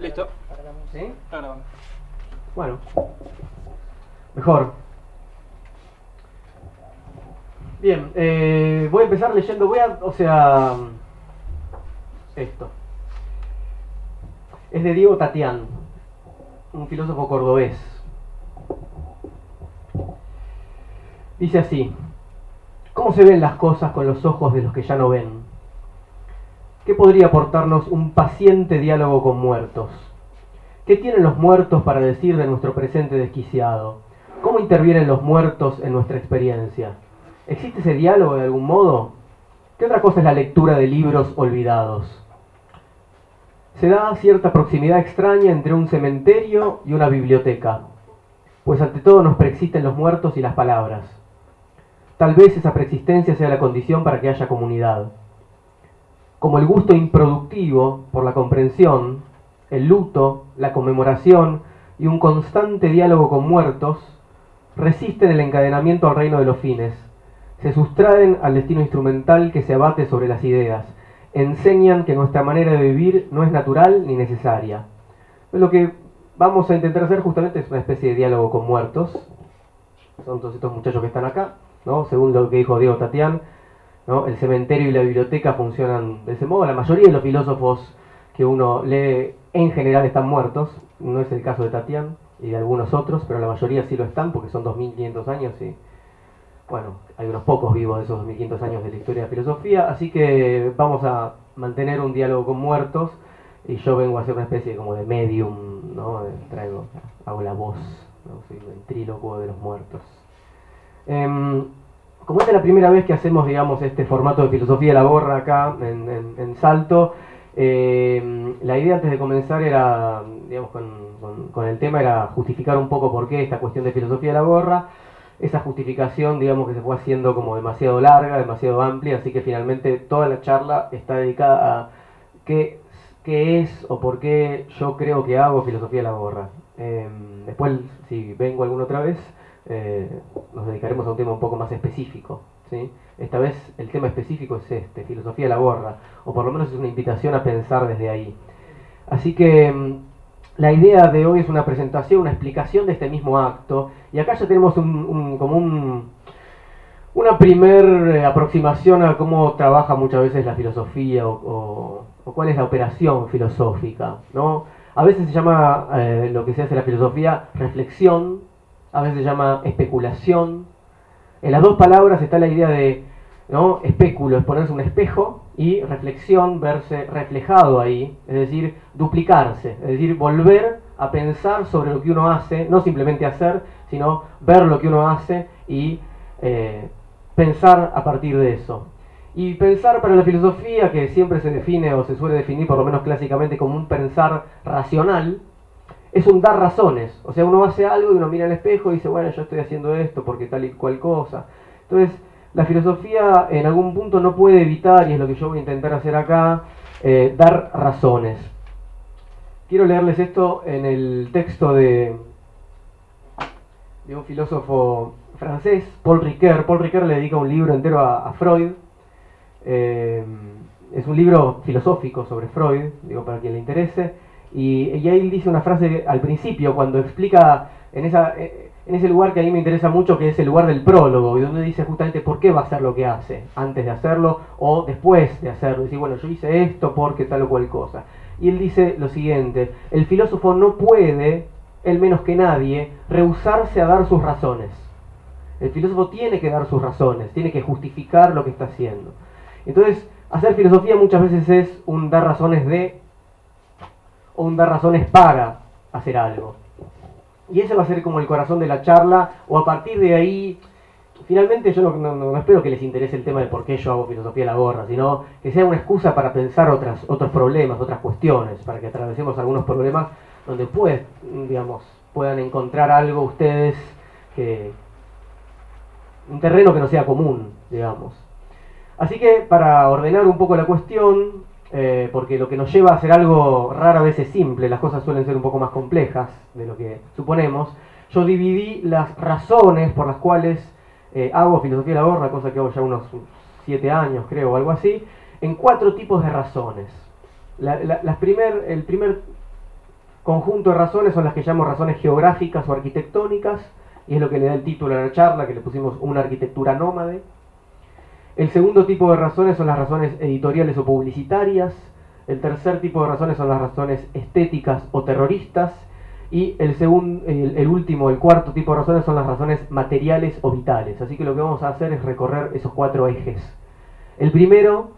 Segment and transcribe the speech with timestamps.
[0.00, 0.28] Listo.
[0.92, 0.98] ¿Sí?
[0.98, 1.64] Está grabando.
[2.54, 2.78] Bueno.
[4.34, 4.72] Mejor.
[7.80, 10.74] Bien, eh, voy a empezar leyendo, voy a, o sea,
[12.34, 12.70] esto.
[14.70, 15.66] Es de Diego Tatián,
[16.72, 17.76] un filósofo cordobés.
[21.38, 21.94] Dice así,
[22.94, 25.43] ¿cómo se ven las cosas con los ojos de los que ya no ven?
[26.84, 29.88] ¿Qué podría aportarnos un paciente diálogo con muertos?
[30.84, 34.00] ¿Qué tienen los muertos para decir de nuestro presente desquiciado?
[34.42, 36.96] ¿Cómo intervienen los muertos en nuestra experiencia?
[37.46, 39.12] ¿Existe ese diálogo de algún modo?
[39.78, 42.22] ¿Qué otra cosa es la lectura de libros olvidados?
[43.76, 47.80] Se da cierta proximidad extraña entre un cementerio y una biblioteca,
[48.62, 51.04] pues ante todo nos preexisten los muertos y las palabras.
[52.18, 55.12] Tal vez esa preexistencia sea la condición para que haya comunidad.
[56.44, 59.22] Como el gusto improductivo por la comprensión,
[59.70, 61.62] el luto, la conmemoración
[61.98, 63.96] y un constante diálogo con muertos
[64.76, 66.92] resisten el encadenamiento al reino de los fines,
[67.62, 70.84] se sustraen al destino instrumental que se abate sobre las ideas,
[71.32, 74.84] enseñan que nuestra manera de vivir no es natural ni necesaria.
[75.50, 75.94] Lo que
[76.36, 79.18] vamos a intentar hacer justamente es una especie de diálogo con muertos.
[80.26, 81.54] Son todos estos muchachos que están acá,
[81.86, 82.04] ¿no?
[82.10, 83.40] según lo que dijo Diego Tatián.
[84.06, 84.26] ¿No?
[84.26, 86.66] El cementerio y la biblioteca funcionan de ese modo.
[86.66, 87.94] La mayoría de los filósofos
[88.36, 90.70] que uno lee en general están muertos.
[91.00, 94.04] No es el caso de Tatián y de algunos otros, pero la mayoría sí lo
[94.04, 95.74] están porque son 2500 años y
[96.68, 99.88] bueno, hay unos pocos vivos de esos 2500 años de la historia de la filosofía,
[99.90, 103.10] así que vamos a mantener un diálogo con muertos
[103.68, 106.22] y yo vengo a hacer una especie como de medium, ¿no?
[106.50, 106.86] Traigo,
[107.26, 107.76] hago la voz,
[108.24, 108.42] ¿no?
[108.48, 108.58] soy
[109.04, 110.00] de los muertos.
[111.06, 111.66] Em,
[112.24, 115.04] como esta es la primera vez que hacemos, digamos, este formato de filosofía de la
[115.04, 117.14] borra acá en, Salto,
[117.56, 123.10] em, la idea antes de comenzar era, digamos, con, el tema era justificar un poco
[123.12, 124.88] por qué esta cuestión de filosofía de la borra
[125.40, 129.98] esa justificación, digamos que se fue haciendo como demasiado larga, demasiado amplia, así que finalmente
[129.98, 131.90] toda la charla está dedicada a
[132.44, 132.80] qué,
[133.24, 136.48] qué es o por qué yo creo que hago filosofía de la gorra.
[136.78, 139.18] Em, después, si vengo alguna otra vez,
[139.66, 140.08] eh,
[140.52, 142.42] nos dedicaremos a un tema un poco más específico.
[142.70, 142.90] ¿sí?
[143.18, 146.68] Esta vez el tema específico es este, filosofía de la gorra, o por lo menos
[146.68, 148.36] es una invitación a pensar desde ahí.
[149.08, 150.00] Así que em,
[150.56, 154.34] la idea de hoy es una presentación, una explicación de este mismo acto, y acá
[154.34, 156.10] ya tenemos un, como un,
[157.14, 162.64] una primer eh, aproximación a cómo trabaja muchas veces la filosofía o, cuál es la
[162.64, 164.18] operación filosófica.
[164.32, 164.64] ¿no?
[164.94, 168.40] A veces se llama eh, lo que se hace en la filosofía reflexión,
[168.94, 170.66] a veces se llama especulación.
[171.42, 173.04] En las dos palabras está la idea de
[173.48, 173.80] ¿no?
[173.82, 180.16] Especulo es ponerse un espejo y reflexión, verse reflejado ahí, es decir, duplicarse, es decir,
[180.16, 184.88] volver a pensar sobre lo que uno hace, no simplemente hacer, sino ver lo que
[184.88, 186.00] uno hace y
[186.40, 186.88] eh,
[187.34, 188.86] pensar a partir de eso.
[189.34, 192.84] Y pensar para la filosofía, que siempre se define o se suele definir por lo
[192.84, 195.40] menos clásicamente como un pensar racional,
[196.14, 197.20] es un dar razones.
[197.24, 199.58] O sea, uno hace algo y uno mira al espejo y dice, bueno, yo estoy
[199.58, 201.46] haciendo esto porque tal y cual cosa.
[201.82, 202.16] Entonces,
[202.54, 205.62] la filosofía en algún punto no puede evitar, y es lo que yo voy a
[205.62, 206.62] intentar hacer acá,
[207.02, 208.38] eh, dar razones.
[209.68, 212.16] Quiero leerles esto en el texto de,
[214.06, 216.64] de un filósofo francés, Paul Ricoeur.
[216.64, 218.70] Paul Ricoeur le dedica un libro entero a, Freud.
[219.64, 220.24] Eh,
[220.94, 224.14] es un libro filosófico sobre Freud, digo para quien le interese.
[224.54, 229.08] Y, y ahí dice una frase al principio, cuando explica en esa, eh, en ese
[229.08, 231.62] lugar que a mí me interesa mucho, que es el lugar del prólogo, y donde
[231.62, 235.40] dice justamente por qué va a hacer lo que hace, antes de hacerlo o después
[235.42, 235.84] de hacerlo.
[235.84, 238.04] Dice, bueno, yo hice esto porque tal o cual cosa.
[238.40, 241.46] Y él dice lo siguiente, el filósofo no puede,
[241.82, 244.70] él menos que nadie, rehusarse a dar sus razones.
[245.60, 249.12] El filósofo tiene que dar sus razones, tiene que justificar lo que está haciendo.
[249.66, 253.00] Entonces, hacer filosofía muchas veces es un dar razones de
[254.36, 255.60] o un dar razones para
[255.92, 256.56] hacer algo.
[257.50, 260.14] Y ese va a ser como el corazón de la charla, o a partir de
[260.14, 260.58] ahí,
[261.26, 264.44] finalmente yo no, espero que les interese el tema de por qué yo hago filosofía
[264.44, 268.58] de la gorra, sino que sea una excusa para pensar otras, otros problemas, otras cuestiones,
[268.62, 270.08] para que atravesemos algunos problemas
[270.46, 271.82] donde pues, digamos,
[272.12, 273.76] puedan encontrar algo ustedes
[274.34, 274.72] que...
[276.30, 278.14] un terreno que no sea común, digamos.
[278.96, 281.43] Así que para ordenar un poco la cuestión,
[281.76, 285.02] eh, porque lo que nos lleva a hacer algo rara vez es simple, las cosas
[285.02, 287.68] suelen ser un poco más complejas de lo que suponemos.
[288.10, 290.64] Yo dividí las razones por las cuales
[291.14, 293.02] eh, hago filosofía de la gorra, cosa que hago ya unos
[293.64, 295.04] siete años, creo, o algo así,
[295.40, 296.86] en cuatro tipos de razones.
[297.58, 299.22] el primer
[300.22, 303.60] conjunto de razones son las que llamo razones geográficas o arquitectónicas,
[304.06, 306.20] y es lo que le da el título a la charla, que le pusimos una
[306.20, 307.20] arquitectura nómade.
[308.36, 311.72] El segundo tipo de razones son las razones editoriales o publicitarias.
[312.26, 315.72] El tercer tipo de razones son las razones estéticas o terroristas.
[316.32, 320.50] Y el, segundo, el, último, el cuarto tipo de razones son las razones materiales o
[320.50, 321.00] vitales.
[321.00, 323.40] Así que lo que vamos a hacer es recorrer esos cuatro ejes.
[324.18, 324.90] El primero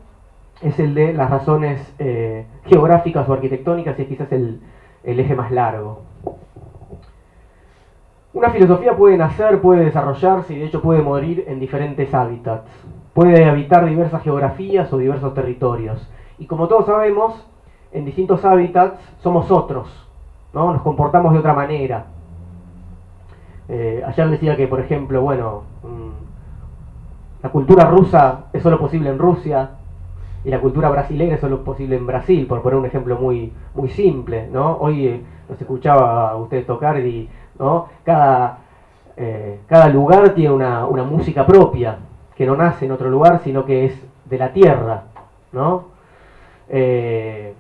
[0.62, 4.60] es el de las razones eh, geográficas o arquitectónicas y es quizás el,
[5.04, 6.04] el eje más largo.
[8.32, 12.70] Una filosofía puede nacer, puede desarrollarse y de hecho puede morir en diferentes hábitats.
[13.16, 16.06] Puede habitar diversas geografías o diversos territorios.
[16.38, 17.32] Y como todos sabemos,
[17.90, 19.88] en distintos hábitats somos otros,
[20.52, 20.70] ¿no?
[20.70, 22.08] Nos comportamos de otra manera.
[23.70, 29.18] Eh, ayer decía que, por ejemplo, bueno, mm, la cultura rusa es solo posible en
[29.18, 29.70] Rusia
[30.44, 33.88] y la cultura brasileña es solo posible en Brasil, por poner un ejemplo muy, muy
[33.88, 34.76] simple, ¿no?
[34.76, 37.86] Hoy eh, nos escuchaba a ustedes tocar y, ¿no?
[38.04, 38.58] Cada,
[39.16, 41.96] eh, cada lugar tiene una, una música propia,
[42.36, 45.04] que no nace en otro lugar, sino que es de la tierra,
[45.52, 45.86] ¿no?
[46.68, 47.54] Eh,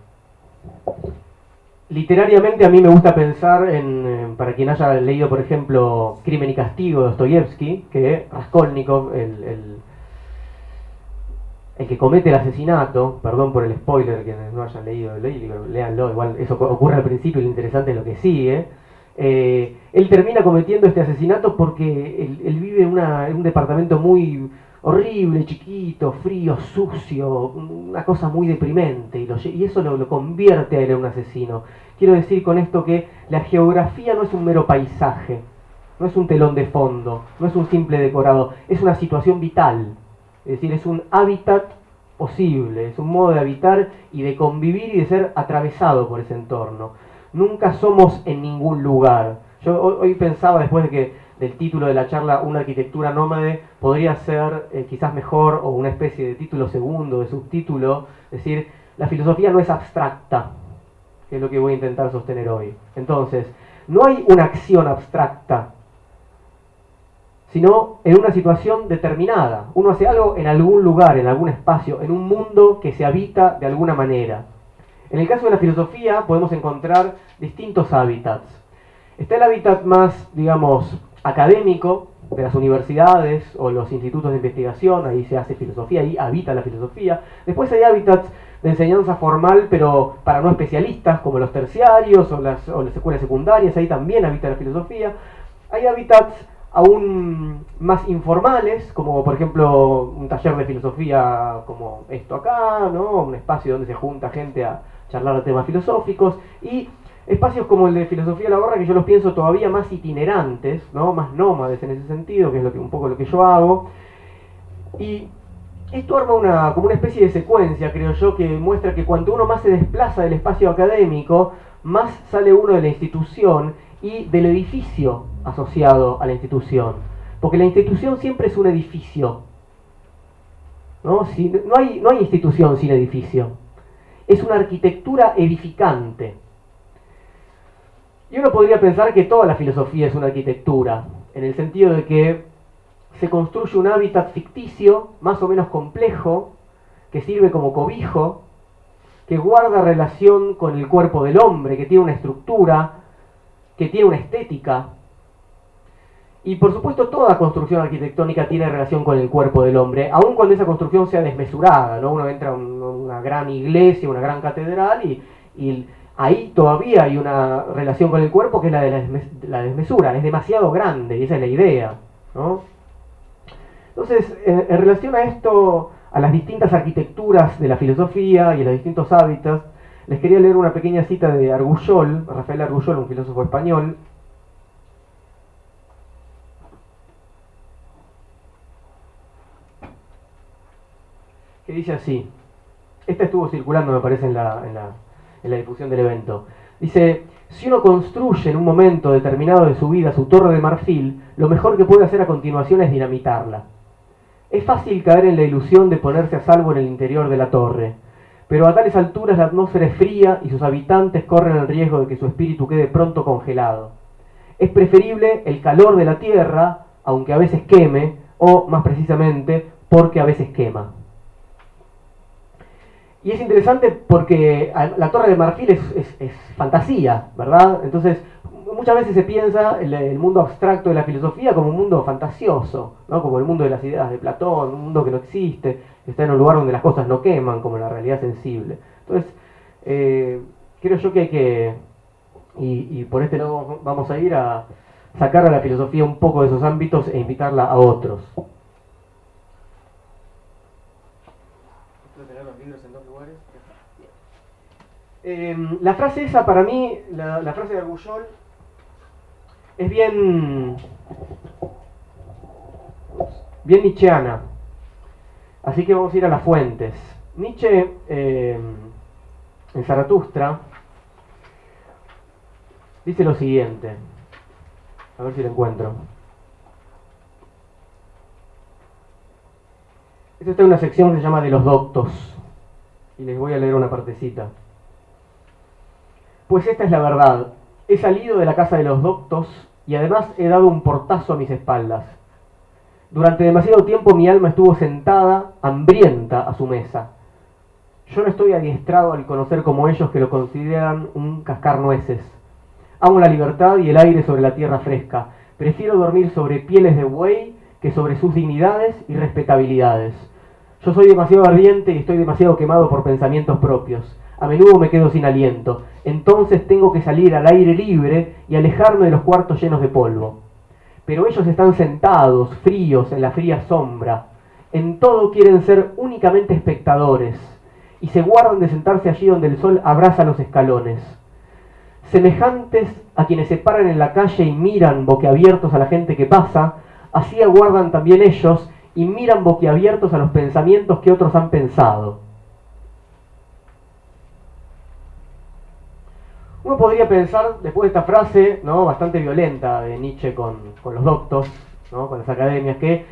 [1.88, 6.54] literariamente a mí me gusta pensar en, para quien haya leído, por ejemplo, Crimen y
[6.54, 9.76] Castigo de Dostoyevsky, que Raskolnikov, el,
[11.78, 16.10] el, que comete el asesinato, perdón por el spoiler, que no hayan leído libro, léanlo,
[16.10, 18.66] igual eso ocurre al principio y lo interesante es lo que sigue.
[19.18, 21.84] Eh, él termina cometiendo este asesinato porque
[22.44, 24.50] él, vive en un departamento muy
[24.86, 30.98] horrible, chiquito, frío, sucio, una cosa muy deprimente, y, eso lo, convierte a él en
[30.98, 31.64] un asesino.
[31.98, 35.40] Quiero decir con esto que la geografía no es un mero paisaje,
[35.98, 39.96] no es un telón de fondo, no es un simple decorado, es una situación vital,
[40.44, 41.64] es decir, es un hábitat
[42.16, 46.34] posible, es un modo de habitar y de convivir y de ser atravesado por ese
[46.34, 46.92] entorno.
[47.32, 49.40] Nunca somos en ningún lugar.
[49.62, 54.16] Yo hoy pensaba después de que del título de la charla Una arquitectura nómade podría
[54.16, 59.08] ser eh, quizás mejor o una especie de título segundo, de subtítulo, es decir, la
[59.08, 60.52] filosofía no es abstracta,
[61.28, 62.74] que es lo que voy a intentar sostener hoy.
[62.94, 63.46] Entonces,
[63.88, 65.74] no hay una acción abstracta,
[67.52, 69.66] sino en una situación determinada.
[69.74, 73.58] Uno hace algo en algún lugar, en algún espacio, en un mundo que se habita
[73.60, 74.46] de alguna manera.
[75.10, 78.44] En el caso de la filosofía podemos encontrar distintos hábitats.
[79.18, 85.24] Está el hábitat más, digamos, académico de las universidades o los institutos de investigación, ahí
[85.24, 87.22] se hace filosofía, ahí habita la filosofía.
[87.44, 88.28] Después hay hábitats
[88.62, 93.20] de enseñanza formal, pero para no especialistas, como los terciarios o las, o las escuelas
[93.20, 95.14] secundarias, ahí también habita la filosofía.
[95.70, 102.88] Hay hábitats aún más informales, como por ejemplo un taller de filosofía como esto acá,
[102.92, 103.22] ¿no?
[103.22, 106.88] un espacio donde se junta gente a charlar de temas filosóficos, y
[107.26, 110.82] Espacios como el de Filosofía de la Gorra, que yo los pienso todavía más itinerantes,
[110.92, 111.12] ¿no?
[111.12, 113.90] más nómades en ese sentido, que es lo que, un poco lo que yo hago.
[114.98, 115.28] Y
[115.92, 119.44] esto arma una, como una especie de secuencia, creo yo, que muestra que cuanto uno
[119.44, 121.52] más se desplaza del espacio académico,
[121.82, 126.94] más sale uno de la institución y del edificio asociado a la institución.
[127.40, 129.42] Porque la institución siempre es un edificio.
[131.02, 131.26] ¿no?
[131.66, 133.50] No, hay, no hay institución sin edificio.
[134.26, 136.34] Es una arquitectura edificante.
[138.30, 142.04] Y uno podría pensar que toda la filosofía es una arquitectura, en el sentido de
[142.04, 142.44] que
[143.20, 146.52] se construye un hábitat ficticio, más o menos complejo,
[147.12, 148.42] que sirve como cobijo,
[149.28, 152.94] que guarda relación con el cuerpo del hombre, que tiene una estructura,
[153.76, 154.88] que tiene una estética.
[156.44, 160.54] Y por supuesto toda construcción arquitectónica tiene relación con el cuerpo del hombre, aun cuando
[160.54, 162.12] esa construcción sea desmesurada, ¿no?
[162.12, 165.22] Uno entra a una gran iglesia, una gran catedral y,
[165.56, 165.86] y
[166.16, 168.90] ahí todavía hay una relación con el cuerpo que es la de
[169.48, 171.94] la, desmesura, es demasiado grande, y esa es la idea.
[173.90, 178.72] Entonces, en, relación a esto, a las distintas arquitecturas de la filosofía y a los
[178.74, 179.64] distintos hábitats,
[180.06, 183.96] les quería leer una pequeña cita de Argullol, Rafael Argullol, un filósofo español,
[191.66, 192.30] que dice así,
[193.08, 194.92] esta estuvo circulando me parece en la
[195.54, 196.46] difusión del evento.
[196.80, 201.22] Dice, si uno construye en un momento determinado de su vida su torre de marfil,
[201.36, 203.64] lo mejor que puede hacer a continuación es dinamitarla.
[204.50, 207.50] Es fácil caer en la ilusión de ponerse a salvo en el interior de la
[207.50, 207.94] torre,
[208.48, 212.06] pero a tales alturas la atmósfera es fría y sus habitantes corren el riesgo de
[212.06, 213.92] que su espíritu quede pronto congelado.
[214.58, 220.20] Es preferible el calor de la tierra, aunque a veces queme, o más precisamente, porque
[220.20, 220.95] a veces quema.
[223.26, 227.80] Y es interesante porque la Torre de Marfil es, fantasía, ¿verdad?
[227.82, 228.22] Entonces,
[228.72, 232.98] muchas veces se piensa el, el, mundo abstracto de la filosofía como un mundo fantasioso,
[233.08, 233.22] ¿no?
[233.22, 236.22] como el mundo de las ideas de Platón, un mundo que no existe, que está
[236.22, 238.78] en un lugar donde las cosas no queman, como la realidad sensible.
[239.00, 239.34] Entonces,
[239.84, 240.40] eh,
[240.80, 241.74] creo yo que hay que,
[242.60, 244.66] y, y por este lado vamos a ir a
[245.18, 248.20] sacar a la filosofía un poco de esos ámbitos e invitarla a otros.
[255.28, 258.26] Em, la frase esa para mí, la, frase de Argullol,
[259.76, 260.76] es bien,
[263.64, 264.42] bien nietzscheana.
[265.64, 266.94] Así que vamos a ir a las fuentes.
[267.34, 268.76] Nietzsche, em,
[269.74, 270.60] en Zaratustra,
[273.04, 273.96] dice lo siguiente.
[275.18, 275.92] A ver si lo encuentro.
[280.38, 282.12] Esta está en una sección que se llama de los doctos.
[283.18, 284.50] Y les voy a leer una partecita.
[286.48, 287.48] Pues esta es la verdad.
[287.88, 289.48] He salido de la casa de los doctos
[289.86, 292.04] y además he dado un portazo a mis espaldas.
[293.10, 297.10] Durante demasiado tiempo mi alma estuvo sentada, hambrienta, a su mesa.
[298.08, 302.20] Yo no estoy adiestrado al conocer como ellos que lo consideran un cascar nueces.
[303.00, 305.28] Amo la libertad y el aire sobre la tierra fresca.
[305.56, 310.14] Prefiero dormir sobre pieles de buey que sobre sus dignidades y respetabilidades.
[310.82, 314.16] Yo soy demasiado ardiente y estoy demasiado quemado por pensamientos propios.
[314.38, 315.82] A menudo me quedo sin aliento.
[316.04, 320.40] Entonces tengo que salir al aire libre y alejarme de los cuartos llenos de polvo.
[321.04, 324.26] Pero ellos están sentados, fríos, en la fría sombra.
[324.72, 327.38] En todo quieren ser únicamente espectadores
[328.00, 331.00] y se guardan de sentarse allí donde el sol abraza los escalones.
[332.10, 336.26] Semejantes a quienes se paran en la calle y miran boquiabiertos a la gente que
[336.26, 336.74] pasa,
[337.12, 342.25] así aguardan también ellos y miran boquiabiertos a los pensamientos que otros han pensado.
[346.66, 348.86] Uno podría pensar, después de esta frase, ¿no?
[348.86, 351.48] bastante violenta de Nietzsche con, los doctos,
[351.92, 352.08] ¿no?
[352.08, 353.04] con las academias, que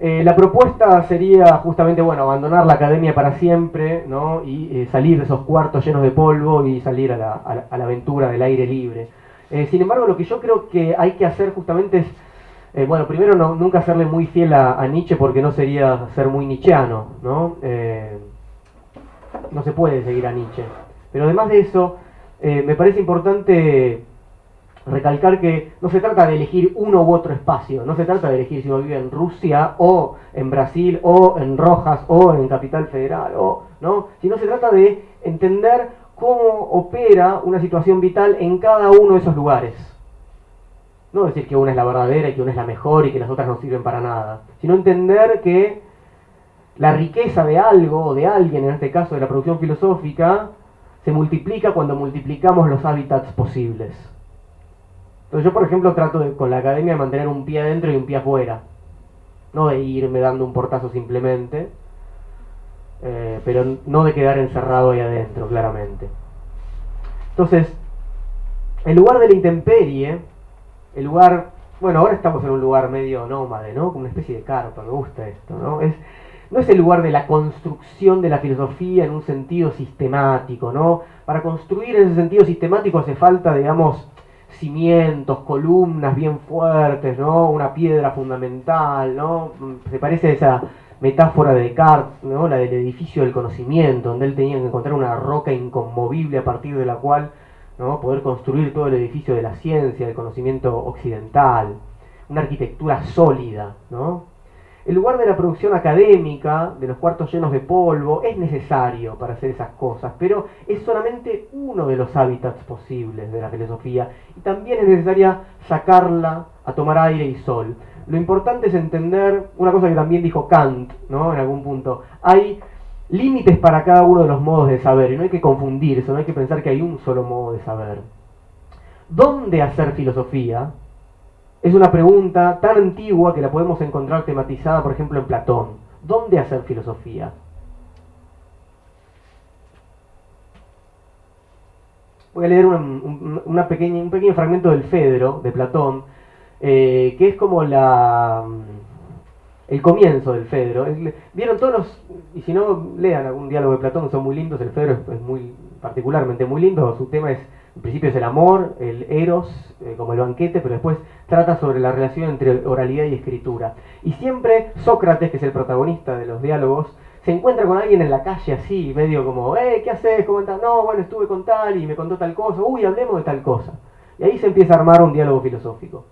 [0.00, 4.42] eh, la propuesta sería justamente, bueno, abandonar la academia para siempre, ¿no?
[4.42, 8.40] Y eh, salir de esos cuartos llenos de polvo y salir a la, aventura del
[8.40, 9.08] aire libre.
[9.50, 12.06] Eh, sin embargo, lo que yo creo que hay que hacer justamente
[12.72, 16.28] es, bueno, primero no, nunca serle muy fiel a, a, Nietzsche porque no sería ser
[16.28, 17.58] muy nietzscheano, ¿no?
[19.50, 20.64] no se puede seguir a Nietzsche.
[21.12, 21.98] Pero además de eso,
[22.46, 24.04] eh, me parece importante
[24.84, 28.34] recalcar que no se trata de elegir uno u otro espacio, no se trata de
[28.34, 32.88] elegir si uno vive en Rusia o en Brasil o en Rojas o en Capital
[32.88, 34.08] Federal, o, ¿no?
[34.20, 39.34] sino se trata de entender cómo opera una situación vital en cada uno de esos
[39.34, 39.74] lugares.
[41.14, 43.20] No decir que una es la verdadera y que una es la mejor y que
[43.20, 45.80] las otras no sirven para nada, sino entender que
[46.76, 50.50] la riqueza de algo o de alguien, en este caso de la producción filosófica,
[51.04, 53.92] se multiplica cuando multiplicamos los hábitats posibles.
[55.24, 58.06] Entonces yo, por ejemplo, trato con la academia de mantener un pie adentro y un
[58.06, 58.62] pie afuera.
[59.52, 61.70] No de irme dando un portazo simplemente,
[63.02, 66.08] eh, pero no de quedar encerrado ahí adentro, claramente.
[67.30, 67.72] Entonces,
[68.84, 70.20] el lugar de la intemperie,
[70.94, 73.88] el lugar, bueno, ahora estamos en un lugar medio nómade, ¿no?
[73.88, 75.80] Como una especie de carpa, me gusta esto, ¿no?
[75.80, 75.94] Es,
[76.50, 81.02] no es el lugar de la construcción de la filosofía en un sentido sistemático, ¿no?
[81.24, 84.06] Para construir ese sentido sistemático hace falta, digamos,
[84.58, 87.50] cimientos, columnas bien fuertes, ¿no?
[87.50, 89.52] Una piedra fundamental, ¿no?
[89.90, 90.62] Se parece a esa
[91.00, 92.48] metáfora de Descartes, ¿no?
[92.48, 96.76] La del edificio del conocimiento, donde él tenía que encontrar una roca inconmovible a partir
[96.76, 97.30] de la cual,
[97.78, 98.00] ¿no?
[98.00, 101.74] Poder construir todo el edificio de la ciencia, del conocimiento occidental,
[102.28, 104.33] una arquitectura sólida, ¿no?
[104.86, 109.32] El lugar de la producción académica, de los cuartos llenos de polvo, es necesario para
[109.32, 114.40] hacer esas cosas, pero es solamente uno de los hábitats posibles de la filosofía y
[114.40, 117.76] también es necesaria sacarla a tomar aire y sol.
[118.06, 121.32] Lo importante es entender una cosa que también dijo Kant, ¿no?
[121.32, 122.02] En algún punto.
[122.20, 122.60] Hay
[123.08, 126.18] límites para cada uno de los modos de saber y no hay que confundirse, no
[126.18, 128.00] hay que pensar que hay un solo modo de saber.
[129.08, 130.72] ¿Dónde hacer filosofía?
[131.64, 135.68] Es una pregunta tan antigua que la podemos encontrar tematizada, por ejemplo, en Platón.
[136.02, 137.32] ¿Dónde hacer filosofía?
[142.34, 146.02] Voy a leer un pequeño fragmento del Fedro, de Platón,
[146.60, 148.44] eh, que es como la,
[149.66, 150.86] el comienzo del Fedro.
[151.32, 152.02] Vieron todos los,
[152.34, 155.54] y si no, lean algún diálogo de Platón, son muy lindos, el Fedro es muy
[155.80, 157.38] particularmente muy lindo, su tema es
[157.76, 161.80] en principio es el amor, el eros, eh, como el banquete, pero después trata sobre
[161.80, 163.74] la relación entre oralidad y escritura.
[164.02, 168.10] Y siempre Sócrates, que es el protagonista de los diálogos, se encuentra con alguien en
[168.10, 170.24] la calle así, medio como, eh, ¿qué haces?
[170.24, 170.60] ¿Cómo estás?
[170.62, 173.72] No, bueno, estuve con tal y me contó tal cosa, uy, hablemos de tal cosa.
[174.18, 176.04] Y ahí se empieza a armar un diálogo filosófico.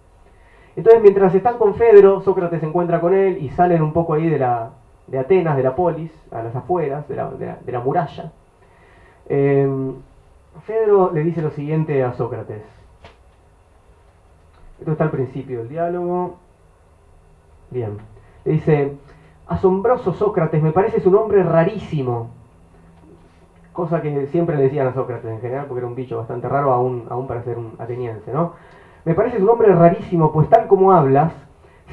[0.74, 4.28] Entonces, mientras están con Fedro, Sócrates se encuentra con él y salen un poco ahí
[4.28, 4.70] de, la,
[5.06, 7.14] de Atenas, de la polis, a las afueras, de
[7.72, 8.32] la, muralla.
[9.28, 9.68] Eh,
[10.60, 12.62] Fedro le dice lo siguiente a Sócrates.
[14.78, 16.36] Esto está al principio del diálogo.
[17.70, 17.98] Bien.
[18.44, 18.96] Le dice,
[19.46, 22.30] asombroso Sócrates, me parece un hombre rarísimo.
[23.72, 26.72] Cosa que siempre le decían a Sócrates en general, porque era un bicho bastante raro
[26.72, 28.52] aún, aún para ser un ateniense, ¿no?
[29.04, 31.32] Me parece un hombre rarísimo, pues tal como hablas,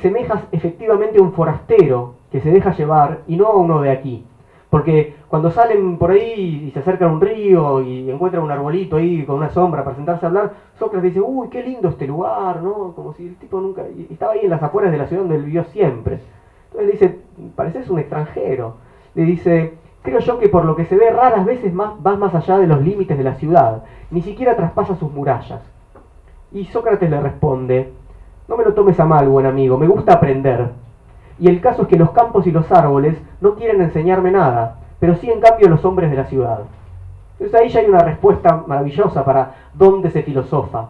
[0.02, 4.26] semejas efectivamente a un forastero que se deja llevar y no a uno de aquí.
[4.70, 8.96] Porque cuando salen por ahí y se acercan a un río y encuentran un arbolito
[8.96, 12.64] ahí con una sombra para sentarse a hablar, Sócrates dice, uy, qué lindo este lugar,
[12.64, 12.94] ¿no?
[12.96, 13.84] Como si el tipo nunca...
[14.10, 16.20] estaba ahí en las afueras de la ciudad donde él vivió siempre.
[16.66, 17.20] Entonces le dice,
[17.56, 18.78] pareces un extranjero.
[19.14, 22.34] Le dice, creo yo que por lo que se ve raras veces más, vas más
[22.34, 25.62] allá de los límites de la ciudad, ni siquiera traspasa sus murallas.
[26.52, 27.94] Y Sócrates le responde,
[28.48, 30.72] no me lo tomes a mal, buen amigo, me gusta aprender.
[31.38, 35.16] Y el caso es que los campos y los árboles no quieren enseñarme nada, pero
[35.16, 36.62] sí en cambio los hombres de la ciudad.
[37.34, 40.90] Entonces ahí ya hay una respuesta maravillosa para dónde se filosofa.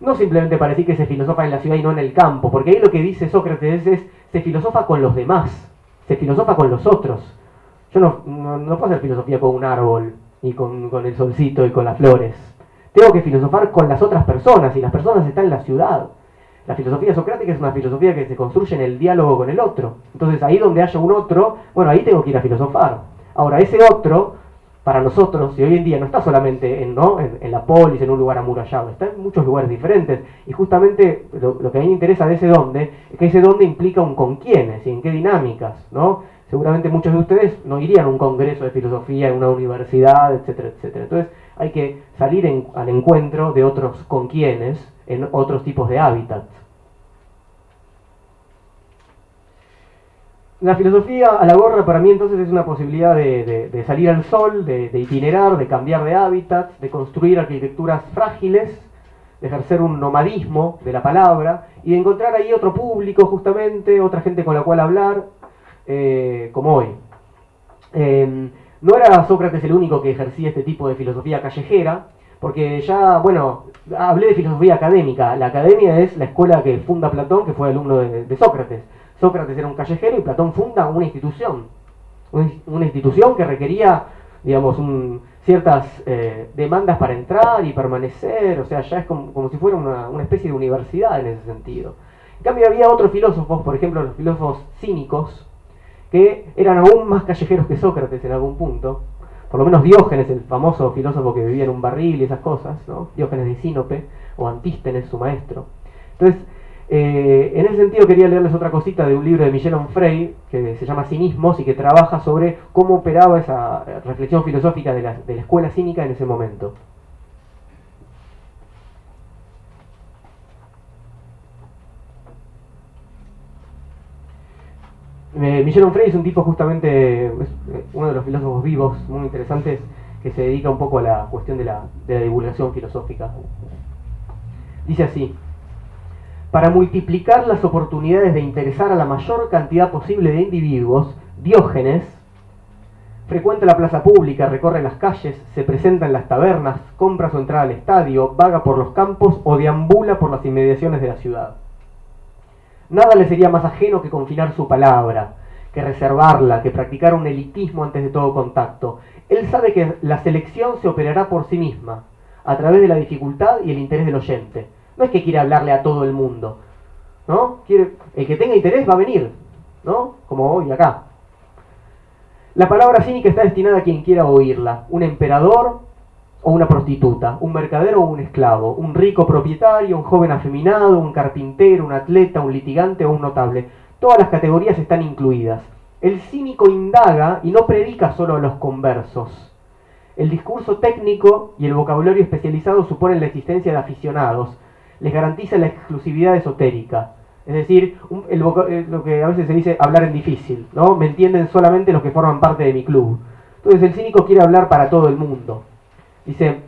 [0.00, 2.50] No simplemente para decir que se filosofa en la ciudad y no en el campo,
[2.50, 5.50] porque ahí lo que dice Sócrates es, se filosofa con los demás,
[6.08, 7.20] se filosofa con los otros.
[7.92, 11.84] Yo no, puedo hacer filosofía con un árbol, y con, con el solcito y con
[11.84, 12.34] las flores.
[12.92, 16.08] Tengo que filosofar con las otras personas, y las personas están en la ciudad.
[16.66, 19.96] La filosofía socrática es una filosofía que se construye en el diálogo con el otro.
[20.14, 23.02] Entonces ahí donde haya un otro, bueno, ahí tengo que ir a filosofar.
[23.34, 24.36] Ahora, ese otro,
[24.82, 27.18] para nosotros, y hoy en día no está solamente en, ¿no?
[27.20, 30.20] en, la polis, en un lugar amurallado, está en muchos lugares diferentes.
[30.46, 33.64] Y justamente lo, que a mí me interesa de ese dónde es que ese dónde
[33.64, 35.74] implica un con quiénes y en qué dinámicas.
[35.90, 36.22] ¿no?
[36.48, 40.68] Seguramente muchos de ustedes no irían a un congreso de filosofía en una universidad, etcétera,
[40.68, 41.04] etcétera.
[41.04, 46.48] Entonces hay que salir al encuentro de otros con quiénes en otros tipos de hábitats.
[50.60, 54.64] La filosofía a la gorra para mí entonces es una posibilidad de, salir al sol,
[54.64, 58.70] de, itinerar, de cambiar de hábitat, de construir arquitecturas frágiles,
[59.42, 64.22] de ejercer un nomadismo de la palabra y de encontrar ahí otro público justamente, otra
[64.22, 65.24] gente con la cual hablar,
[65.86, 66.86] eh, como hoy.
[67.92, 68.50] Em,
[68.84, 73.64] no era Sócrates el único que ejercía este tipo de filosofía callejera, porque ya, bueno,
[73.96, 75.34] hablé de filosofía académica.
[75.36, 78.82] La academia es la escuela que funda Platón, que fue alumno de, Sócrates.
[79.18, 81.68] Sócrates era un callejero y Platón funda una institución.
[82.30, 84.04] Una institución que requería,
[84.42, 84.76] digamos,
[85.46, 88.60] ciertas eh, demandas para entrar y permanecer.
[88.60, 91.94] O sea, ya es como, si fuera una, especie de universidad en ese sentido.
[92.36, 95.46] En cambio, había otros filósofos, por ejemplo, los filósofos cínicos,
[96.14, 99.00] que eran aún más callejeros que Sócrates en algún punto
[99.50, 102.76] por lo menos Diógenes, el famoso filósofo que vivía en un barril y esas cosas,
[102.86, 103.08] ¿no?
[103.16, 104.04] Diógenes de Sinope,
[104.36, 105.66] o Antístenes, su maestro.
[106.18, 106.40] Entonces,
[106.88, 110.76] eh, en ese sentido quería leerles otra cosita de un libro de Michel Onfray, que
[110.76, 115.34] se llama Cinismos, y que trabaja sobre cómo operaba esa reflexión filosófica de la, de
[115.34, 116.74] la escuela cínica en ese momento.
[125.36, 127.32] Eh, Michel Onfray es un tipo justamente, eh,
[127.92, 129.80] uno de los filósofos vivos muy interesantes
[130.22, 133.32] que se dedica un poco a la cuestión de la, de la divulgación filosófica.
[134.86, 135.34] Dice así,
[136.50, 142.04] para multiplicar las oportunidades de interesar a la mayor cantidad posible de individuos, Diógenes
[143.26, 147.62] frecuenta la plaza pública, recorre las calles, se presenta en las tabernas, compra su entrada
[147.62, 151.56] al estadio, vaga por los campos o deambula por las inmediaciones de la ciudad.
[152.94, 155.34] Nada le sería más ajeno que confinar su palabra,
[155.72, 159.00] que reservarla, que practicar un elitismo antes de todo contacto.
[159.28, 162.04] Él sabe que la selección se operará por sí misma,
[162.44, 164.68] a través de la dificultad y el interés del oyente.
[164.96, 166.58] No es que quiere hablarle a todo el mundo,
[167.26, 167.62] ¿no?
[167.66, 169.32] Quiere, el que tenga interés va a venir,
[169.82, 170.14] ¿no?
[170.28, 171.02] Como hoy acá.
[172.54, 174.84] La palabra cínica está destinada a quien quiera oírla.
[174.90, 175.80] Un emperador,
[176.44, 181.12] o una prostituta, un mercader o un esclavo, un rico propietario, un joven afeminado, un
[181.12, 183.68] carpintero, un atleta, un litigante o un notable.
[183.98, 185.62] Todas las categorías están incluidas.
[186.02, 189.52] El cínico indaga y no predica solo a los conversos.
[190.16, 194.54] El discurso técnico y el vocabulario especializado suponen la existencia de aficionados.
[195.00, 197.12] Les garantiza la exclusividad esotérica.
[197.46, 200.94] Es decir, eh, lo que a veces se dice hablar en difícil, ¿no?
[200.94, 203.18] Me entienden solamente los que forman parte de mi club.
[203.56, 205.62] Entonces el cínico quiere hablar para todo el mundo.
[206.26, 206.60] Dice,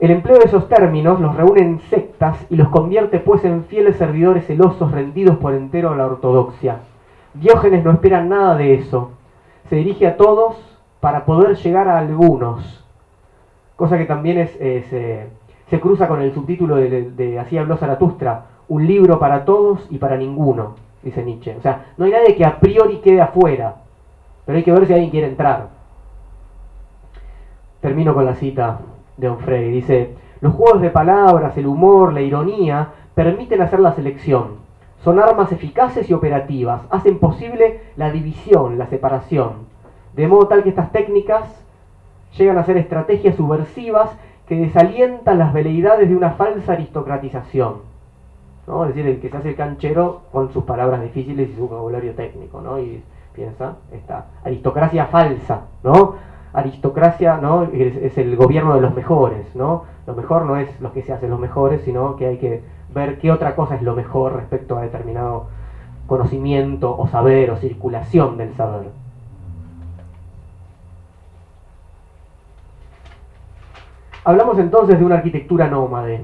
[0.00, 3.96] el empleo de esos términos los reúne en sectas y los convierte pues en fieles
[3.96, 6.78] servidores celosos rendidos por entero a la ortodoxia.
[7.34, 9.12] Diógenes no espera nada de eso.
[9.68, 10.56] se dirige a todos
[11.00, 12.84] para poder llegar a algunos.
[13.76, 15.28] Cosa que también es, eh,
[15.68, 19.98] se, cruza con el subtítulo de, de Así habló Zaratustra, un libro para todos y
[19.98, 21.56] para ninguno, dice Nietzsche.
[21.56, 23.76] O sea, no hay nadie que a priori quede afuera,
[24.44, 25.73] pero hay que ver si alguien quiere entrar.
[27.84, 28.78] Termino con la cita
[29.18, 29.70] de Onfray.
[29.70, 34.52] Dice, los juegos de palabras, el humor, la ironía, permiten hacer la selección.
[35.02, 36.80] Son armas eficaces y operativas.
[36.88, 39.66] Hacen posible la división, la separación.
[40.16, 41.62] De modo tal que estas técnicas
[42.38, 44.16] llegan a ser estrategias subversivas
[44.48, 47.82] que desalientan las veleidades de una falsa aristocratización.
[48.66, 48.86] ¿no?
[48.86, 52.14] Es decir, el que se hace el canchero con sus palabras difíciles y su vocabulario
[52.14, 52.78] técnico, ¿no?
[52.78, 53.02] Y
[53.34, 56.14] piensa, esta aristocracia falsa, ¿no?
[56.54, 57.64] Aristocracia, ¿no?
[57.64, 59.84] Es, el gobierno de los mejores, ¿no?
[60.06, 62.62] Lo mejor no es lo que se hace los mejores, sino que hay que
[62.94, 65.48] ver qué otra cosa es lo mejor respecto a determinado
[66.06, 68.90] conocimiento o saber o circulación del saber.
[74.24, 76.22] Hablamos entonces de una arquitectura nómade.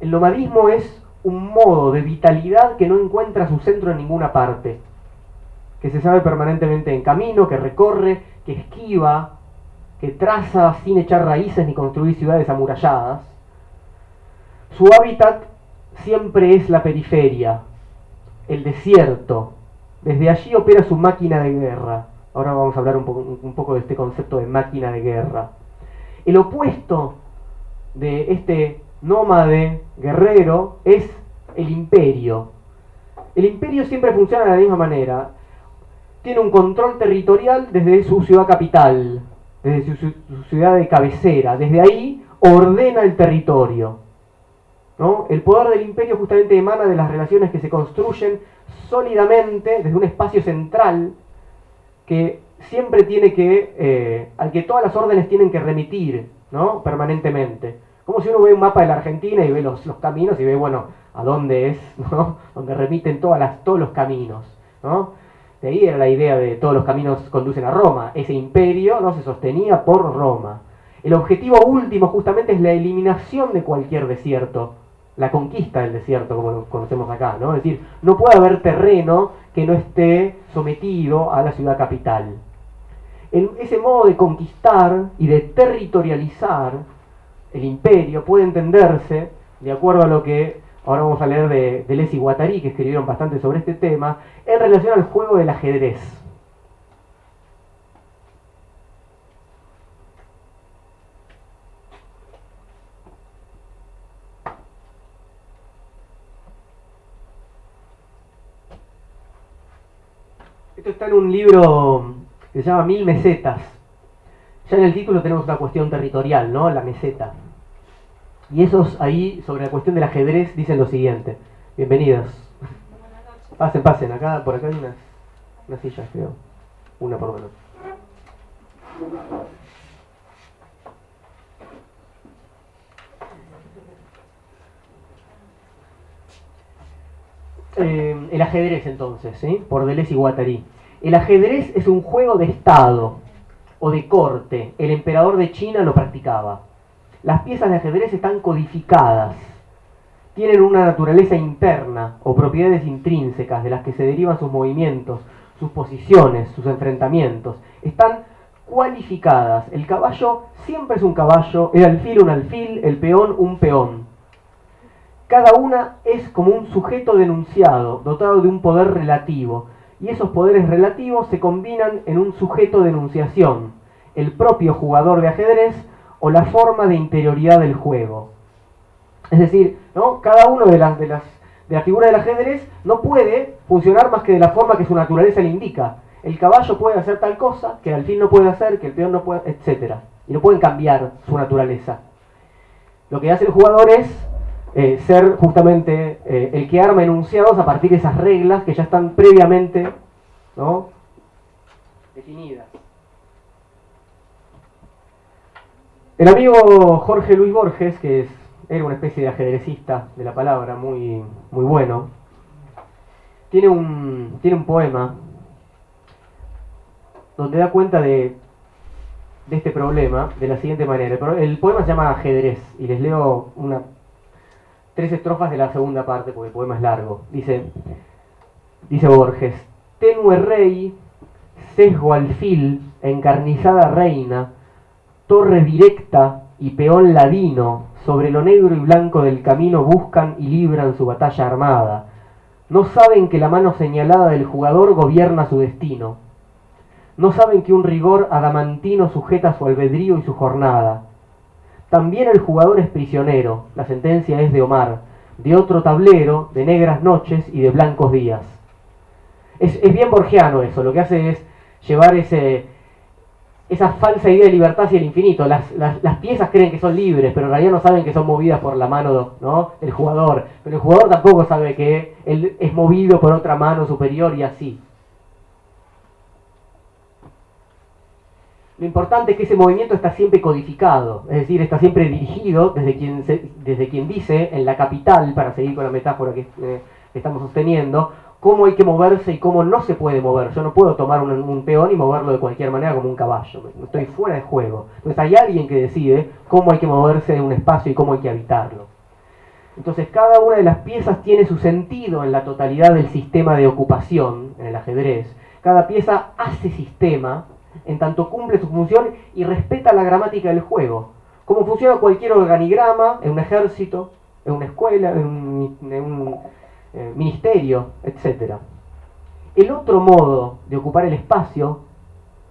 [0.00, 4.80] El nomadismo es un modo de vitalidad que no encuentra su centro en ninguna parte,
[5.80, 9.35] que se sabe permanentemente en camino, que recorre, que esquiva,
[10.00, 13.20] que traza sin echar raíces ni construir ciudades amuralladas.
[14.76, 15.44] Su hábitat
[16.04, 17.62] siempre es la periferia,
[18.48, 19.54] el desierto.
[20.02, 22.06] Desde allí opera su máquina de guerra.
[22.34, 25.50] Ahora vamos a hablar un poco, un poco de este concepto de máquina de guerra.
[26.26, 27.14] El opuesto
[27.94, 31.08] de este nómade, guerrero, es
[31.54, 32.50] el imperio.
[33.34, 35.30] El imperio siempre funciona de la misma manera.
[36.22, 39.22] Tiene un control territorial desde su ciudad capital,
[39.70, 40.12] desde su,
[40.48, 41.56] ciudad de cabecera.
[41.56, 43.98] Desde ahí ordena el territorio.
[44.98, 45.26] ¿no?
[45.28, 48.40] El poder del imperio justamente emana de las relaciones que se construyen
[48.88, 51.12] sólidamente desde un espacio central
[52.06, 56.82] que siempre tiene que, eh, al que todas las órdenes tienen que remitir ¿no?
[56.82, 57.78] permanentemente.
[58.04, 60.44] Como si uno ve un mapa de la Argentina y ve los, los caminos y
[60.44, 61.78] ve, bueno, a dónde es,
[62.10, 62.36] ¿no?
[62.54, 64.44] Donde remiten todas las, todos los caminos,
[64.84, 65.14] ¿no?
[65.62, 68.12] De ahí era la idea de todos los caminos conducen a Roma.
[68.14, 70.60] Ese imperio no se sostenía por Roma.
[71.02, 74.74] El objetivo último justamente es la eliminación de cualquier desierto,
[75.16, 77.54] la conquista del desierto, como lo conocemos acá, ¿no?
[77.54, 82.36] Es decir, no puede haber terreno que no esté sometido a la ciudad capital.
[83.30, 86.72] ese modo de conquistar y de territorializar
[87.52, 92.16] el imperio puede entenderse, de acuerdo a lo que ahora vamos a leer de Deleuze
[92.16, 96.00] y Guattari, que escribieron bastante sobre este tema, en relación al juego del ajedrez.
[110.76, 112.14] Esto está en un libro
[112.52, 113.60] que se llama Mil Mesetas.
[114.70, 116.70] Ya en el título tenemos una cuestión territorial, ¿no?
[116.70, 117.34] La meseta.
[118.50, 121.36] Y esos ahí, sobre la cuestión del ajedrez, dicen lo siguiente.
[121.76, 122.28] Bienvenidos.
[123.58, 124.12] Pasen, pasen.
[124.12, 124.94] Acá, por acá hay unas,
[125.66, 126.32] unas sillas, creo.
[127.00, 127.50] Una por menos.
[137.78, 139.62] Eh, el ajedrez entonces, ¿sí?
[139.68, 140.64] por Deleuze y Guattari.
[141.02, 143.18] El ajedrez es un juego de Estado
[143.80, 144.72] o de corte.
[144.78, 146.62] El emperador de China lo practicaba.
[147.22, 149.36] Las piezas de ajedrez están codificadas,
[150.34, 155.20] tienen una naturaleza interna o propiedades intrínsecas de las que se derivan sus movimientos,
[155.58, 157.56] sus posiciones, sus enfrentamientos.
[157.80, 158.24] Están
[158.66, 159.64] cualificadas.
[159.72, 164.06] El caballo siempre es un caballo, el alfil un alfil, el peón un peón.
[165.26, 169.68] Cada una es como un sujeto denunciado, dotado de un poder relativo,
[170.00, 173.72] y esos poderes relativos se combinan en un sujeto de enunciación,
[174.14, 175.74] el propio jugador de ajedrez
[176.20, 178.30] o la forma de interioridad del juego.
[179.30, 180.20] Es decir, ¿no?
[180.20, 181.22] cada uno de las, de las
[181.68, 184.94] de la figura del ajedrez no puede funcionar más que de la forma que su
[184.94, 185.96] naturaleza le indica.
[186.22, 189.12] El caballo puede hacer tal cosa, que el alfil no puede hacer, que el peón
[189.12, 189.94] no puede, etc.
[190.28, 192.00] Y no pueden cambiar su naturaleza.
[193.10, 194.08] Lo que hace el jugador es
[194.74, 198.82] eh, ser justamente eh, el que arma enunciados a partir de esas reglas que ya
[198.82, 199.88] están previamente
[200.56, 200.88] ¿no?
[202.14, 202.66] definidas.
[206.18, 208.28] El amigo Jorge Luis Borges, que es,
[208.70, 212.08] era una especie de ajedrecista de la palabra, muy, muy bueno,
[213.50, 215.14] tiene un, tiene un poema
[217.36, 218.34] donde da cuenta de,
[219.50, 221.18] este problema de la siguiente manera.
[221.38, 223.82] El, poema se llama Ajedrez y les leo una,
[224.94, 227.24] tres estrofas de la segunda parte porque el poema es largo.
[227.30, 227.64] Dice,
[228.88, 229.54] dice Borges,
[229.98, 230.94] tenue rey,
[231.74, 234.52] sesgo alfil, encarnizada reina,
[235.26, 240.96] torre directa y peón ladino, sobre lo negro y blanco del camino buscan y libran
[240.96, 242.06] su batalla armada.
[242.68, 246.16] No saben que la mano señalada del jugador gobierna su destino.
[247.16, 251.02] No saben que un rigor adamantino sujeta su albedrío y su jornada.
[251.90, 255.00] También el jugador es prisionero, la sentencia es de Omar,
[255.38, 258.42] de otro tablero, de negras noches y de blancos días.
[259.58, 261.46] Es, es bien borgiano eso, lo que hace es
[261.86, 262.66] llevar ese,
[263.68, 265.46] esa falsa idea de libertad hacia el infinito.
[265.46, 268.60] Las, las, piezas creen que son libres, pero en realidad no saben que son movidas
[268.60, 269.72] por la mano ¿no?
[269.80, 270.46] del jugador.
[270.62, 274.80] Pero el jugador tampoco sabe que él es movido por otra mano superior y así.
[278.78, 282.96] Lo importante es que ese movimiento está siempre codificado, es decir, está siempre dirigido desde
[282.96, 283.24] quien,
[283.64, 286.82] desde quien dice en la capital, para seguir con la metáfora que eh,
[287.14, 288.12] estamos sosteniendo,
[288.46, 290.52] cómo hay que moverse y cómo no se puede mover.
[290.52, 293.72] Yo no puedo tomar un, peón y moverlo de cualquier manera como un caballo.
[293.82, 294.86] Estoy fuera de juego.
[294.98, 298.20] Entonces hay alguien que decide cómo hay que moverse en un espacio y cómo hay
[298.20, 298.86] que habitarlo.
[299.76, 303.66] Entonces cada una de las piezas tiene su sentido en la totalidad del sistema de
[303.66, 305.26] ocupación en el ajedrez.
[305.60, 307.46] Cada pieza hace sistema
[307.84, 311.14] en tanto cumple su función y respeta la gramática del juego.
[311.46, 314.12] Como funciona cualquier organigrama en un ejército,
[314.44, 316.38] en una escuela, en un
[316.96, 318.54] eh, ministerio, etc.
[319.54, 321.80] El otro modo de ocupar el espacio,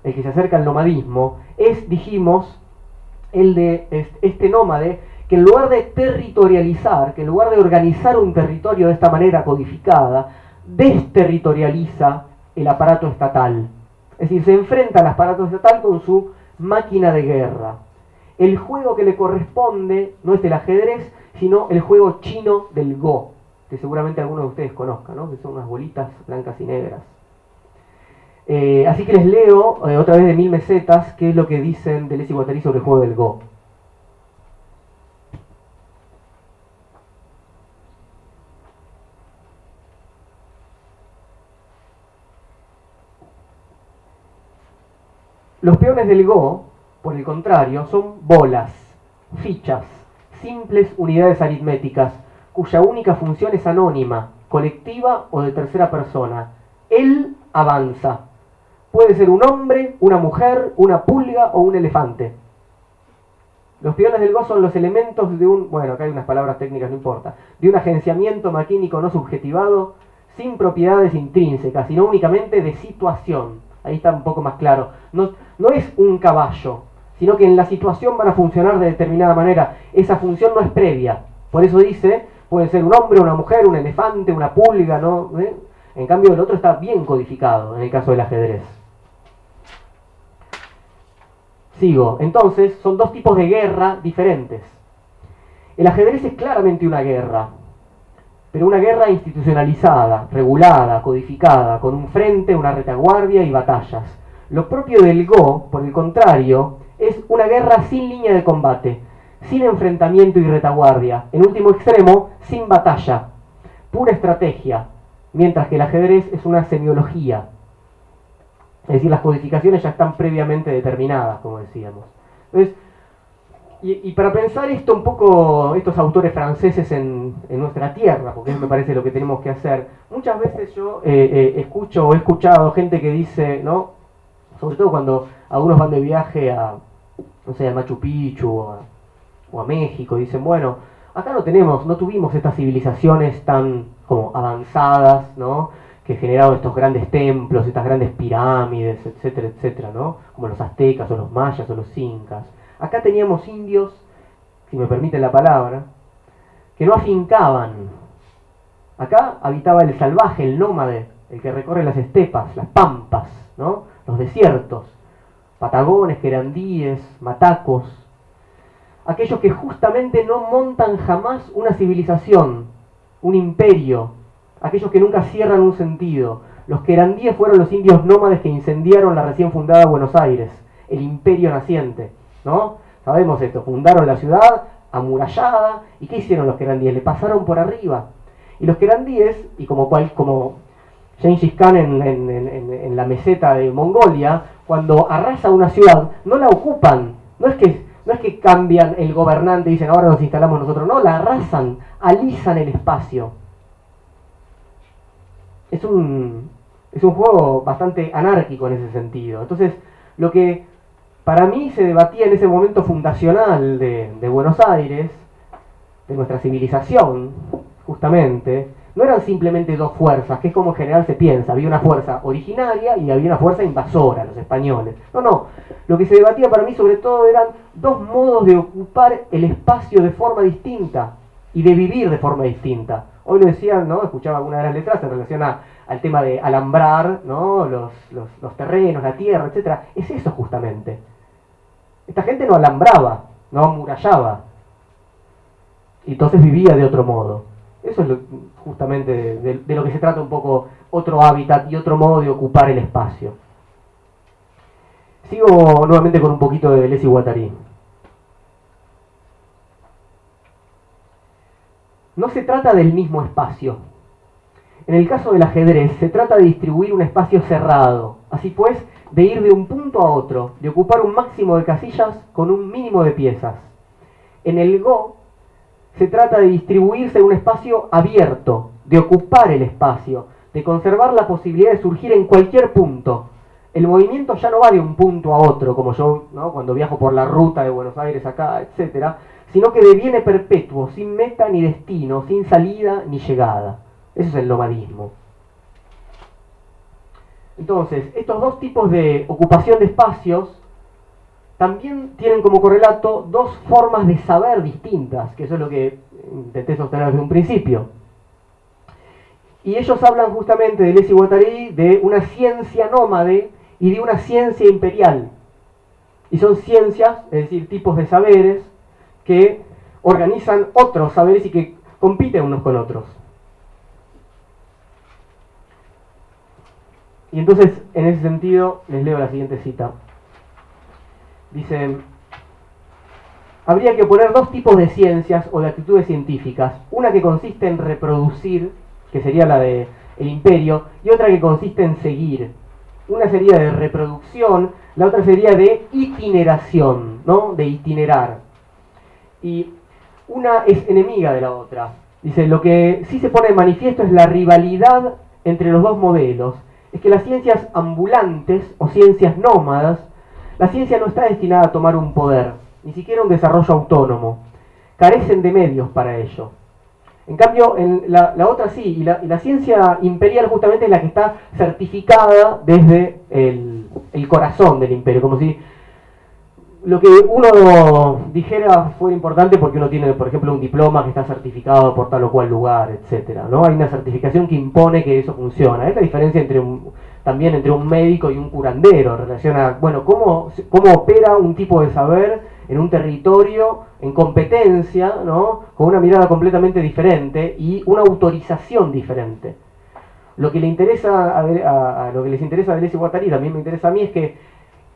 [0.04, 2.62] el que se acerca al nomadismo, es, dijimos,
[3.32, 8.36] el de este nómade que en lugar de territorializar, que en lugar de organizar un
[8.36, 10.30] territorio de esta manera codificada,
[10.68, 13.68] desterritorializa el aparato estatal.
[14.20, 17.78] Es decir, se enfrenta al aparato estatal con su máquina de guerra.
[18.38, 23.35] El juego que le corresponde no es el ajedrez, sino el juego chino del Go
[23.76, 25.30] que seguramente algunos de ustedes conozcan, ¿no?
[25.30, 27.02] que son unas bolitas blancas y negras.
[28.48, 31.60] Eh, así que les leo eh, otra vez de mil mesetas qué es lo que
[31.60, 33.40] dicen Deleuze y Guattari sobre el juego del Go.
[45.62, 46.66] Los peones del Go,
[47.02, 48.72] por el contrario, son bolas,
[49.42, 49.84] fichas,
[50.42, 52.14] simples unidades aritméticas
[52.56, 56.54] cuya única función es anónima, colectiva o de tercera persona.
[56.90, 58.22] Él avanza.
[58.92, 62.34] Puede ser un hombre, una mujer, una pulga o un elefante.
[63.82, 66.90] Los peones del Go son los elementos de un, bueno, acá hay unas palabras técnicas,
[66.90, 69.96] no importa, de un agenciamiento maquínico no subjetivado,
[70.38, 73.60] sin propiedades intrínsecas, sino únicamente de situación.
[73.84, 74.92] Ahí está un poco más claro.
[75.12, 76.84] No, no es un caballo,
[77.20, 79.76] sino que en la situación van a funcionar de determinada manera.
[79.92, 81.24] Esa función no es previa.
[81.52, 85.32] Por eso dice, Puede ser un hombre, una mujer, un elefante, una pulga, ¿no?
[85.40, 85.56] ¿Eh?
[85.96, 88.62] En cambio el otro está bien codificado en el caso del ajedrez.
[91.80, 92.18] Sigo.
[92.20, 94.62] Entonces, son dos tipos de guerra diferentes.
[95.78, 97.50] El ajedrez es claramente una guerra,
[98.52, 104.04] pero una guerra institucionalizada, regulada, codificada, con un frente, una retaguardia y batallas.
[104.50, 109.02] Lo propio del Go, por el contrario, es una guerra sin línea de combate,
[109.50, 113.30] sin enfrentamiento y retaguardia, en último extremo, sin batalla,
[113.92, 114.88] pura estrategia,
[115.34, 117.50] mientras que el ajedrez es una semiología.
[118.88, 122.06] Es decir, las codificaciones ya están previamente determinadas, como decíamos.
[122.52, 122.76] Entonces,
[123.82, 128.96] y, para pensar esto un poco, estos autores franceses en, nuestra tierra, porque me parece
[128.96, 133.00] lo que tenemos que hacer, muchas veces yo eh, eh, escucho o he escuchado gente
[133.00, 133.92] que dice, ¿no?
[134.60, 136.76] Sobre todo cuando algunos van de viaje a,
[137.46, 138.80] no sé, a Machu Picchu o a,
[139.56, 140.78] o a México, dicen, bueno,
[141.14, 145.72] acá no tenemos, no tuvimos estas civilizaciones tan como avanzadas, ¿no?
[146.06, 150.18] que generaron estos grandes templos, estas grandes pirámides, etcétera, etcétera, ¿no?
[150.36, 152.46] Como los aztecas o los mayas o los incas.
[152.78, 153.92] Acá teníamos indios,
[154.70, 155.86] si me permiten la palabra,
[156.78, 157.90] que no afincaban.
[159.00, 163.86] Acá habitaba el salvaje, el nómade, el que recorre las estepas, las pampas, ¿no?
[164.06, 164.86] Los desiertos,
[165.58, 168.05] patagones, querandíes, matacos,
[169.06, 172.66] aquellos que justamente no montan jamás una civilización,
[173.22, 174.12] un imperio,
[174.62, 176.42] aquellos que nunca cierran un sentido.
[176.68, 180.52] Los querandíes fueron los indios nómades que incendiaron la recién fundada Buenos Aires,
[180.90, 182.12] el imperio naciente,
[182.44, 182.78] ¿no?
[183.04, 186.94] Sabemos esto, fundaron la ciudad amurallada, ¿y qué hicieron los querandíes?
[186.94, 188.08] Le pasaron por arriba.
[188.60, 190.56] Y los querandíes, y como, cual, como
[191.20, 197.16] Gengis Khan en, en la meseta de Mongolia, cuando arrasa una ciudad, no la ocupan,
[197.38, 200.88] no es que no es que cambian el gobernante y dicen ahora nos instalamos nosotros,
[200.88, 203.32] no, la arrasan, alisan el espacio.
[205.72, 206.50] Es un,
[206.92, 209.42] Es un juego bastante anárquico en ese sentido.
[209.42, 209.74] Entonces,
[210.18, 210.64] lo que
[211.26, 215.12] para mí se debatía en ese momento fundacional de, de Buenos Aires,
[216.08, 217.32] de nuestra civilización,
[217.86, 221.52] justamente, no eran simplemente dos fuerzas, que es como en general se piensa.
[221.52, 224.96] Había una fuerza originaria y había una fuerza invasora, los españoles.
[225.14, 225.48] No, no.
[225.88, 230.02] Lo que se debatía para mí sobre todo eran dos modos de ocupar el espacio
[230.02, 231.16] de forma distinta
[231.54, 233.06] y de vivir de forma distinta.
[233.26, 234.04] Hoy lo decían, ¿no?
[234.04, 237.66] Escuchaba alguna de las letras en relación al tema de alambrar, ¿no?
[237.66, 239.80] Los, los terrenos, la tierra, etc.
[239.94, 241.00] Es eso justamente.
[242.08, 244.42] Esta gente no alambraba, no amurallaba.
[246.06, 247.55] Y entonces vivía de otro modo.
[247.86, 248.10] Eso es
[248.64, 252.70] justamente de, lo que se trata un poco otro hábitat y otro modo de ocupar
[252.72, 253.34] el espacio.
[255.30, 257.52] Sigo nuevamente con un poquito de Deleuze y Guattari.
[262.16, 263.78] No se trata del mismo espacio.
[264.88, 268.18] En el caso del ajedrez, se trata de distribuir un espacio cerrado.
[268.32, 272.18] Así pues, de ir de un punto a otro, de ocupar un máximo de casillas
[272.34, 273.56] con un mínimo de piezas.
[274.44, 275.18] En el Go,
[275.98, 281.28] se trata de distribuirse en un espacio abierto, de ocupar el espacio, de conservar la
[281.28, 283.30] posibilidad de surgir en cualquier punto.
[283.74, 287.14] El movimiento ya no va de un punto a otro, como yo cuando viajo por
[287.14, 289.16] la ruta de Buenos Aires acá, etc.,
[289.52, 293.80] sino que deviene perpetuo, sin meta ni destino, sin salida ni llegada.
[294.16, 295.12] Eso es el nomadismo.
[297.58, 300.62] Entonces, estos dos tipos de ocupación de espacios
[301.58, 305.98] también tienen como correlato dos formas de saber distintas, que eso es lo que
[306.32, 307.88] intenté sostener desde un principio.
[309.64, 314.18] Y ellos hablan justamente de Les y Guattari de una ciencia nómade y de una
[314.20, 315.32] ciencia imperial.
[316.30, 318.64] Y son ciencias, es decir, tipos de saberes
[319.24, 319.62] que
[320.02, 323.06] organizan otros saberes y que compiten unos con otros.
[327.32, 329.94] Y entonces, en ese sentido, les leo la siguiente cita.
[331.56, 331.96] Dice,
[333.66, 336.74] habría que poner dos tipos de ciencias o de actitudes científicas.
[336.92, 338.74] Una que consiste en reproducir,
[339.14, 339.88] que sería la de
[340.20, 342.52] imperio, y otra que consiste en seguir.
[343.08, 347.54] Una sería de reproducción, la otra sería de itineración, ¿no?
[347.56, 348.40] De itinerar.
[349.42, 349.70] Y
[350.28, 351.94] una es enemiga de la otra.
[352.22, 355.14] Dice, lo que sí se pone en manifiesto es la rivalidad
[355.46, 356.56] entre los dos modelos.
[356.92, 360.00] Es que las ciencias ambulantes o ciencias nómadas
[360.58, 364.40] la ciencia no está destinada a tomar un poder, ni siquiera un desarrollo autónomo.
[364.98, 366.52] Carecen de medios para ello.
[367.28, 367.76] En cambio,
[368.08, 373.88] la, otra sí, y la, ciencia imperial justamente es la que está certificada desde el,
[374.14, 375.58] el corazón del imperio, como si
[376.86, 381.24] lo que uno dijera fuera importante porque uno tiene, por ejemplo, un diploma que está
[381.24, 383.66] certificado por tal o cual lugar, etcétera, ¿no?
[383.66, 385.90] Hay una certificación que impone que eso funciona.
[385.90, 386.92] Es la diferencia entre un,
[387.26, 391.56] también entre un médico y un curandero, en relación a, bueno, cómo, cómo opera un
[391.56, 395.62] tipo de saber en un territorio, en competencia, ¿no?
[395.76, 399.56] Con una mirada completamente diferente y una autorización diferente.
[400.38, 403.60] Lo que le interesa a, lo que les interesa a Deleuze y Guattari, también me
[403.60, 404.38] interesa a mí, es que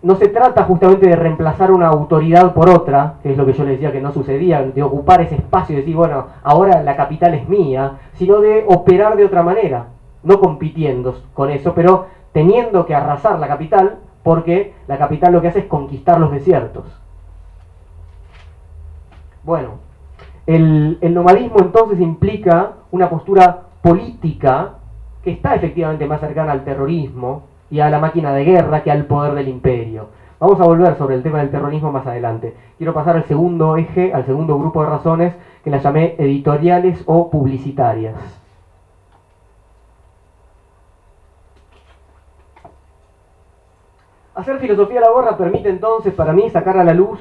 [0.04, 3.64] no se trata justamente de reemplazar una autoridad por otra, que es lo que yo
[3.64, 7.34] les decía que no sucedía, de ocupar ese espacio y decir, bueno, ahora la capital
[7.34, 9.88] es mía, sino de operar de otra manera,
[10.24, 15.48] no compitiendo con eso, pero teniendo que arrasar la capital, porque la capital lo que
[15.48, 16.86] hace es conquistar los desiertos.
[19.44, 19.76] Bueno,
[20.46, 24.76] el, el nomadismo entonces implica una postura política
[25.24, 29.06] que está efectivamente más cercana al terrorismo, y a la máquina de guerra que al
[29.06, 30.08] poder del imperio.
[30.40, 32.56] Vamos a volver sobre el tema del terrorismo más adelante.
[32.78, 37.30] Quiero pasar al segundo eje, al segundo grupo de razones que las llamé editoriales o
[37.30, 38.39] publicitarias.
[44.36, 47.20] Hacer filosofía a la borra permite entonces para mí sacar a la luz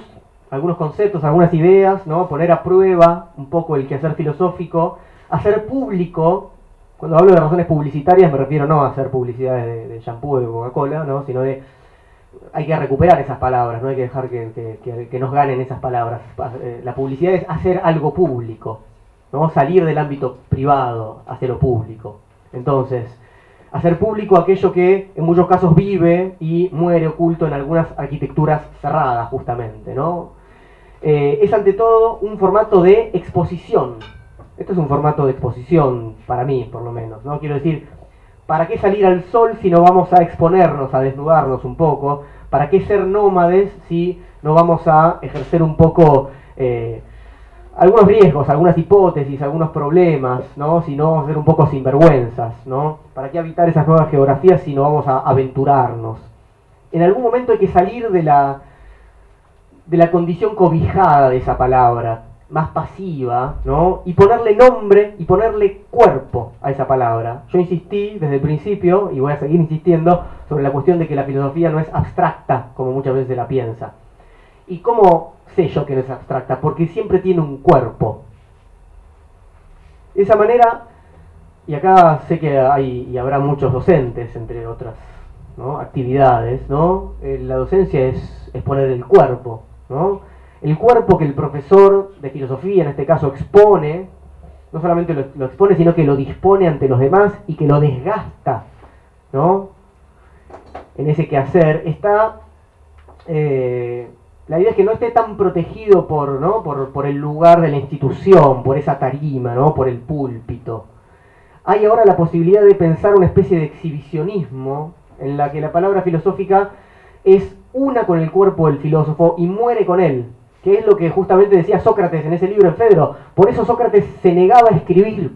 [0.51, 2.29] algunos conceptos, algunas ideas, ¿no?
[2.29, 4.99] poner a prueba un poco el quehacer filosófico,
[5.31, 6.53] hacer público
[6.97, 10.47] cuando hablo de razones publicitarias me refiero no a hacer publicidades de, de shampoo de
[10.47, 11.25] Coca-Cola, ¿no?
[11.25, 11.63] sino de
[12.53, 16.21] hay que recuperar esas palabras, no hay que dejar que, nos ganen esas palabras.
[16.61, 18.81] Eh, la publicidad es hacer algo público,
[19.33, 19.51] ¿no?
[19.51, 22.21] salir del ámbito privado hacia lo público.
[22.53, 23.07] Entonces,
[23.73, 29.29] hacer público aquello que en muchos casos vive y muere oculto en algunas arquitecturas cerradas,
[29.29, 29.95] justamente.
[29.95, 30.33] ¿no?
[31.01, 33.97] Eh, es ante todo un formato de exposición,
[34.57, 37.39] esto es un formato de exposición, para mí por lo menos, ¿no?
[37.39, 37.87] Quiero decir,
[38.47, 42.25] ¿para qué salir al sol si no vamos a exponernos, a desnudarnos un poco?
[42.51, 47.03] ¿Para qué ser nómades si no vamos a ejercer un poco, eh,
[47.79, 50.83] algunos riesgos, algunas hipótesis, algunos problemas, ¿no?
[50.83, 52.99] Si no vamos a ser un poco sinvergüenzas, ¿no?
[53.15, 56.19] ¿Para qué habitar esas nuevas geografías si no vamos a aventurarnos?
[56.91, 58.63] En algún momento hay que salir de la,
[59.87, 64.03] de la condición cobijada de esa palabra, más pasiva, ¿no?
[64.05, 67.45] Y ponerle nombre y ponerle cuerpo a esa palabra.
[67.53, 71.15] Yo insistí desde el principio, y voy a seguir insistiendo, sobre la cuestión de que
[71.15, 73.93] la filosofía no es abstracta, como muchas veces la piensa.
[74.69, 76.61] ¿Y cómo sé yo que no es abstracta?
[76.61, 78.23] Porque siempre tiene un cuerpo.
[80.15, 80.85] De esa manera,
[81.67, 84.95] y acá sé que hay y habrá muchos docentes, entre otras
[85.81, 87.15] actividades, ¿no?
[87.21, 90.21] Eh, la docencia es, es poner el cuerpo, ¿no?
[90.61, 94.09] el cuerpo que el profesor de filosofía, en este caso, expone,
[94.73, 98.65] no solamente lo, expone, sino que lo dispone ante los demás y que lo desgasta,
[99.33, 99.71] ¿no?
[100.97, 102.41] En ese quehacer, está...
[103.27, 104.11] Eh,
[104.49, 106.63] la idea es que no esté tan protegido por, ¿no?
[106.63, 109.75] por, por el lugar de la institución, por esa tarima, ¿no?
[109.75, 110.87] por el púlpito.
[111.65, 116.03] Hay ahora la posibilidad de pensar una especie de exhibicionismo en la que la palabra
[116.03, 116.71] filosófica
[117.25, 120.27] es una con el cuerpo del filósofo y muere con él
[120.63, 123.17] que es lo que justamente decía Sócrates en ese libro en Fedro.
[123.35, 125.33] Por eso Sócrates se negaba a escribir,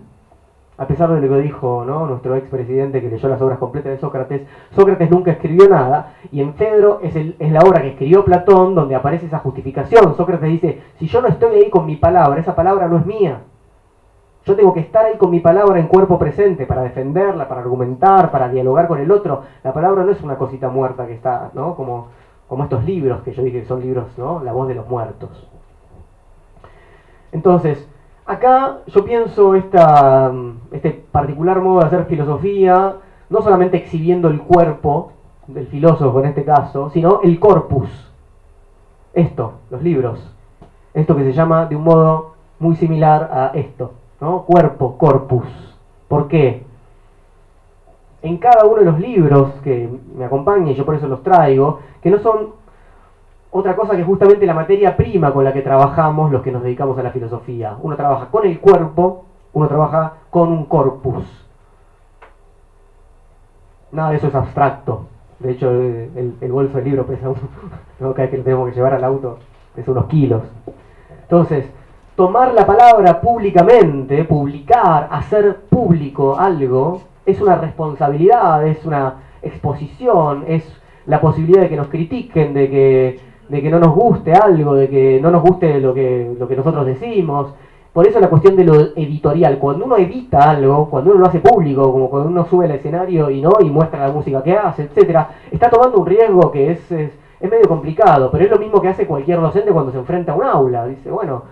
[0.78, 2.06] a pesar de lo que dijo ¿no?
[2.06, 4.42] nuestro expresidente que leyó las obras completas de Sócrates,
[4.74, 9.26] Sócrates nunca escribió nada, y en Fedro es, la obra que escribió Platón donde aparece
[9.26, 10.16] esa justificación.
[10.16, 13.40] Sócrates dice, si yo no estoy ahí con mi palabra, esa palabra no es mía.
[14.44, 18.32] Yo tengo que estar ahí con mi palabra en cuerpo presente para defenderla, para argumentar,
[18.32, 19.42] para dialogar con el otro.
[19.62, 21.76] La palabra no es una cosita muerta que está, ¿no?
[21.76, 22.08] Como
[22.52, 24.44] como estos libros que yo dije que son libros, ¿no?
[24.44, 25.30] La voz de los muertos.
[27.32, 27.88] Entonces,
[28.26, 30.32] acá yo pienso esta,
[30.70, 32.96] este particular modo de hacer filosofía,
[33.30, 35.12] no solamente exhibiendo el cuerpo
[35.46, 37.88] del filósofo en este caso, sino el corpus.
[39.14, 40.20] Esto, los libros.
[40.94, 44.42] Esto que se llama de un modo muy similar a esto, ¿no?
[44.42, 45.46] Cuerpo, corpus.
[46.08, 46.64] ¿Por qué?
[48.22, 51.80] en cada uno de los libros que me acompañan, y yo por eso los traigo,
[52.00, 52.50] que no son
[53.52, 56.98] otra cosa que justamente la materia prima con la que trabajamos los que nos dedicamos
[56.98, 57.76] a la filosofía.
[57.82, 61.24] Uno trabaja con el cuerpo, uno trabaja con un corpus.
[63.92, 65.04] Nada de eso es abstracto.
[65.38, 67.34] De hecho, el, bolso del libro pesa un,
[67.98, 69.38] cada vez que lo tenemos que llevar al auto,
[69.74, 70.42] pesa unos kilos.
[71.20, 71.66] Entonces,
[72.16, 80.64] tomar la palabra públicamente, publicar, hacer público algo, es una responsabilidad, es una exposición, es
[81.04, 84.88] la posibilidad de que nos critiquen, de que, de que no nos guste algo, de
[84.88, 87.52] que no nos guste lo que, lo que nosotros decimos.
[87.92, 91.40] Por eso la cuestión de lo editorial, cuando uno edita algo, cuando uno lo hace
[91.40, 94.84] público, como cuando uno sube al escenario y no y muestra la música que hace,
[94.84, 98.80] etcétera, está tomando un riesgo que es, es, es medio complicado, pero es lo mismo
[98.80, 100.86] que hace cualquier docente cuando se enfrenta a un aula.
[100.86, 101.42] Dice, bueno,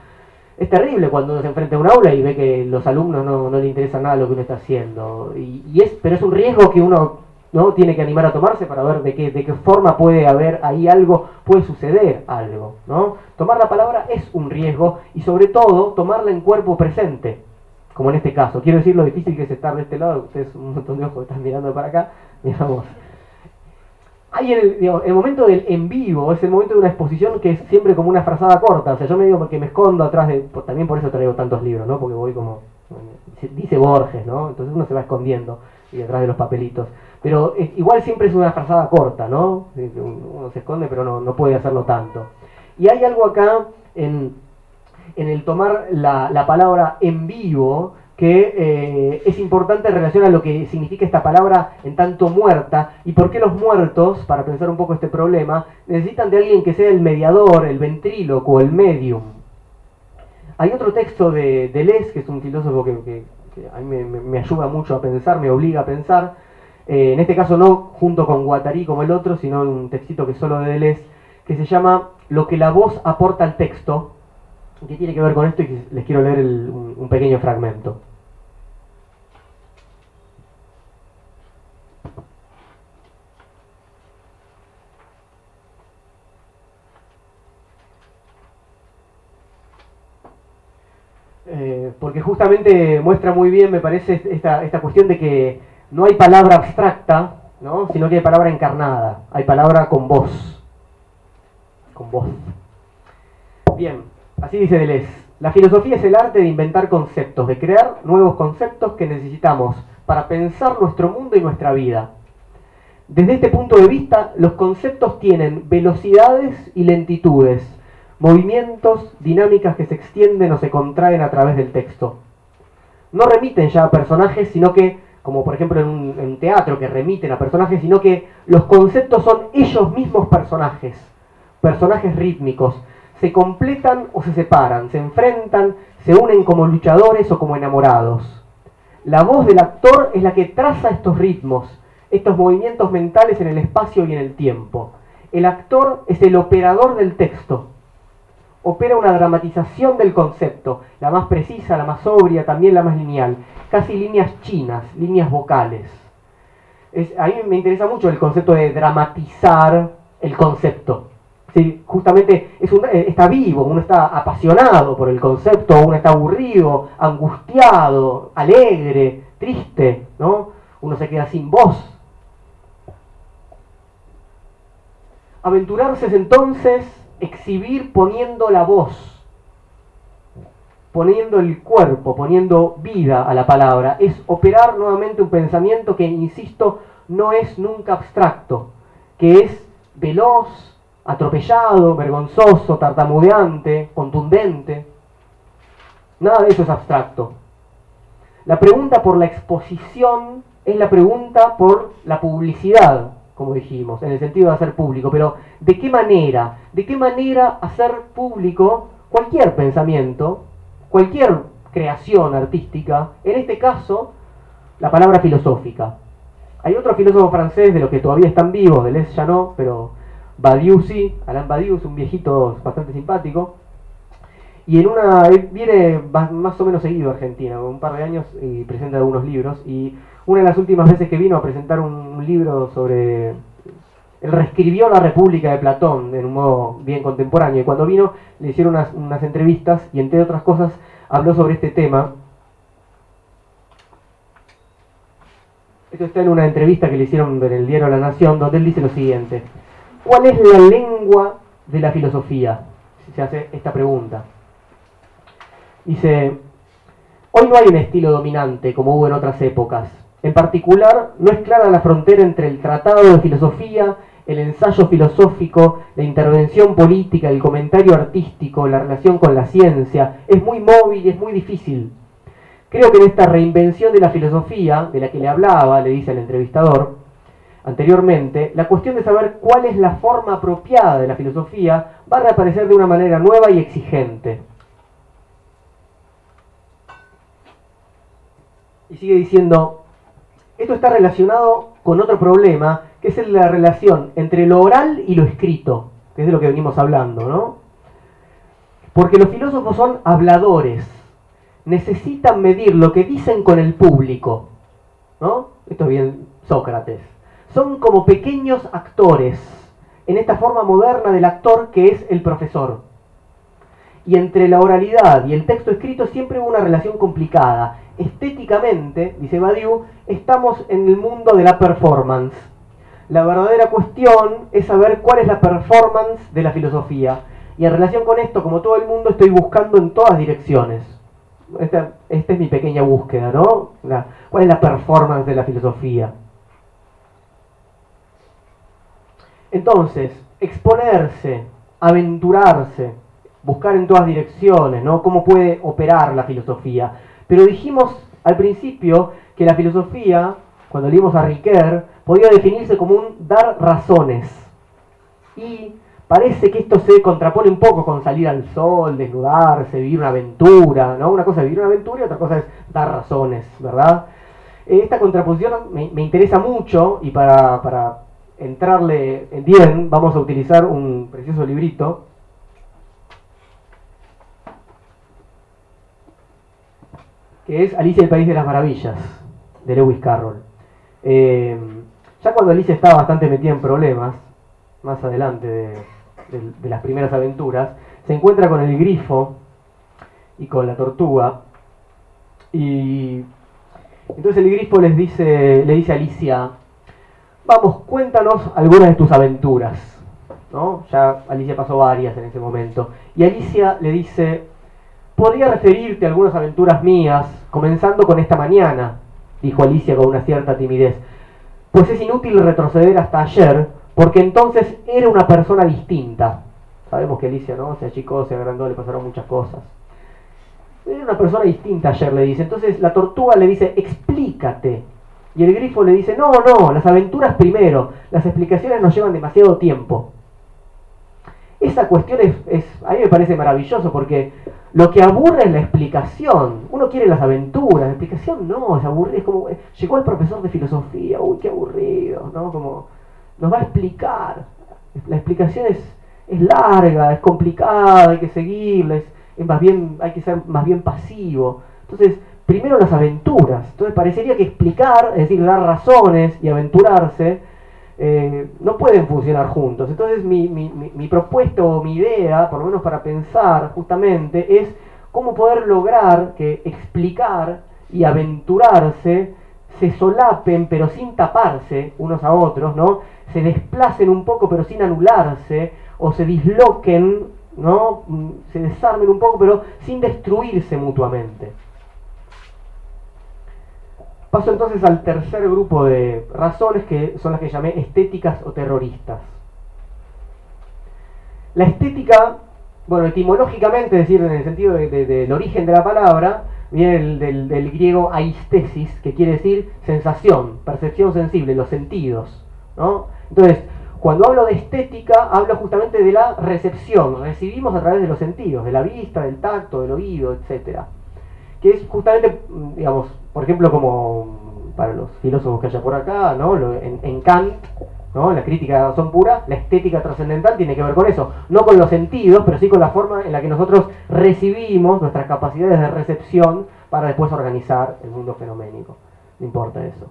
[0.56, 3.50] es terrible cuando uno se enfrenta a un aula y ve que los alumnos no,
[3.50, 5.34] no le interesa nada lo que uno está haciendo.
[5.36, 7.18] Y, es, pero es un riesgo que uno
[7.52, 10.60] no tiene que animar a tomarse para ver de qué, de qué forma puede haber
[10.62, 12.76] ahí algo, puede suceder algo.
[12.86, 13.16] ¿no?
[13.36, 17.40] Tomar la palabra es un riesgo y sobre todo tomarla en cuerpo presente,
[17.94, 18.62] como en este caso.
[18.62, 21.22] Quiero decir lo difícil que es estar de este lado, ustedes un montón de ojos
[21.22, 22.10] están mirando para acá,
[22.42, 22.84] digamos
[24.32, 27.60] hay el, el, momento del en vivo, es el momento de una exposición que es
[27.68, 28.92] siempre como una frazada corta.
[28.92, 30.46] O sea, yo me digo que me escondo atrás de.
[30.66, 31.98] También por eso traigo tantos libros, ¿no?
[31.98, 32.60] Porque voy como.
[33.56, 34.50] Dice Borges, ¿no?
[34.50, 35.58] Entonces uno se va escondiendo
[35.92, 36.88] y detrás de los papelitos.
[37.22, 39.68] Pero igual siempre es una frazada corta, ¿no?
[39.76, 42.26] Uno se esconde, pero no, no puede hacerlo tanto.
[42.78, 44.34] Y hay algo acá en,
[45.16, 50.28] en el tomar la, la palabra en vivo que eh, es importante en relación a
[50.28, 54.68] lo que significa esta palabra en tanto muerta y por qué los muertos, para pensar
[54.68, 59.22] un poco este problema, necesitan de alguien que sea el mediador, el ventríloco, el medium.
[60.58, 63.22] Hay otro texto de Deleuze, que es un filósofo que,
[63.72, 66.34] a mí me, ayuda mucho a pensar, me obliga a pensar,
[66.86, 70.34] eh, en este caso no junto con Guattari como el otro, sino un textito que
[70.34, 71.04] solo de Deleuze,
[71.44, 74.12] que se llama Lo que la voz aporta al texto,
[74.86, 78.00] que tiene que ver con esto y les quiero leer un pequeño fragmento.
[91.52, 96.14] Eh, porque justamente muestra muy bien, me parece, esta, esta cuestión de que no hay
[96.14, 97.88] palabra abstracta, ¿no?
[97.92, 100.62] sino que hay palabra encarnada, hay palabra con voz.
[101.92, 102.28] Con voz.
[103.76, 104.02] Bien,
[104.40, 105.12] así dice Deleuze.
[105.40, 109.74] La filosofía es el arte de inventar conceptos, de crear nuevos conceptos que necesitamos
[110.06, 112.10] para pensar nuestro mundo y nuestra vida.
[113.08, 117.66] Desde este punto de vista, los conceptos tienen velocidades y lentitudes,
[118.20, 122.18] movimientos, dinámicas que se extienden o se contraen a través del texto.
[123.12, 127.32] No remiten ya a personajes, sino que, como por ejemplo en un, teatro que remiten
[127.32, 130.96] a personajes, sino que los conceptos son ellos mismos personajes,
[131.60, 132.80] personajes rítmicos,
[133.20, 138.44] se completan o se separan, se enfrentan, se unen como luchadores o como enamorados.
[139.04, 143.58] La voz del actor es la que traza estos ritmos, estos movimientos mentales en el
[143.58, 144.92] espacio y en el tiempo.
[145.32, 147.68] El actor es el operador del texto,
[148.62, 153.36] opera una dramatización del concepto, la más precisa, la más sobria, también la más lineal,
[153.70, 155.90] casi líneas chinas, líneas vocales.
[157.18, 161.06] a mí me interesa mucho el concepto de dramatizar el concepto.
[161.86, 168.30] Justamente es eh, está vivo, uno está apasionado por el concepto, uno está aburrido, angustiado,
[168.36, 170.50] alegre, triste, ¿no?
[170.80, 171.76] Uno se queda sin voz.
[175.42, 179.22] Aventurarse es entonces exhibir poniendo la voz,
[180.92, 183.96] poniendo el cuerpo, poniendo vida a la palabra.
[184.00, 188.70] Es operar nuevamente un pensamiento que, insisto, no es nunca abstracto,
[189.18, 190.48] que es veloz,
[191.04, 194.86] atropellado, vergonzoso, tartamudeante, contundente.
[196.18, 197.32] Nada de eso es abstracto.
[198.44, 204.18] La pregunta por la exposición es la pregunta por la publicidad, como dijimos, en el
[204.18, 206.58] sentido de hacer público, pero ¿de qué manera?
[206.74, 210.44] ¿De qué manera hacer público cualquier pensamiento,
[210.90, 211.38] cualquier
[211.72, 214.12] creación artística, en este caso,
[214.78, 215.94] la palabra filosófica?
[216.62, 219.92] Hay otro filósofo francés de los que todavía están vivos, Deleuze ya no, pero
[220.36, 223.54] Badiou sí, Alain Badiou es un viejito bastante simpático,
[224.66, 228.64] y en una, viene más o menos seguido a Argentina, un par de años, y
[228.64, 229.94] presenta algunos libros, y
[230.26, 233.34] una de las últimas veces que vino a presentar un libro sobre...
[234.20, 238.50] Él reescribió la República de Platón en un modo bien contemporáneo y cuando vino le
[238.50, 240.72] hicieron unas, entrevistas y entre otras cosas
[241.08, 242.12] habló sobre este tema.
[245.90, 248.66] Esto está en una entrevista que le hicieron en el diario La Nación donde él
[248.66, 249.42] dice lo siguiente.
[250.04, 252.66] ¿Cuál es la lengua de la filosofía?
[253.14, 254.24] Se hace esta pregunta.
[255.84, 256.38] Dice,
[257.32, 259.99] hoy no hay un estilo dominante como hubo en otras épocas.
[260.22, 263.96] En particular, no es clara la frontera entre el tratado de filosofía,
[264.26, 270.20] el ensayo filosófico, la intervención política, el comentario artístico, la relación con la ciencia.
[270.28, 271.92] Es muy móvil y es muy difícil.
[272.68, 276.12] Creo que en esta reinvención de la filosofía, de la que le hablaba, le dice
[276.12, 276.98] el entrevistador
[277.64, 282.22] anteriormente, la cuestión de saber cuál es la forma apropiada de la filosofía va a
[282.22, 284.40] reaparecer de una manera nueva y exigente.
[288.88, 289.79] Y sigue diciendo,
[290.60, 295.24] esto está relacionado con otro problema, que es la relación entre lo oral y lo
[295.24, 297.56] escrito, que es de lo que venimos hablando, ¿no?
[298.92, 300.86] Porque los filósofos son habladores,
[301.64, 304.50] necesitan medir lo que dicen con el público,
[305.18, 305.48] ¿no?
[305.70, 307.00] Esto es bien Sócrates.
[307.54, 309.40] Son como pequeños actores
[310.06, 312.82] en esta forma moderna del actor que es el profesor.
[314.04, 319.38] Y entre la oralidad y el texto escrito siempre hubo una relación complicada estéticamente, dice
[319.38, 322.34] Badiou, estamos en el mundo de la performance.
[323.08, 327.20] La verdadera cuestión es saber cuál es la performance de la filosofía.
[327.58, 330.82] Y en relación con esto, como todo el mundo, estoy buscando en todas direcciones.
[331.58, 333.72] Esta, es mi pequeña búsqueda, ¿no?
[334.30, 336.14] ¿Cuál es la performance de la filosofía?
[339.50, 341.44] Entonces, exponerse,
[341.80, 342.94] aventurarse,
[343.42, 345.02] buscar en todas direcciones, ¿no?
[345.02, 346.92] ¿Cómo puede operar la filosofía?
[347.30, 350.34] Pero dijimos al principio que la filosofía,
[350.68, 354.28] cuando leímos a Riquet, podía definirse como un dar razones.
[355.36, 355.76] Y
[356.08, 360.96] parece que esto se contrapone un poco con salir al sol, desnudarse, vivir una aventura,
[360.98, 361.12] ¿no?
[361.12, 364.06] Una cosa es vivir una aventura y otra cosa es dar razones, ¿verdad?
[364.66, 367.98] Esta contraposición me, interesa mucho y para
[368.38, 372.09] entrarle bien vamos a utilizar un precioso librito
[377.46, 378.96] que es Alicia el País de las Maravillas,
[379.64, 380.42] de Lewis Carroll.
[381.02, 381.58] Eh,
[382.22, 384.14] ya cuando Alicia estaba bastante metida en problemas,
[384.82, 387.70] más adelante de, las primeras aventuras,
[388.06, 389.36] se encuentra con el grifo
[390.38, 391.40] y con la tortuga.
[392.52, 393.24] Y
[394.08, 396.50] entonces el grifo les dice, le dice a Alicia,
[397.46, 399.78] vamos, cuéntanos algunas de tus aventuras.
[400.52, 400.84] ¿no?
[400.90, 402.90] Ya Alicia pasó varias en ese momento.
[403.16, 404.44] Y Alicia le dice,
[405.20, 409.00] podría referirte a algunas aventuras mías, comenzando con esta mañana,
[409.42, 410.96] dijo Alicia con una cierta timidez,
[411.70, 416.44] pues es inútil retroceder hasta ayer, porque entonces era una persona distinta.
[416.88, 417.76] Sabemos que Alicia, ¿no?
[417.76, 419.60] Se achicó, se agrandó, le pasaron muchas cosas.
[420.86, 422.44] Era una persona distinta ayer, le dice.
[422.44, 424.82] Entonces la tortuga le dice, explícate.
[425.36, 429.58] Y el grifo le dice, no, no, las aventuras primero, las explicaciones nos llevan demasiado
[429.58, 430.12] tiempo.
[431.60, 434.32] Esa cuestión es, a mí me parece maravilloso porque
[434.72, 436.68] lo que aburre es la explicación.
[436.70, 439.18] Uno quiere las aventuras, la explicación no, es aburrido.
[439.18, 439.48] Es como,
[439.78, 442.52] llegó el profesor de filosofía, uy, qué aburrido, ¿no?
[442.52, 442.86] Como,
[443.38, 444.44] nos va a explicar.
[445.08, 445.78] La explicación es,
[446.28, 449.04] es larga, es complicada, hay que seguirla, es,
[449.44, 451.62] más bien, hay que ser más bien pasivo.
[451.82, 453.66] Entonces, primero las aventuras.
[453.70, 457.40] Entonces parecería que explicar, es decir, dar razones y aventurarse,
[458.02, 459.90] eh, no pueden funcionar juntos.
[459.90, 464.74] Entonces mi, mi, mi, propuesta o mi idea, por lo menos para pensar justamente, es
[465.12, 467.60] cómo poder lograr que explicar
[467.92, 469.34] y aventurarse
[469.78, 473.00] se solapen pero sin taparse unos a otros, ¿no?
[473.34, 477.26] Se desplacen un poco pero sin anularse, o se disloquen,
[477.58, 478.04] ¿no?
[478.54, 481.52] Se desarmen un poco pero sin destruirse mutuamente.
[484.30, 489.20] Paso entonces al tercer grupo de razones que son las que llamé estéticas o terroristas.
[491.54, 492.36] La estética,
[492.86, 499.00] bueno, etimológicamente, decir, en el sentido del origen de la palabra, viene del, griego aistesis,
[499.00, 502.44] que quiere decir sensación, percepción sensible, los sentidos.
[502.76, 503.08] ¿no?
[503.30, 503.64] Entonces,
[503.98, 508.64] cuando hablo de estética, hablo justamente de la recepción, recibimos a través de los sentidos,
[508.64, 510.86] de la vista, del tacto, del oído, etcétera
[511.60, 512.40] que es justamente,
[512.76, 516.56] digamos, por ejemplo, como para los filósofos que haya por acá, ¿no?
[516.56, 517.54] En, Kant,
[518.14, 518.32] ¿no?
[518.32, 521.64] la crítica de la razón pura, la estética trascendental tiene que ver con eso, no
[521.64, 525.80] con los sentidos, pero sí con la forma en la que nosotros recibimos nuestras capacidades
[525.80, 528.96] de recepción para después organizar el mundo fenoménico.
[529.38, 530.06] No importa eso.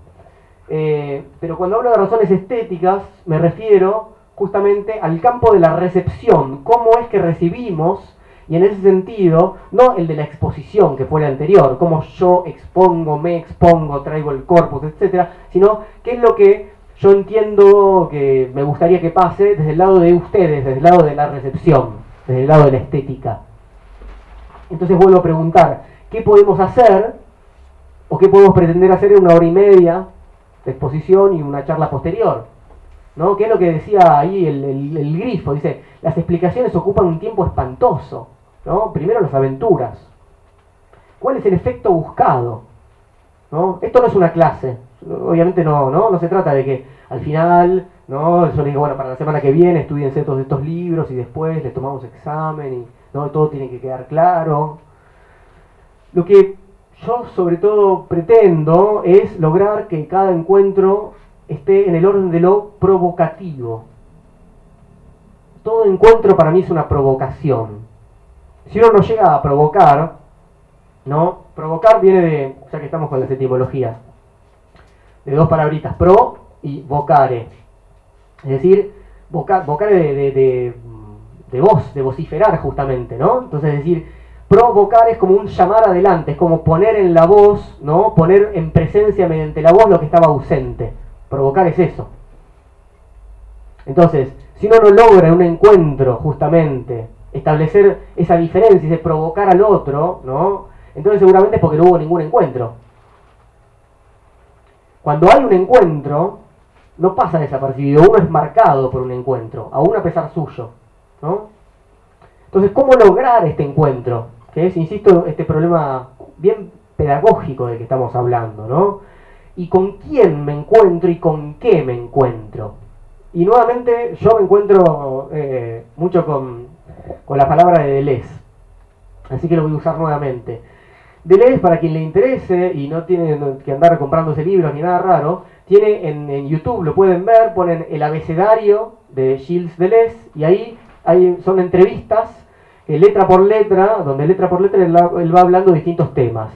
[0.69, 6.63] Eh, pero cuando hablo de razones estéticas, me refiero justamente al campo de la recepción,
[6.63, 8.15] cómo es que recibimos
[8.49, 12.43] y en ese sentido, no el de la exposición, que fue el anterior, cómo yo
[12.47, 18.51] expongo, me expongo, traigo el corpus, etcétera, sino qué es lo que yo entiendo que
[18.53, 21.97] me gustaría que pase desde el lado de ustedes, desde el lado de la recepción,
[22.25, 23.41] desde el lado de la estética.
[24.71, 27.17] Entonces vuelvo a preguntar, ¿qué podemos hacer
[28.09, 30.07] o qué podemos pretender hacer en una hora y media
[30.65, 32.47] de exposición y una charla posterior?
[33.15, 33.37] ¿No?
[33.37, 34.63] ¿Qué es lo que decía ahí el,
[34.97, 35.53] el grifo?
[35.53, 38.38] Dice, las explicaciones ocupan un tiempo espantoso.
[38.65, 38.93] ¿No?
[38.93, 39.97] Primero las aventuras.
[41.19, 42.63] ¿Cuál es el efecto buscado?
[43.51, 43.79] ¿no?
[43.81, 47.87] Esto no es una clase, obviamente no, no, no se trata de que al final,
[48.07, 48.51] ¿no?
[48.51, 51.63] Yo les digo, bueno, para la semana que viene estudiense todos estos libros y después
[51.63, 53.31] les tomamos examen y ¿no?
[53.31, 54.77] todo tiene que quedar claro.
[56.13, 56.57] Lo que
[57.05, 61.13] yo sobre todo pretendo es lograr que cada encuentro
[61.47, 63.85] esté en el orden de lo provocativo.
[65.63, 67.78] Todo encuentro para mí es una provocación
[68.71, 70.13] si uno no llega a provocar,
[71.05, 71.39] ¿no?
[71.55, 73.97] Provocar viene de, ya que estamos con las etimologías,
[75.25, 77.47] de dos palabritas, pro y vocare.
[78.43, 78.93] Es decir,
[79.29, 80.73] vocare de,
[81.51, 83.41] de, voz, de vociferar justamente, ¿no?
[83.43, 84.11] Entonces, es decir,
[84.47, 88.13] provocar es como un llamar adelante, es como poner en la voz, ¿no?
[88.15, 90.93] Poner en presencia mediante la voz lo que estaba ausente.
[91.27, 92.07] Provocar es eso.
[93.85, 99.61] Entonces, si uno no logra un encuentro justamente establecer esa diferencia y de provocar al
[99.61, 100.67] otro, ¿no?
[100.95, 102.73] Entonces seguramente es porque no hubo ningún encuentro.
[105.01, 106.39] Cuando hay un encuentro,
[106.97, 110.71] no pasa desapercibido, uno es marcado por un encuentro, aún a pesar suyo,
[111.21, 111.47] ¿no?
[112.45, 114.27] Entonces, ¿cómo lograr este encuentro?
[114.53, 119.01] Que es, insisto, este problema bien pedagógico de que estamos hablando, ¿no?
[119.55, 122.73] Y con quién me encuentro y con qué me encuentro.
[123.33, 126.58] Y nuevamente yo me encuentro eh, mucho con
[127.25, 128.39] con la palabra de Deleuze.
[129.29, 130.61] Así que lo voy a usar nuevamente.
[131.23, 135.43] Deleuze, para quien le interese y no tiene que andar comprándose libros ni nada raro,
[135.65, 141.37] tiene en, YouTube, lo pueden ver, ponen el abecedario de Gilles Deleuze y ahí hay,
[141.43, 142.29] son entrevistas,
[142.87, 146.51] eh, letra por letra, donde letra por letra él, va hablando de distintos temas.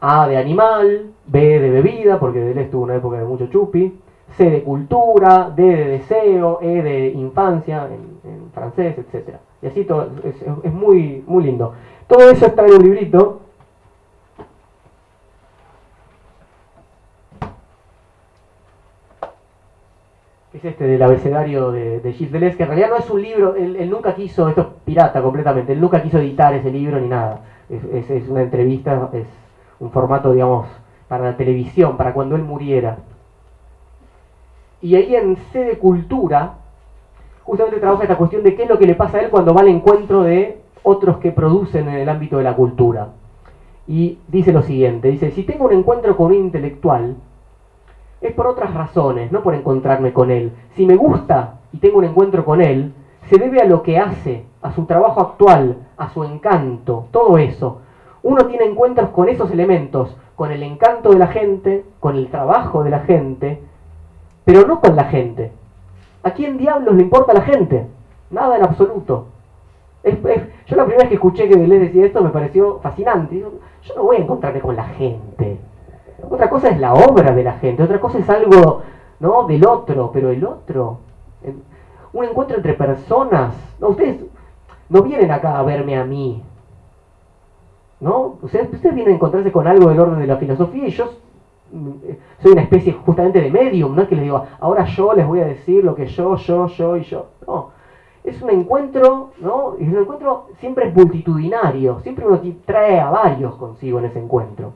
[0.00, 4.00] A de animal, B de bebida, porque Deleuze tuvo una época de mucho chupi,
[4.36, 7.88] C de cultura, D de deseo, E de infancia
[8.52, 9.36] francés, etc.
[9.62, 11.74] Y así todo, es, muy, muy lindo.
[12.06, 13.40] Todo eso está en un librito.
[20.54, 23.54] es este del abecedario de, de Gilles Deleuze, que en realidad no es un libro,
[23.54, 27.42] él, nunca quiso, esto es pirata completamente, él nunca quiso editar ese libro ni nada.
[27.68, 29.26] Es, es una entrevista, es
[29.78, 30.66] un formato, digamos,
[31.06, 32.98] para la televisión, para cuando él muriera.
[34.80, 36.57] Y ahí en C de Cultura,
[37.48, 39.62] justamente trabaja esta cuestión de qué es lo que le pasa a él cuando va
[39.62, 43.08] al encuentro de otros que producen en el ámbito de la cultura.
[43.86, 47.16] Y dice lo siguiente, dice, si tengo un encuentro con un intelectual,
[48.20, 50.52] es por otras razones, no por encontrarme con él.
[50.76, 52.92] Si me gusta y tengo un encuentro con él,
[53.30, 57.80] se debe a lo que hace, a su trabajo actual, a su encanto, todo eso.
[58.22, 62.84] Uno tiene encuentros con esos elementos, con el encanto de la gente, con el trabajo
[62.84, 63.62] de la gente,
[64.44, 65.52] pero no con la gente.
[66.22, 67.86] ¿A quién diablos le importa la gente?
[68.30, 69.26] Nada en absoluto.
[70.04, 73.38] yo la primera vez que escuché que Deleuze decía esto me pareció fascinante.
[73.82, 75.58] Yo no voy a encontrarme con la gente.
[76.28, 78.82] Otra cosa es la obra de la gente, otra cosa es algo
[79.20, 79.46] ¿no?
[79.46, 80.98] del otro, pero el otro,
[82.12, 83.54] un encuentro entre personas.
[83.78, 84.24] No, ustedes
[84.88, 86.42] no vienen acá a verme a mí.
[88.00, 88.38] ¿No?
[88.42, 91.10] Ustedes, ustedes vienen a encontrarse con algo del orden de la filosofía y yo
[92.42, 95.40] soy una especie justamente de medium, no es que les digo, ahora yo les voy
[95.40, 97.26] a decir lo que yo, yo, yo y yo.
[97.46, 97.70] No,
[98.24, 99.74] es un encuentro, ¿no?
[99.78, 104.72] Y un encuentro siempre es multitudinario, siempre uno trae a varios consigo en ese encuentro.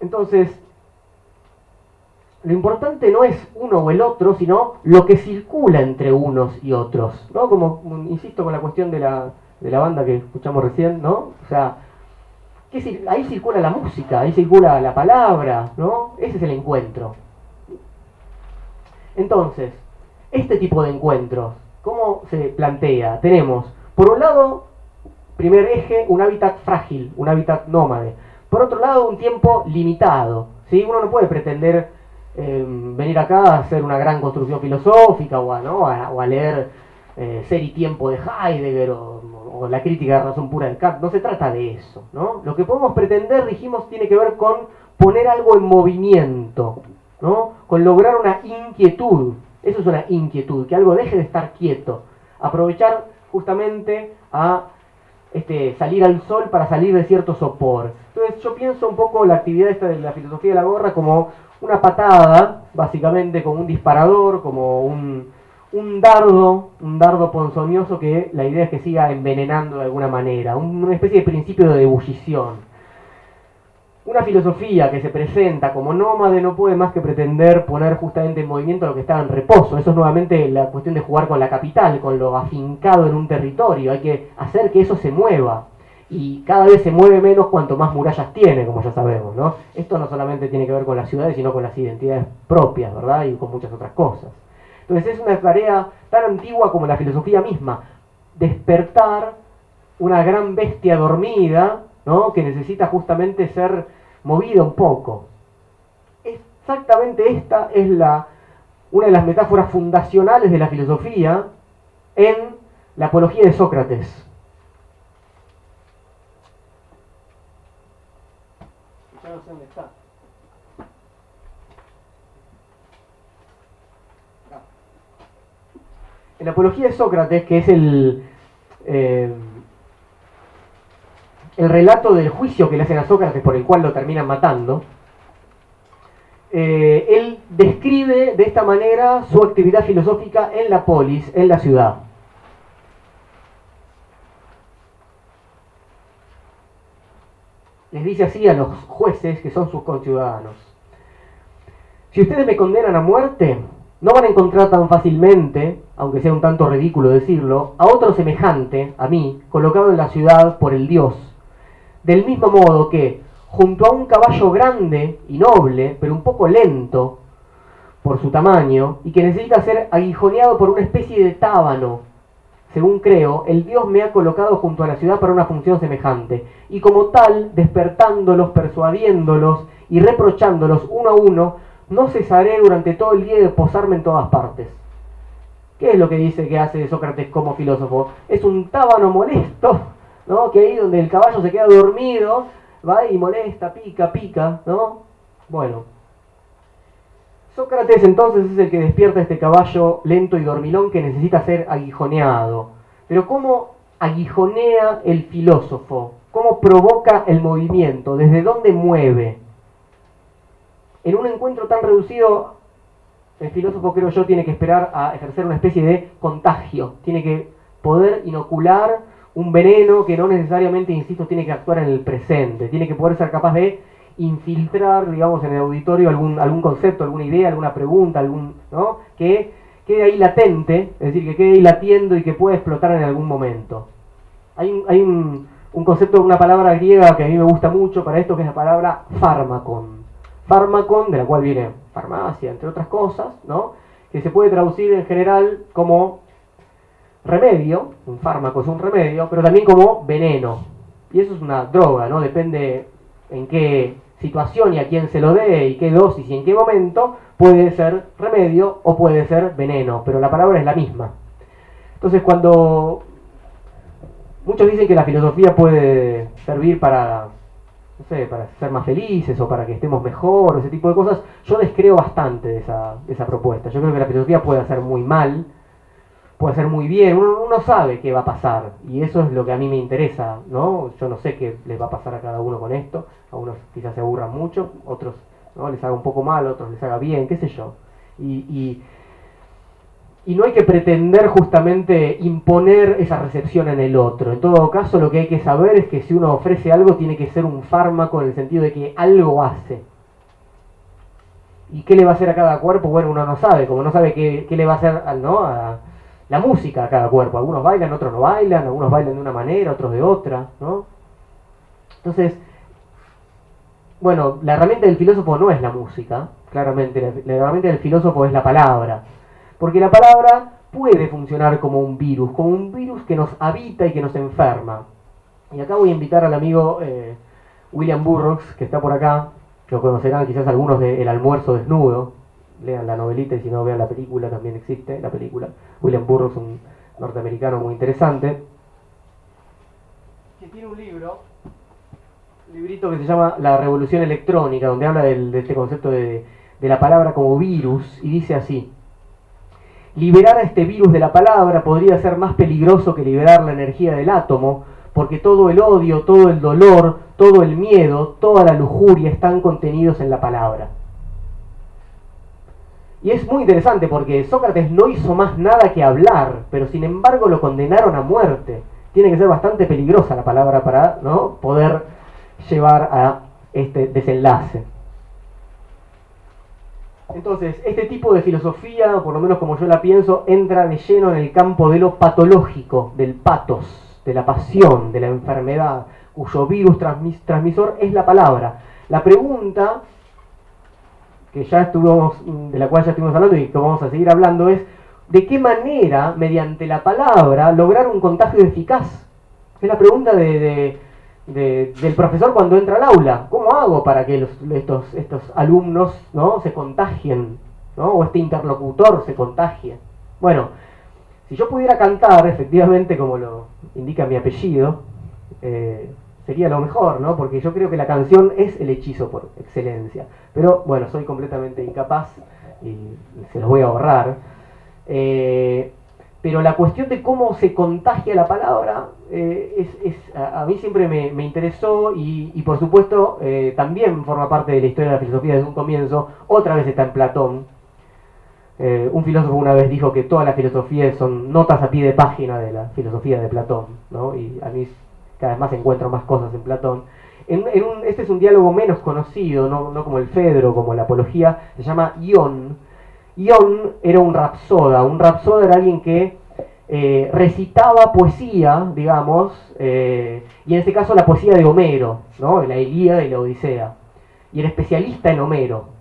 [0.00, 0.56] Entonces,
[2.44, 6.72] lo importante no es uno o el otro, sino lo que circula entre unos y
[6.72, 7.48] otros, ¿no?
[7.48, 11.12] Como, insisto, con la cuestión de la, de la banda que escuchamos recién, ¿no?
[11.12, 11.76] O sea,
[13.08, 16.14] ahí circula la música, ahí circula la palabra, ¿no?
[16.18, 17.14] Ese es el encuentro.
[19.16, 19.72] Entonces,
[20.30, 23.20] este tipo de encuentros, ¿cómo se plantea?
[23.20, 24.64] Tenemos, por un lado,
[25.36, 28.14] primer eje, un hábitat frágil, un hábitat nómade.
[28.50, 30.48] Por otro lado, un tiempo limitado.
[30.68, 30.84] ¿sí?
[30.86, 31.88] Uno no puede pretender
[32.36, 36.70] em, venir acá a hacer una gran construcción filosófica o a, leer
[37.16, 39.22] eh, Ser y Tiempo de Heidegger o,
[39.68, 41.00] la crítica de razón pura de Kant.
[41.00, 42.04] No se trata de eso.
[42.12, 42.42] ¿no?
[42.44, 46.82] Lo que podemos pretender, dijimos, tiene que ver con poner algo en movimiento,
[47.20, 47.52] ¿no?
[47.66, 49.34] con lograr una inquietud.
[49.62, 52.02] Eso es una inquietud, que algo deje de estar quieto.
[52.40, 54.66] Aprovechar justamente a
[55.32, 57.92] este, salir al sol para salir de cierto sopor.
[58.14, 61.30] Entonces yo pienso un poco la actividad esta de la filosofía de la gorra como
[61.60, 65.30] una patada, básicamente como un disparador, como un,
[65.76, 70.56] un dardo, un dardo ponzoñoso que la idea es que siga envenenando de alguna manera,
[70.56, 72.64] una especie de principio de ebullición.
[74.06, 78.48] Una filosofía que se presenta como nómade no puede más que pretender poner justamente en
[78.48, 79.76] movimiento lo que está en reposo.
[79.76, 83.28] Eso es nuevamente la cuestión de jugar con la capital, con lo afincado en un
[83.28, 83.92] territorio.
[83.92, 85.66] Hay que hacer que eso se mueva.
[86.08, 89.34] Y cada vez se mueve menos cuanto más murallas tiene, como ya sabemos.
[89.34, 89.56] ¿no?
[89.74, 93.24] Esto no solamente tiene que ver con las ciudades, sino con las identidades propias, ¿verdad?
[93.24, 94.30] Y con muchas otras cosas.
[94.88, 97.84] Entonces es una tarea tan antigua como la filosofía misma.
[98.34, 99.34] Despertar
[99.98, 102.32] una gran bestia dormida, ¿no?
[102.32, 103.86] que necesita justamente ser
[104.22, 105.26] movida un poco.
[106.22, 108.28] Exactamente esta es la,
[108.92, 111.46] una de las metáforas fundacionales de la filosofía
[112.14, 112.56] en
[112.96, 114.26] la apología de Sócrates.
[126.38, 128.22] En la apología de Sócrates, que es el,
[128.84, 129.32] eh,
[131.56, 134.82] el relato del juicio que le hacen a Sócrates por el cual lo terminan matando,
[136.50, 141.96] eh, él describe de esta manera su actividad filosófica en la polis, en la ciudad.
[147.92, 150.54] Les dice así a los jueces que son sus conciudadanos.
[152.10, 153.58] Si ustedes me condenan a muerte,
[154.00, 158.94] no van a encontrar tan fácilmente, aunque sea un tanto ridículo decirlo, a otro semejante,
[158.98, 161.14] a mí, colocado en la ciudad por el Dios.
[162.02, 167.20] Del mismo modo que, junto a un caballo grande y noble, pero un poco lento
[168.02, 172.00] por su tamaño, y que necesita ser aguijoneado por una especie de tábano,
[172.74, 176.44] según creo, el Dios me ha colocado junto a la ciudad para una función semejante,
[176.68, 181.56] y como tal, despertándolos, persuadiéndolos y reprochándolos uno a uno,
[181.88, 184.68] no cesaré durante todo el día de posarme en todas partes.
[185.78, 188.12] ¿Qué es lo que dice que hace Sócrates como filósofo?
[188.28, 189.80] Es un tábano molesto
[190.26, 190.50] ¿no?
[190.50, 192.46] Que ahí donde el caballo se queda dormido,
[192.86, 195.02] va y molesta, pica, pica, ¿no?
[195.48, 195.84] Bueno.
[197.54, 202.70] Sócrates entonces es el que despierta este caballo lento y dormilón que necesita ser aguijoneado.
[203.08, 206.12] Pero ¿cómo aguijonea el filósofo?
[206.32, 208.16] ¿Cómo provoca el movimiento?
[208.16, 209.38] ¿Desde dónde mueve?
[211.06, 212.56] En un encuentro tan reducido,
[213.38, 217.48] el filósofo creo yo tiene que esperar a ejercer una especie de contagio, tiene que
[217.80, 219.02] poder inocular
[219.36, 223.16] un veneno que no necesariamente, insisto, tiene que actuar en el presente, tiene que poder
[223.16, 223.78] ser capaz de
[224.18, 228.98] infiltrar, digamos, en el auditorio algún, algún concepto, alguna idea, alguna pregunta, algún, ¿no?
[229.16, 229.52] que
[229.86, 233.28] quede ahí latente, es decir, que quede ahí latiendo y que pueda explotar en algún
[233.28, 233.86] momento.
[234.56, 238.02] Hay, un, hay un, un concepto, una palabra griega que a mí me gusta mucho
[238.02, 239.95] para esto, que es la palabra fármacon.
[240.46, 243.72] Fármacon, de la cual viene farmacia, entre otras cosas, ¿no?
[244.12, 246.20] que se puede traducir en general como
[247.24, 250.64] remedio, un fármaco es un remedio, pero también como veneno.
[251.12, 252.20] Y eso es una droga, ¿no?
[252.20, 252.88] Depende
[253.30, 256.54] en qué situación y a quién se lo dé y qué dosis y en qué
[256.54, 261.12] momento, puede ser remedio o puede ser veneno, pero la palabra es la misma.
[261.94, 263.02] Entonces cuando
[264.46, 267.28] muchos dicen que la filosofía puede servir para,
[267.98, 271.22] no sé, para ser más felices o para que estemos mejor, ese tipo de cosas,
[271.44, 273.70] yo descreo bastante de esa, de esa propuesta.
[273.70, 275.46] Yo creo que la filosofía puede hacer muy mal,
[276.36, 279.44] puede ser muy bien, uno, uno, sabe qué va a pasar y eso es lo
[279.44, 280.90] que a mí me interesa, ¿no?
[281.00, 283.56] Yo no sé qué les va a pasar a cada uno con esto, a unos
[283.72, 285.14] quizás se aburran mucho, otros
[285.54, 285.70] ¿no?
[285.70, 287.72] les haga un poco mal, otros les haga bien, qué sé yo.
[288.18, 288.82] Y, y,
[290.26, 294.32] y, no hay que pretender justamente imponer esa recepción en el otro.
[294.32, 297.16] En todo caso, lo que hay que saber es que si uno ofrece algo, tiene
[297.16, 299.82] que ser un fármaco en el sentido de que algo hace.
[301.72, 302.88] ¿Y qué le va a hacer a cada cuerpo?
[302.88, 305.40] Bueno, uno no sabe, como no sabe qué, qué le va a hacer ¿no?
[305.40, 305.78] a
[306.28, 307.38] la música a cada cuerpo.
[307.38, 310.86] Algunos bailan, otros no bailan, algunos bailan de una manera, otros de otra, ¿no?
[311.98, 312.38] Entonces,
[314.00, 318.24] bueno, la herramienta del filósofo no es la música, claramente, la, la herramienta del filósofo
[318.24, 319.02] es la palabra,
[319.58, 323.92] porque la palabra puede funcionar como un virus, como un virus que nos habita y
[323.92, 324.86] que nos enferma.
[325.52, 327.16] Y acá voy a invitar al amigo eh,
[327.72, 329.30] William Burroughs, que está por acá,
[329.68, 332.12] lo conocerán quizás algunos de El almuerzo desnudo,
[332.62, 335.48] lean la novelita y si no vean la película, también existe la película.
[335.80, 336.60] William Burroughs, un
[336.98, 338.42] norteamericano muy interesante,
[340.40, 341.20] que tiene un libro,
[342.48, 346.24] un librito que se llama La Revolución Electrónica, donde habla del, de este concepto de,
[346.60, 348.72] de la palabra como virus, y dice así,
[349.96, 353.96] liberar a este virus de la palabra podría ser más peligroso que liberar la energía
[353.96, 359.10] del átomo, porque todo el odio, todo el dolor, todo el miedo, toda la lujuria
[359.10, 360.68] están contenidos en la palabra.
[363.02, 367.28] Y es muy interesante porque Sócrates no hizo más nada que hablar, pero sin embargo
[367.28, 368.62] lo condenaron a muerte.
[368.92, 371.36] Tiene que ser bastante peligrosa la palabra para ¿no?
[371.40, 371.84] poder
[372.48, 373.20] llevar a
[373.52, 374.64] este desenlace.
[377.14, 381.10] Entonces, este tipo de filosofía, por lo menos como yo la pienso, entra de lleno
[381.10, 386.46] en el campo de lo patológico, del patos, de la pasión, de la enfermedad, cuyo
[386.46, 388.60] virus transmis transmisor es la palabra.
[388.88, 389.82] La pregunta
[391.32, 394.48] que ya estuvimos, de la cual ya estuvimos hablando y que vamos a seguir hablando
[394.48, 394.62] es
[395.08, 399.06] de qué manera, mediante la palabra, lograr un contagio eficaz.
[399.60, 400.78] Es la pregunta de,
[401.26, 403.26] de, del profesor cuando entra al aula.
[403.30, 406.40] ¿Cómo hago para que los, estos, estos alumnos ¿no?
[406.40, 407.38] se contagien?
[407.76, 407.92] ¿no?
[407.92, 409.78] O este interlocutor se contagie.
[410.20, 410.48] Bueno,
[411.28, 414.82] si yo pudiera cantar, efectivamente, como lo indica mi apellido,
[415.42, 415.90] eh,
[416.24, 417.16] sería lo mejor, ¿no?
[417.16, 420.06] Porque yo creo que la canción es el hechizo por excelencia.
[420.32, 422.10] Pero bueno, soy completamente incapaz
[422.62, 422.76] y
[423.32, 424.16] se los voy a ahorrar.
[424.86, 425.72] Eh,
[426.26, 430.88] pero la cuestión de cómo se contagia la palabra eh, es, a, a, mí siempre
[430.88, 435.34] me, interesó y, por supuesto eh, también forma parte de la historia de la filosofía
[435.34, 436.08] desde un comienzo.
[436.26, 437.46] Otra vez está en Platón.
[438.58, 441.92] Eh, un filósofo una vez dijo que toda la filosofía son notas a pie de
[441.92, 444.16] página de la filosofía de Platón, ¿no?
[444.16, 444.66] Y a mí
[445.20, 446.82] cada vez más encuentro más cosas en Platón.
[447.28, 451.94] Este es un diálogo menos conocido, no, como el Fedro, como la Apología, se llama
[453.16, 453.74] Ion.
[453.82, 456.16] Era un rapsoda, un rapsoda era alguien que
[456.68, 462.42] eh, recitaba poesía, digamos, eh, y en este caso la poesía de Homero, ¿no?
[462.42, 463.74] la Ilíada y la Odisea,
[464.32, 465.76] y era especialista en Homero.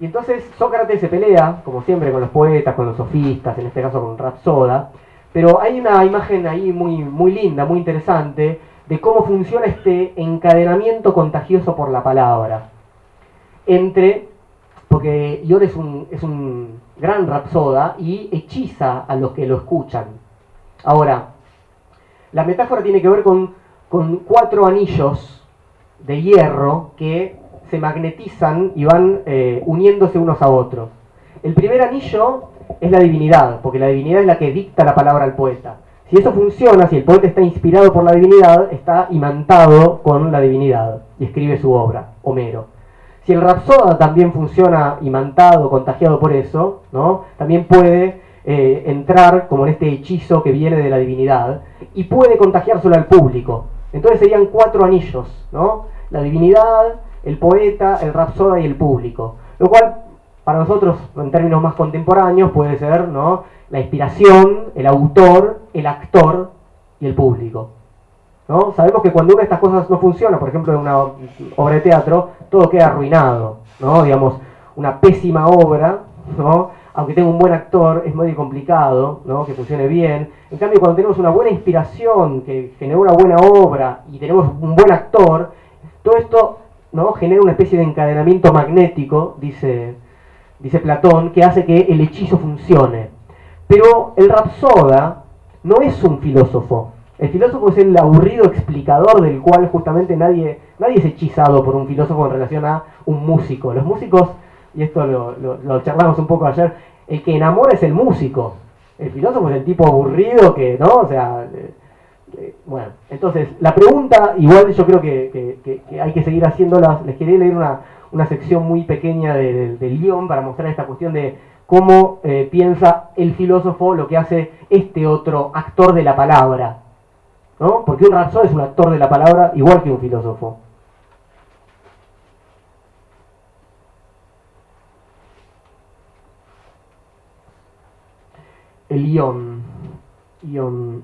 [0.00, 3.80] Y entonces Sócrates se pelea, como siempre, con los poetas, con los sofistas, en este
[3.80, 4.90] caso con Rapsoda,
[5.32, 11.14] pero hay una imagen ahí muy, muy linda, muy interesante, de cómo funciona este encadenamiento
[11.14, 12.68] contagioso por la palabra.
[13.66, 14.28] Entre,
[14.94, 20.04] porque Ion es un, es un gran rapsoda y hechiza a los que lo escuchan.
[20.84, 21.30] Ahora,
[22.30, 23.54] la metáfora tiene que ver con,
[23.88, 25.44] con cuatro anillos
[25.98, 27.34] de hierro que
[27.72, 30.90] se magnetizan y van eh, uniéndose unos a otros.
[31.42, 35.24] El primer anillo es la divinidad, porque la divinidad es la que dicta la palabra
[35.24, 35.78] al poeta.
[36.08, 40.40] Si eso funciona, si el poeta está inspirado por la divinidad, está imantado con la
[40.40, 42.73] divinidad y escribe su obra, Homero.
[43.24, 47.24] Si el rapsoda también funciona imantado, contagiado por eso, ¿no?
[47.38, 51.62] también puede eh, entrar como en este hechizo que viene de la divinidad
[51.94, 53.64] y puede contagiárselo al público.
[53.94, 55.86] Entonces serían cuatro anillos, ¿no?
[56.10, 59.36] La divinidad, el poeta, el rapsoda y el público.
[59.58, 60.02] Lo cual,
[60.44, 63.44] para nosotros, en términos más contemporáneos, puede ser, ¿no?
[63.70, 66.50] La inspiración, el autor, el actor
[67.00, 67.70] y el público.
[68.48, 68.72] ¿No?
[68.74, 71.80] Sabemos que cuando una de estas cosas no funciona, por ejemplo en una obra de
[71.80, 74.02] teatro, todo queda arruinado, ¿no?
[74.02, 74.34] Digamos,
[74.76, 76.00] una pésima obra,
[76.36, 76.70] ¿no?
[76.94, 80.30] aunque tenga un buen actor, es muy complicado que funcione bien.
[80.50, 84.76] En cambio, cuando tenemos una buena inspiración, que generó una buena obra y tenemos un
[84.76, 85.52] buen actor,
[86.02, 86.58] todo esto
[86.92, 87.12] ¿no?
[87.14, 89.96] genera una especie de encadenamiento magnético, dice,
[90.60, 93.10] dice Platón, que hace que el hechizo funcione.
[93.66, 95.24] Pero el rapsoda
[95.64, 96.92] no es un filósofo.
[97.18, 101.86] El filósofo es el aburrido explicador del cual justamente nadie, nadie es hechizado por un
[101.86, 103.72] filósofo en relación a un músico.
[103.72, 104.30] Los músicos
[104.76, 106.72] y esto lo, charlamos un poco ayer,
[107.06, 108.56] el que enamora es el músico.
[108.98, 110.86] El filósofo es el tipo aburrido que, ¿no?
[110.86, 111.74] O sea, eh,
[112.36, 117.04] eh, bueno, entonces, la pregunta, igual yo creo que, hay que seguir haciéndolas.
[117.04, 121.36] Les quería leer una, sección muy pequeña del guion para mostrar esta cuestión de
[121.66, 126.83] cómo eh, piensa el filósofo lo que hace este otro actor de la palabra.
[127.58, 127.84] ¿No?
[127.84, 130.58] Porque un razón es un actor de la palabra igual que un filósofo.
[138.94, 139.62] el ion.
[140.42, 141.02] ion.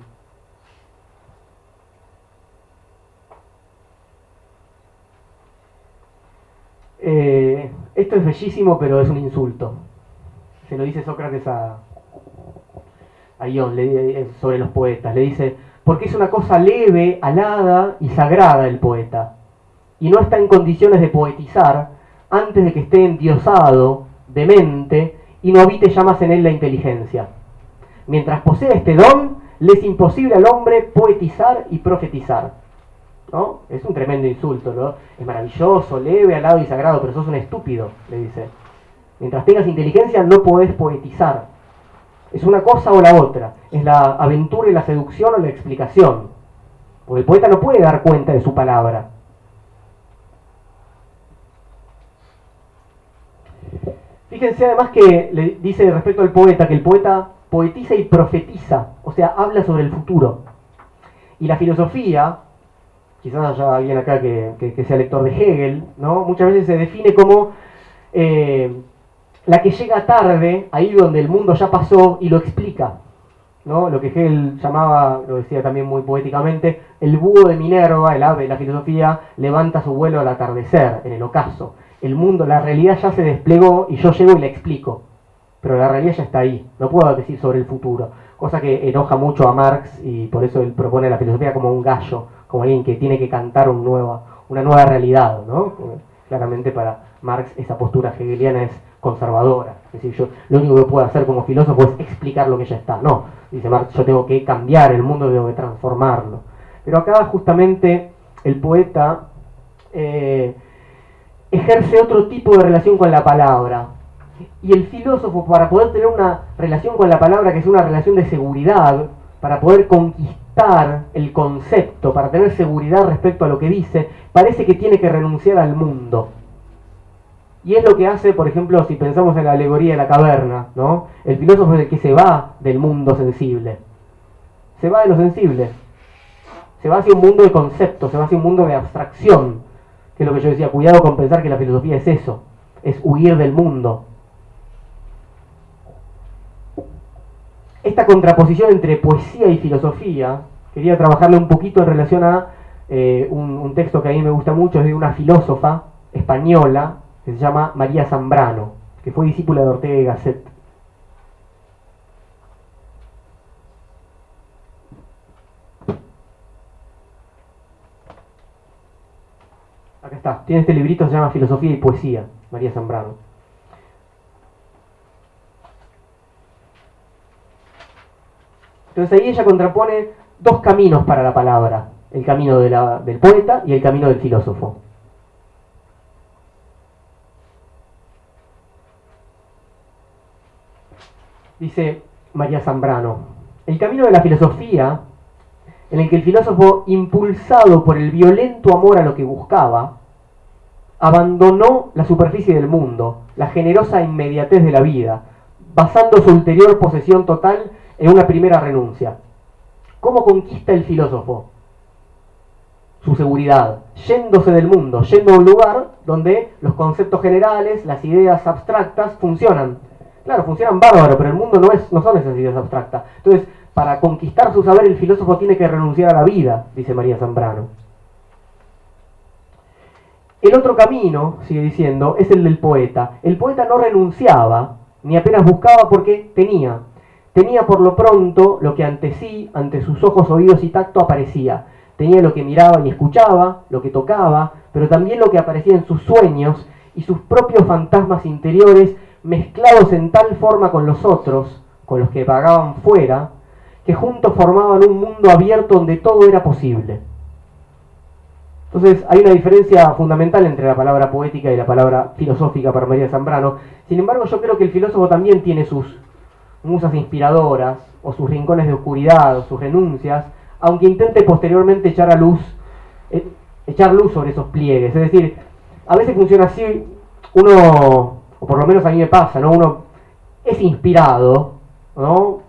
[7.01, 9.75] Eh, esto es bellísimo, pero es un insulto.
[10.69, 11.79] Se lo dice Sócrates a,
[13.39, 15.15] a Ion eh, sobre los poetas.
[15.15, 15.57] Le dice,
[15.91, 19.35] porque es una cosa leve, alada y sagrada el poeta,
[19.99, 21.91] y no está en condiciones de poetizar
[22.31, 27.31] antes de que esté endiosado, demente, y no habite ya más en él la inteligencia.
[28.07, 32.53] Mientras posee este don, le es imposible al hombre poetizar y profetizar.
[33.33, 33.63] ¿No?
[33.69, 34.95] Es un tremendo insulto, ¿no?
[35.19, 38.47] Es maravilloso, leve, alado y sagrado, pero sos un estúpido, le dice.
[39.19, 41.49] Mientras tengas inteligencia no podés poetizar.
[42.33, 43.55] Es una cosa o la otra.
[43.71, 46.29] Es la aventura y la seducción o la explicación.
[47.07, 49.11] Porque el poeta no puede dar cuenta de su palabra.
[54.29, 59.13] Fíjense además que le dice respecto al poeta que el poeta poetiza y profetiza, o
[59.13, 60.43] sea, habla sobre el futuro.
[61.41, 62.39] Y la filosofía,
[63.23, 66.25] quizás haya alguien acá que, sea lector de Hegel, ¿no?
[66.25, 67.51] muchas veces se define como
[68.13, 68.81] eh,
[69.47, 72.95] la que llega tarde, ahí donde el mundo ya pasó y lo explica.
[73.65, 73.91] ¿no?
[73.91, 78.45] Lo que Hegel llamaba, lo decía también muy poéticamente, el búho de Minerva, el ave
[78.45, 81.75] de la filosofía, levanta su vuelo al atardecer, en el ocaso.
[82.01, 85.03] El mundo, la realidad ya se desplegó y yo llego y la explico
[85.61, 89.17] pero la realidad ya está ahí, no puedo decir sobre el futuro, cosa que enoja
[89.17, 92.83] mucho a Marx y por eso él propone la filosofía como un gallo, como alguien
[92.83, 93.87] que tiene que cantar un
[94.49, 95.75] una nueva realidad, ¿no?
[96.29, 101.07] Claramente para Marx esa postura hegeliana es conservadora, es decir, yo lo único que puedo
[101.07, 104.45] hacer como filósofo es explicar lo que ya está, no, dice Marx, yo tengo que
[104.45, 106.41] cambiar el mundo, tengo que transformarlo.
[106.85, 108.13] Pero acá justamente
[108.45, 109.29] el poeta
[109.93, 110.55] eh,
[111.51, 113.89] ejerce otro tipo de relación con la palabra,
[114.63, 118.17] y el filósofo, para poder tener una relación con la palabra que es una relación
[118.17, 119.07] de seguridad,
[119.41, 124.75] para poder conquistar el concepto, para tener seguridad respecto a lo que dice, parece que
[124.75, 126.29] tiene que renunciar al mundo.
[127.65, 130.69] Y es lo que hace, por ejemplo, si pensamos en la alegoría de la caverna,
[130.75, 131.09] ¿no?
[131.25, 133.79] El filósofo es el que se va del mundo sensible.
[134.81, 135.71] Se va de lo sensible.
[136.81, 139.63] Se va hacia un mundo de conceptos, se va hacia un mundo de abstracción.
[140.17, 142.43] Que es lo que yo decía, cuidado con pensar que la filosofía es eso,
[142.83, 144.05] es huir del mundo,
[147.83, 150.43] esta contraposición entre poesía y filosofía,
[150.75, 152.49] quería trabajarle un poquito en relación a
[152.89, 157.33] eh, un, texto que a mí me gusta mucho, es de una filósofa española que
[157.33, 160.47] se llama María Zambrano, que fue discípula de Ortega y Gasset.
[170.03, 173.15] Acá está, tiene este librito, se llama Filosofía y Poesía, María Zambrano.
[178.89, 180.09] Entonces ahí ella contrapone
[180.39, 184.79] dos caminos para la palabra, el camino del poeta y el camino del filósofo.
[191.61, 192.03] Dice
[192.33, 193.19] María Zambrano,
[193.67, 195.01] el camino de la filosofía,
[195.91, 199.99] en el que el filósofo, impulsado por el violento amor a lo que buscaba,
[200.99, 205.23] abandonó la superficie del mundo, la generosa inmediatez de la vida,
[205.75, 209.19] basando su ulterior posesión total en una primera renuncia.
[210.01, 211.51] ¿Cómo conquista el filósofo?
[213.17, 219.13] seguridad, yéndose del mundo, yendo a un lugar donde los conceptos generales, las ideas abstractas
[219.19, 219.79] funcionan.
[220.25, 223.05] Claro, funcionan bárbaro, pero el mundo no, es, no son esas abstractas.
[223.19, 227.17] Entonces, para conquistar su saber, el filósofo tiene que renunciar a la vida, dice María
[227.17, 227.69] Zambrano.
[230.43, 233.19] El otro camino, sigue diciendo, es el del poeta.
[233.23, 236.81] El poeta no renunciaba, ni apenas buscaba porque tenía.
[237.33, 241.67] Tenía por lo pronto lo que ante sí, ante sus ojos, oídos y tacto aparecía.
[241.97, 245.87] Tenía lo que miraba y escuchaba, lo que tocaba, pero también lo que aparecía en
[245.87, 246.67] sus sueños
[246.97, 252.25] y sus propios fantasmas interiores mezclados en tal forma con los otros, con los que
[252.25, 253.31] vagaban fuera,
[253.85, 257.01] que juntos formaban un mundo abierto donde todo era posible.
[258.73, 263.09] Entonces hay una diferencia fundamental entre la palabra poética y la palabra filosófica para María
[263.09, 263.57] Zambrano.
[263.89, 265.99] Sin embargo, yo creo que el filósofo también tiene sus
[266.63, 270.25] musas inspiradoras, o sus rincones de oscuridad, o sus renuncias,
[270.61, 272.41] aunque intente posteriormente echar a luz,
[273.11, 273.27] eh,
[273.67, 274.95] echar luz sobre esos pliegues.
[274.95, 275.37] Es decir,
[275.87, 276.87] a veces funciona así,
[277.35, 279.53] uno, o por lo menos a mí me pasa, ¿no?
[279.53, 279.85] Uno
[280.45, 281.55] es inspirado,
[281.97, 282.41] ¿no?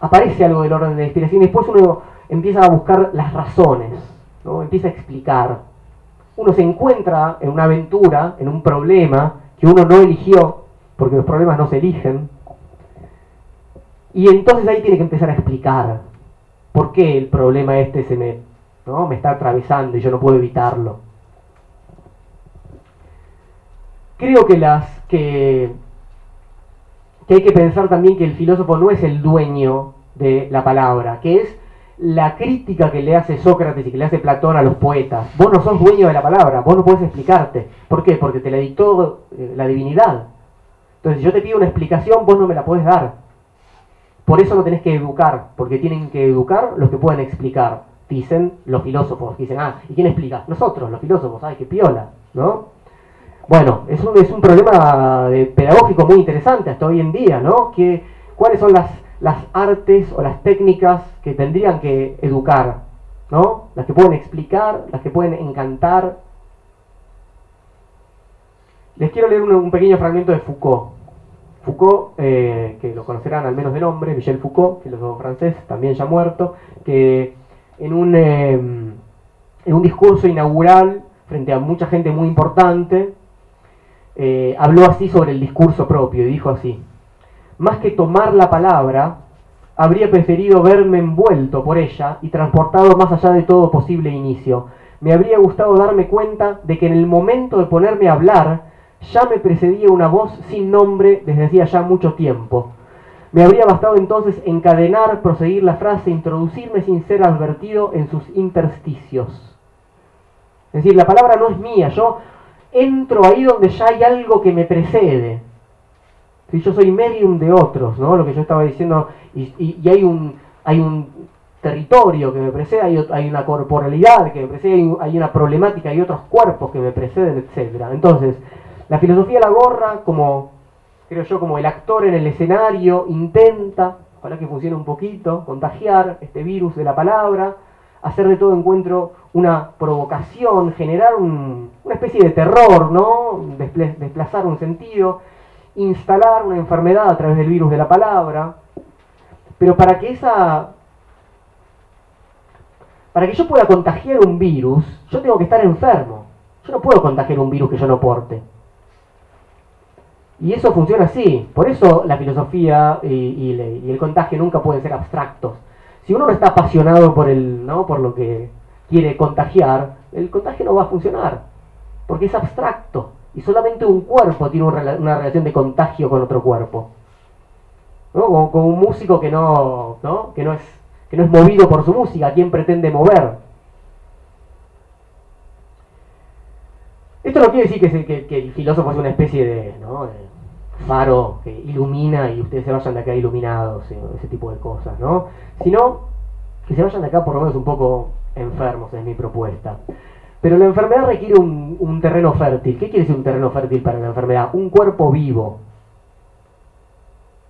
[0.00, 3.92] aparece algo del orden de la inspiración y después uno empieza a buscar las razones
[4.44, 4.62] ¿no?
[4.62, 5.60] empieza a explicar.
[6.36, 10.64] Uno se encuentra en una aventura, en un problema que uno no eligió,
[10.96, 12.28] porque los problemas no se eligen,
[14.14, 16.00] y entonces ahí tiene que empezar a explicar
[16.72, 18.38] por qué el problema este se me,
[18.86, 19.06] ¿no?
[19.06, 20.98] me está atravesando y yo no puedo evitarlo.
[24.22, 25.72] Creo que las que,
[27.26, 31.18] que hay que pensar también que el filósofo no es el dueño de la palabra,
[31.20, 31.58] que es
[31.98, 35.26] la crítica que le hace Sócrates y que le hace Platón a los poetas.
[35.36, 37.68] Vos no sos dueño de la palabra, vos no podés explicarte.
[37.88, 38.14] ¿Por qué?
[38.14, 40.28] Porque te la dictó eh, la divinidad.
[40.98, 43.14] Entonces, si yo te pido una explicación, vos no me la podés dar.
[44.24, 47.86] Por eso no tenés que educar, porque tienen que educar los que pueden explicar.
[48.08, 50.44] Dicen los filósofos, dicen, ah, ¿y quién explica?
[50.46, 52.71] Nosotros, los filósofos, ay, qué piola, ¿no?
[53.48, 57.72] Bueno, es un, es un problema pedagógico muy interesante hasta hoy en día, ¿no?
[58.36, 58.90] ¿Cuáles son las
[59.22, 62.82] las artes o las técnicas que tendrían que educar,
[63.30, 63.68] ¿no?
[63.76, 66.18] Las que pueden explicar, las que pueden encantar.
[68.96, 70.90] Les quiero leer un, pequeño fragmento de Foucault.
[71.62, 76.04] Foucault, eh, que lo conocerán al menos de nombre, Michel Foucault, filósofo francés, también ya
[76.04, 77.34] muerto, que
[77.78, 78.94] en un, em,
[79.64, 83.14] en un discurso inaugural frente a mucha gente muy importante,
[84.14, 86.82] eh, habló así sobre el discurso propio y dijo así,
[87.58, 89.18] más que tomar la palabra,
[89.76, 94.66] habría preferido verme envuelto por ella y transportado más allá de todo posible inicio.
[95.00, 98.62] Me habría gustado darme cuenta de que en el momento de ponerme a hablar,
[99.12, 102.72] ya me precedía una voz sin nombre desde hacía ya mucho tiempo.
[103.32, 109.56] Me habría bastado entonces encadenar, proseguir la frase, introducirme sin ser advertido en sus intersticios.
[110.72, 112.18] Es decir, la palabra no es mía, yo
[112.72, 115.40] entro ahí donde ya hay algo que me precede.
[116.50, 118.16] Si yo soy medium de otros, ¿no?
[118.16, 121.28] Lo que yo estaba diciendo, y, hay un hay un
[121.60, 126.20] territorio que me precede, hay, una corporalidad que me precede, hay, una problemática, hay otros
[126.28, 127.84] cuerpos que me preceden, etc.
[127.92, 128.36] Entonces,
[128.88, 130.50] la filosofía la gorra, como,
[131.08, 136.18] creo yo, como el actor en el escenario, intenta, ojalá que funcione un poquito, contagiar
[136.20, 137.56] este virus de la palabra,
[138.02, 143.44] hacer de todo encuentro una provocación, generar una especie de terror, ¿no?
[143.56, 145.20] desplazar un sentido,
[145.76, 148.56] instalar una enfermedad a través del virus de la palabra,
[149.58, 150.70] pero para que esa
[153.12, 156.24] para que yo pueda contagiar un virus, yo tengo que estar enfermo.
[156.64, 158.40] Yo no puedo contagiar un virus que yo no porte.
[160.40, 161.48] Y eso funciona así.
[161.54, 165.52] Por eso la filosofía y, el contagio nunca pueden ser abstractos.
[166.04, 167.86] Si uno no está apasionado por, el, ¿no?
[167.86, 168.50] por lo que
[168.88, 171.42] quiere contagiar, el contagio no va a funcionar.
[172.06, 173.12] Porque es abstracto.
[173.34, 176.90] Y solamente un cuerpo tiene una relación de contagio con otro cuerpo.
[178.14, 178.50] ¿no?
[178.50, 180.34] Como, un músico que no, ¿no?
[180.34, 180.62] Que, no es,
[181.10, 183.38] que no es movido por su música, ¿a quién pretende mover?
[187.24, 190.08] Esto no quiere decir que, el filósofo es una especie de, ¿no?
[190.86, 195.26] Faro que ilumina y ustedes se vayan de acá iluminados, ese tipo de cosas, ¿no?
[195.62, 196.00] Sino
[196.66, 199.78] que se vayan de acá por lo menos un poco enfermos, es mi propuesta.
[200.40, 202.76] Pero la enfermedad requiere un, terreno fértil.
[202.78, 204.50] ¿Qué quiere decir un terreno fértil para la enfermedad?
[204.52, 205.60] Un cuerpo vivo.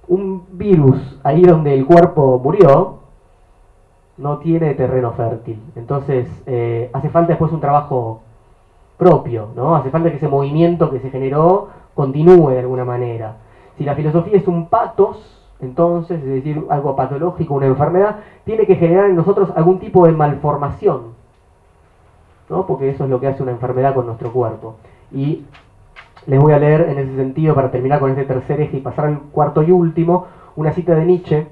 [0.09, 2.99] Un virus ahí donde el cuerpo murió
[4.19, 5.59] no tiene terreno fértil.
[5.75, 8.21] Entonces eh, hace falta después un trabajo
[8.99, 9.75] propio, ¿no?
[9.75, 13.37] Hace falta que ese movimiento que se generó continúe de alguna manera.
[13.79, 18.77] Si la filosofía es un patos, entonces, es decir, algo patológico, una enfermedad, tiene que
[18.77, 21.13] generar en nosotros algún tipo de malformación
[22.53, 22.67] ¿no?
[22.67, 24.77] porque eso es lo que hace una enfermedad con nuestro cuerpo.
[25.11, 25.45] Y
[26.27, 29.07] les voy a leer en ese sentido, para terminar con este tercer eje y pasar
[29.07, 31.47] al cuarto y último, una cita de Nietzsche,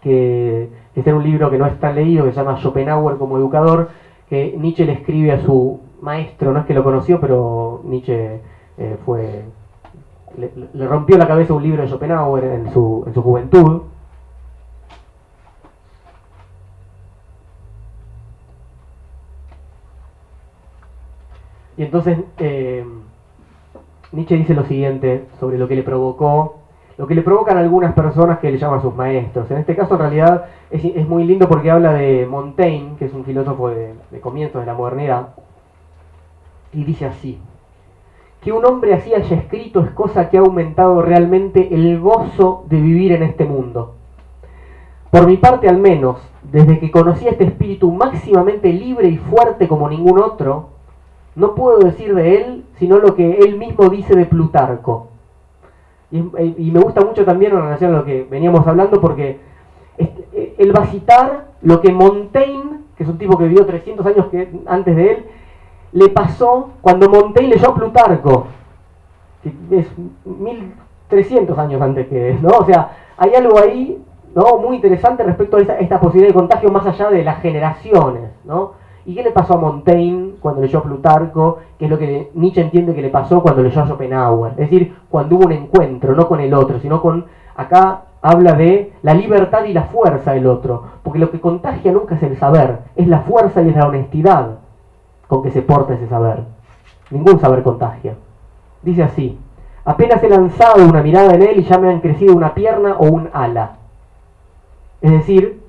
[0.00, 3.36] que está en un libro que no es tan leído, que se llama Schopenhauer como
[3.36, 3.90] educador,
[4.28, 8.40] que Nietzsche le escribe a su maestro, no es que lo conoció, pero Nietzsche
[8.78, 9.44] eh, fue
[10.36, 13.82] le, rompió la cabeza un libro de Schopenhauer en su, en su juventud.
[21.76, 22.84] Y entonces eh,
[24.12, 26.58] Nietzsche dice lo siguiente sobre lo que le provocó,
[26.98, 29.50] lo que le provocan algunas personas que le llaman sus maestros.
[29.50, 33.24] En este caso en realidad es, muy lindo porque habla de Montaigne, que es un
[33.24, 35.28] filósofo de, de comienzos de la modernidad,
[36.74, 37.38] y dice así,
[38.42, 42.80] que un hombre así haya escrito es cosa que ha aumentado realmente el gozo de
[42.80, 43.94] vivir en este mundo.
[45.10, 49.68] Por mi parte al menos, desde que conocí a este espíritu máximamente libre y fuerte
[49.68, 50.70] como ningún otro,
[51.36, 55.08] no puedo decir de él sino lo que él mismo dice de Plutarco.
[56.10, 56.20] Y,
[56.70, 59.38] me gusta mucho también en relación a lo que veníamos hablando porque
[60.58, 64.26] él va a citar lo que Montaigne, que es un tipo que vivió 300 años
[64.66, 65.26] antes de él,
[65.92, 68.46] le pasó cuando Montaigne leyó Plutarco,
[69.42, 69.86] que es
[70.24, 72.48] 1300 años antes que ¿no?
[72.58, 74.02] O sea, hay algo ahí,
[74.34, 74.58] ¿no?
[74.58, 78.80] Muy interesante respecto a esta, posibilidad de contagio más allá de las generaciones, ¿no?
[79.04, 81.58] ¿Y qué le pasó a Montaigne cuando leyó Plutarco?
[81.76, 84.52] ¿Qué es lo que Nietzsche entiende que le pasó cuando leyó a Schopenhauer.
[84.52, 88.92] Es decir, cuando hubo un encuentro, no con el otro, sino con, acá habla de
[89.02, 92.78] la libertad y la fuerza del otro, porque lo que contagia nunca es el saber,
[92.94, 94.61] es la fuerza y es la honestidad
[95.32, 96.44] con que se porta ese saber.
[97.10, 98.16] Ningún saber contagia.
[98.82, 99.38] Dice así,
[99.82, 103.06] apenas he lanzado una mirada en él y ya me han crecido una pierna o
[103.06, 103.78] un ala.
[105.00, 105.62] Es decir,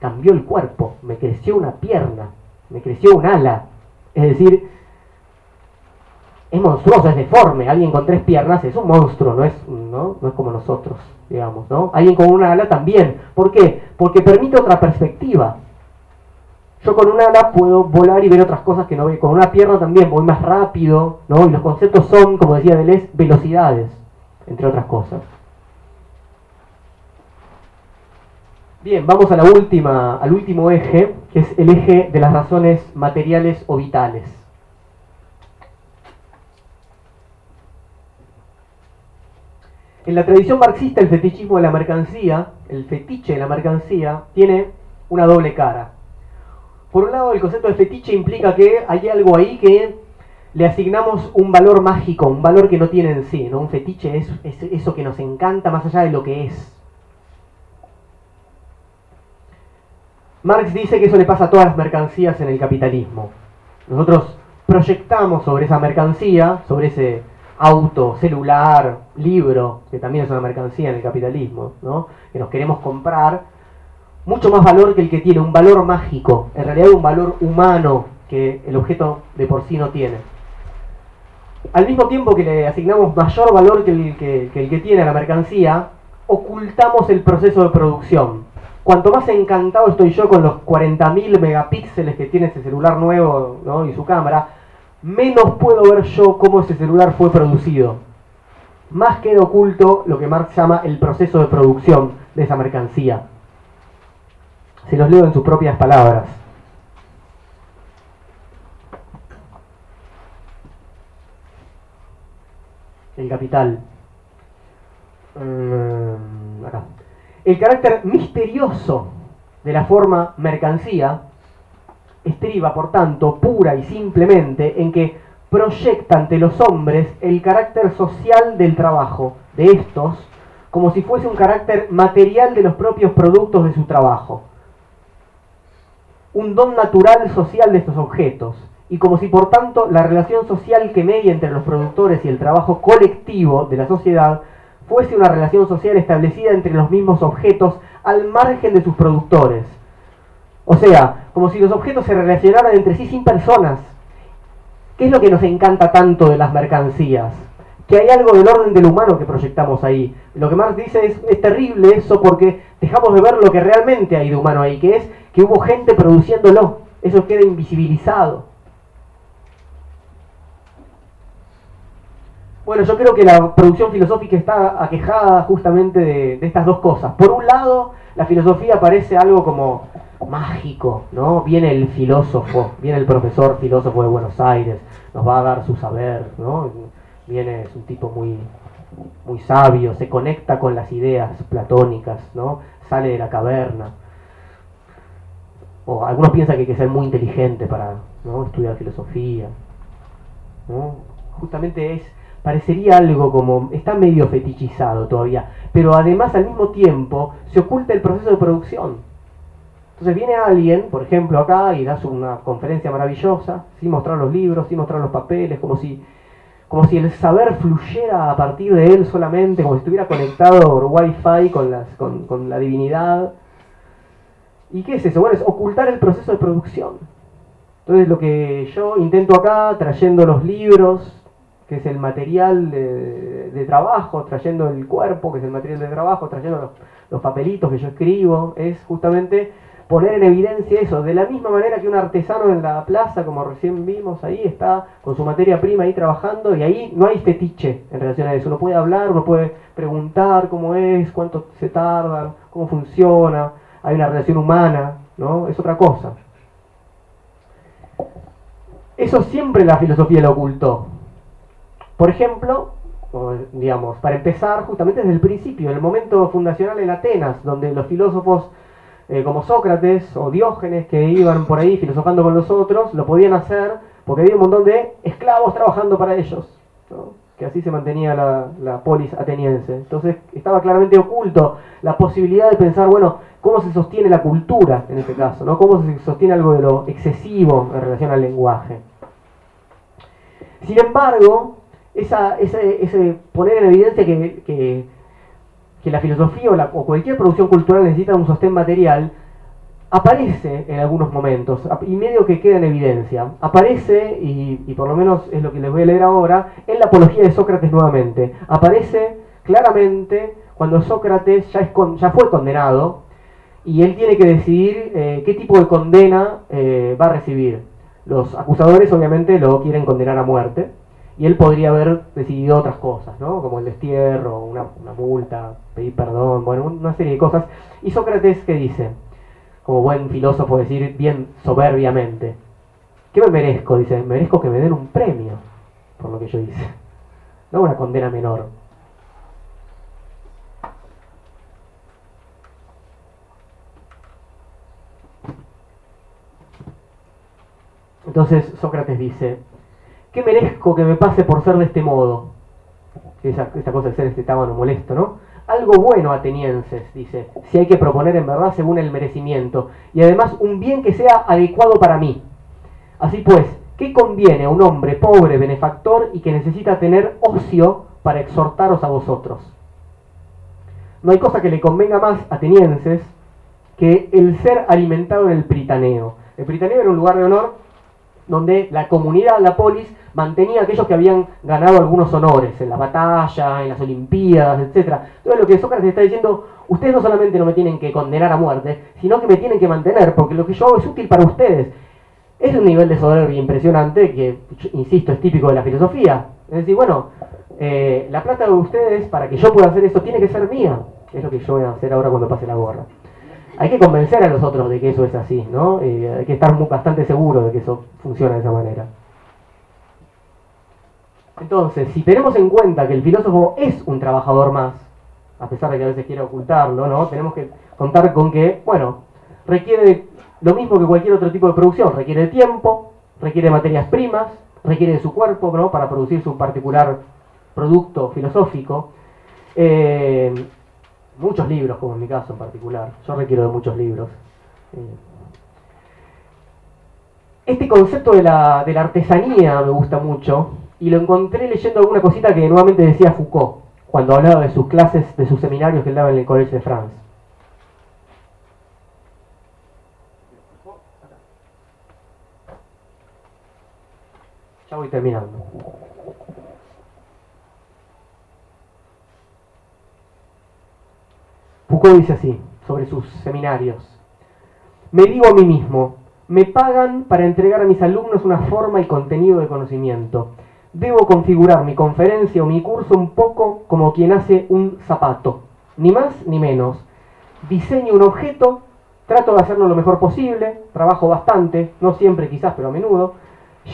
[0.00, 2.28] cambió el cuerpo, me creció una pierna,
[2.68, 3.64] me creció un ala.
[4.14, 4.68] Es decir,
[6.50, 7.70] es monstruoso, es deforme.
[7.70, 10.18] Alguien con tres piernas es un monstruo, no es, ¿no?
[10.20, 10.98] no es como nosotros,
[11.30, 11.90] digamos, ¿no?
[11.94, 13.16] Alguien con una ala también.
[13.34, 13.82] ¿Por qué?
[13.96, 15.56] Porque permite otra perspectiva.
[16.84, 19.18] Yo con una ala puedo volar y ver otras cosas que no veo.
[19.18, 21.46] Con una pierna también voy más rápido, ¿no?
[21.46, 23.90] Y los conceptos son, como decía Deleuze, velocidades,
[24.46, 25.20] entre otras cosas.
[28.80, 33.64] Bien, vamos a la al último eje, que es el eje de las razones materiales
[33.66, 34.24] o vitales.
[40.06, 44.70] En la tradición marxista, el fetichismo de la mercancía, el fetiche de la mercancía, tiene
[45.10, 45.97] una doble cara.
[46.90, 49.94] Por un lado, el concepto de fetiche implica que hay algo ahí que
[50.54, 53.48] le asignamos un valor mágico, un valor que no tiene en sí.
[53.52, 54.30] Un fetiche es,
[54.72, 56.74] eso que nos encanta más allá de lo que es.
[60.42, 63.30] Marx dice que eso le pasa a todas las mercancías en el capitalismo.
[63.86, 64.36] Nosotros
[64.66, 67.22] proyectamos sobre esa mercancía, sobre ese
[67.58, 71.72] auto, celular, libro, que también es una mercancía en el capitalismo,
[72.32, 73.42] que nos queremos comprar,
[74.28, 78.04] mucho más valor que el que tiene, un valor mágico, en realidad un valor humano
[78.28, 80.16] que el objeto de por sí no tiene.
[81.72, 85.06] Al mismo tiempo que le asignamos mayor valor que el que, el que tiene a
[85.06, 85.88] la mercancía,
[86.26, 88.44] ocultamos el proceso de producción.
[88.84, 93.94] Cuanto más encantado estoy yo con los 40.000 megapíxeles que tiene ese celular nuevo y
[93.94, 94.48] su cámara,
[95.00, 97.96] menos puedo ver yo cómo ese celular fue producido.
[98.90, 103.22] Más queda oculto lo que Marx llama el proceso de producción de esa mercancía.
[104.88, 106.24] Se los leo en sus propias palabras.
[113.16, 113.80] El capital.
[115.34, 116.84] Mm, acá.
[117.44, 119.08] El carácter misterioso
[119.64, 121.22] de la forma mercancía
[122.24, 125.18] estriba, por tanto, pura y simplemente en que
[125.50, 130.18] proyecta ante los hombres el carácter social del trabajo de estos
[130.70, 134.42] como si fuese un carácter material de los propios productos de su trabajo
[136.32, 138.56] un don natural social de estos objetos,
[138.90, 142.38] y como si por tanto la relación social que media entre los productores y el
[142.38, 144.40] trabajo colectivo de la sociedad
[144.88, 149.64] fuese una relación social establecida entre los mismos objetos al margen de sus productores.
[150.64, 153.80] O sea, como si los objetos se relacionaran entre sí sin personas.
[154.96, 157.32] ¿Qué es lo que nos encanta tanto de las mercancías?
[157.86, 160.14] Que hay algo del orden del humano que proyectamos ahí.
[160.34, 164.16] Lo que Marx dice es, es terrible eso porque dejamos de ver lo que realmente
[164.16, 166.78] hay de humano ahí, que es que hubo gente produciéndolo.
[167.00, 168.46] Eso queda invisibilizado.
[172.66, 177.12] Bueno, yo creo que la producción filosófica está aquejada justamente de, estas dos cosas.
[177.12, 179.86] Por un lado, la filosofía parece algo como
[180.28, 181.42] mágico, ¿no?
[181.42, 184.80] Viene el filósofo, viene el profesor filósofo de Buenos Aires,
[185.14, 186.68] nos va a dar su saber, ¿no?
[187.28, 188.40] Viene, es un tipo muy,
[189.24, 192.58] muy sabio, se conecta con las ideas platónicas, ¿no?
[192.88, 193.92] Sale de la caverna.
[195.90, 197.94] O algunos piensan que hay que ser muy inteligente para
[198.44, 199.48] estudiar filosofía.
[201.40, 202.02] Justamente es,
[202.42, 208.02] parecería algo como, está medio fetichizado todavía, pero además al mismo tiempo se oculta el
[208.02, 208.96] proceso de producción.
[209.92, 214.68] Entonces viene alguien, por ejemplo, acá y da una conferencia maravillosa, sin mostrar los libros,
[214.68, 216.04] sin mostrar los papeles, como si,
[216.68, 220.84] como si el saber fluyera a partir de él solamente, como si estuviera conectado por
[220.84, 223.32] wifi con, las, con, con la divinidad.
[224.70, 225.20] ¿Y qué es eso?
[225.20, 226.98] Bueno, es ocultar el proceso de producción.
[227.86, 231.18] Entonces lo que yo intento acá, trayendo los libros,
[231.68, 236.28] que es el material de, trabajo, trayendo el cuerpo, que es el material de trabajo,
[236.28, 236.72] trayendo
[237.10, 239.52] los, papelitos que yo escribo, es justamente
[239.88, 243.44] poner en evidencia eso, de la misma manera que un artesano en la plaza, como
[243.44, 247.84] recién vimos ahí, está con su materia prima ahí trabajando y ahí no hay fetiche
[247.90, 252.34] en relación a eso, uno puede hablar, uno puede preguntar cómo es, cuánto se tarda,
[252.50, 253.52] cómo funciona,
[253.88, 255.48] hay una relación humana, ¿no?
[255.48, 256.12] Es otra cosa.
[258.98, 260.88] Eso siempre la filosofía lo ocultó.
[261.96, 262.72] Por ejemplo,
[263.52, 267.86] digamos, para empezar, justamente desde el principio, en el momento fundacional en Atenas, donde los
[267.86, 268.50] filósofos
[269.08, 273.32] eh, como Sócrates o Diógenes que iban por ahí filosofando con los otros, lo podían
[273.32, 276.46] hacer porque había un montón de esclavos trabajando para ellos,
[277.38, 279.74] que así se mantenía la, polis ateniense.
[279.74, 284.98] Entonces estaba claramente oculto la posibilidad de pensar, bueno, cómo se sostiene la cultura en
[284.98, 285.58] este caso, ¿no?
[285.58, 288.80] cómo se sostiene algo de lo excesivo en relación al lenguaje.
[290.66, 291.56] Sin embargo,
[291.94, 294.88] ese, poner en evidencia que
[295.82, 299.12] que la filosofía o, cualquier producción cultural necesita un sostén material,
[299.90, 303.32] aparece en algunos momentos, y medio que queda en evidencia.
[303.40, 306.86] Aparece, y, por lo menos es lo que les voy a leer ahora, en la
[306.86, 308.34] apología de Sócrates nuevamente.
[308.48, 313.02] Aparece claramente cuando Sócrates ya, es ya fue condenado
[313.64, 317.62] y él tiene que decidir eh, qué tipo de condena eh, va a recibir.
[318.04, 320.70] Los acusadores obviamente lo quieren condenar a muerte
[321.18, 323.42] y él podría haber decidido otras cosas, ¿no?
[323.42, 324.64] Como el destierro, una,
[324.96, 327.44] multa, pedir perdón, bueno, una serie de cosas.
[327.82, 328.90] Y Sócrates, ¿qué dice?
[329.68, 332.34] Como buen filósofo, decir bien soberbiamente.
[333.12, 333.76] ¿Qué me merezco?
[333.76, 335.32] Dice, merezco que me den un premio
[335.98, 336.70] por lo que yo hice.
[337.52, 338.48] No una condena menor.
[348.06, 349.38] Entonces Sócrates dice,
[350.12, 352.30] ¿Qué merezco que me pase por ser de este modo?
[353.22, 355.18] Esa, cosa de ser este tábano molesto, ¿no?
[355.48, 360.36] Algo bueno, atenienses, dice, si hay que proponer en verdad según el merecimiento, y además
[360.40, 362.22] un bien que sea adecuado para mí.
[362.98, 363.46] Así pues,
[363.78, 368.88] ¿qué conviene a un hombre pobre, benefactor y que necesita tener ocio para exhortaros a
[368.88, 369.40] vosotros?
[371.02, 373.00] No hay cosa que le convenga más, atenienses,
[373.78, 376.16] que el ser alimentado en el Pritaneo.
[376.36, 377.54] El Pritaneo era un lugar de honor
[378.26, 379.88] donde la comunidad, la polis,
[380.18, 384.94] mantenía a aquellos que habían ganado algunos honores en la batalla, en las Olimpiadas, etc.
[385.18, 388.36] Entonces lo que Sócrates está diciendo, ustedes no solamente no me tienen que condenar a
[388.36, 391.24] muerte, sino que me tienen que mantener, porque lo que yo hago es útil para
[391.24, 391.68] ustedes.
[392.40, 394.38] Es un nivel de soberbia impresionante que,
[394.72, 396.26] insisto, es típico de la filosofía.
[396.50, 397.10] Es decir, bueno,
[397.60, 400.80] eh, la plata de ustedes, para que yo pueda hacer esto, tiene que ser mía.
[401.12, 402.86] Es lo que yo voy a hacer ahora cuando pase la gorra
[403.60, 405.80] hay que convencer a los otros de que eso es así, ¿no?
[405.82, 408.86] Eh, hay que estar bastante seguro de que eso funciona de esa manera.
[411.40, 414.74] Entonces, si tenemos en cuenta que el filósofo es un trabajador más,
[415.38, 417.06] a pesar de que a veces quiere ocultarlo, ¿no?
[417.06, 419.02] Tenemos que contar con que, bueno,
[419.46, 420.06] requiere
[420.40, 424.26] lo mismo que cualquier otro tipo de producción, requiere tiempo, requiere materias primas,
[424.64, 425.70] requiere de su cuerpo, ¿no?
[425.70, 426.98] Para producir su particular
[427.54, 428.90] producto filosófico.
[429.56, 430.32] Eh,
[431.18, 432.90] muchos libros, como en mi caso en particular.
[433.06, 434.08] Yo requiero de muchos libros.
[434.74, 434.94] Eh,
[437.46, 440.50] este concepto de la, de la artesanía me gusta mucho
[440.80, 445.16] y lo encontré leyendo alguna cosita que nuevamente decía Foucault cuando hablaba de sus clases,
[445.16, 446.94] de sus seminarios que él daba en el Collège de France.
[454.70, 455.44] Ya voy terminando.
[461.68, 463.82] Foucault dice así, sobre sus seminarios.
[464.92, 465.96] Me digo a mí mismo,
[466.28, 470.32] me pagan para entregar a mis alumnos una forma y contenido de conocimiento.
[470.72, 475.40] Debo configurar mi conferencia o mi curso un poco como quien hace un zapato,
[475.76, 476.84] ni más ni menos.
[477.48, 478.62] Diseño un objeto
[479.08, 483.14] Trato de hacerlo lo mejor posible, trabajo bastante, no siempre quizás, pero a menudo.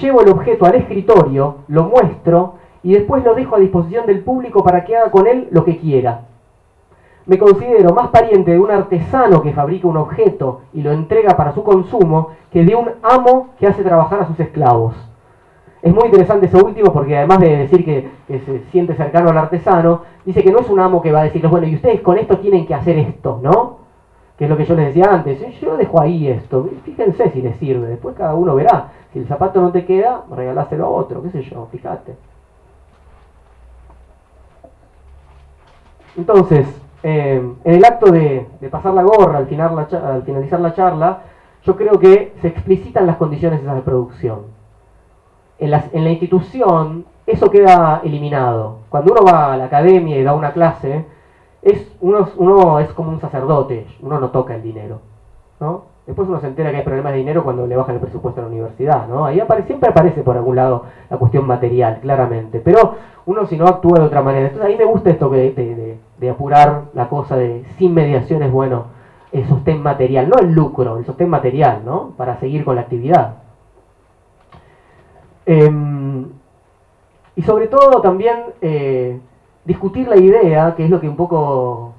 [0.01, 2.55] Llevo el objeto al escritorio, lo muestro
[2.85, 5.79] y después lo dejo a disposición del público para que haga con él lo que
[5.79, 6.27] quiera.
[7.27, 11.53] Me considero más pariente de un artesano que fabrica un objeto y lo entrega para
[11.53, 14.95] su consumo que de un amo que hace trabajar a sus esclavos.
[15.85, 20.01] Es muy interesante eso último porque además de decir que, se siente cercano al artesano,
[20.25, 22.39] dice que no es un amo que va a decirles, bueno, y ustedes con esto
[22.39, 23.81] tienen que hacer esto, ¿no?
[24.39, 27.59] Que es lo que yo les decía antes, yo dejo ahí esto, fíjense si les
[27.59, 28.93] sirve, después cada uno verá.
[29.13, 32.17] Si el zapato no te queda, regaláselo a otro, qué sé yo, fíjate.
[36.17, 36.67] Entonces,
[37.03, 41.19] eh, en el acto de, pasar la gorra al, al finalizar la charla,
[41.63, 44.54] yo creo que se explicitan las condiciones de producción
[45.59, 48.79] en la, institución eso queda eliminado.
[48.89, 51.05] Cuando uno va a la academia y da una clase,
[51.63, 55.01] es, uno, uno es como un sacerdote, uno no toca el dinero.
[55.61, 55.85] ¿no?
[56.07, 58.45] Después uno se entera que hay problemas de dinero cuando le bajan el presupuesto a
[58.45, 59.09] la universidad.
[59.09, 59.25] ¿no?
[59.25, 62.61] Ahí siempre aparece por algún lado la cuestión material, claramente.
[62.61, 64.49] Pero uno si no actúa de otra manera.
[64.49, 68.87] Entonces ahí me gusta esto de, de, apurar la cosa de sin mediaciones, bueno,
[69.33, 72.13] el sostén material, no el lucro, el sostén material, ¿no?
[72.17, 73.44] Para seguir con la actividad.
[75.47, 76.27] Em,
[77.37, 79.21] y sobre todo también eh,
[79.65, 81.95] discutir la idea, que es lo que un poco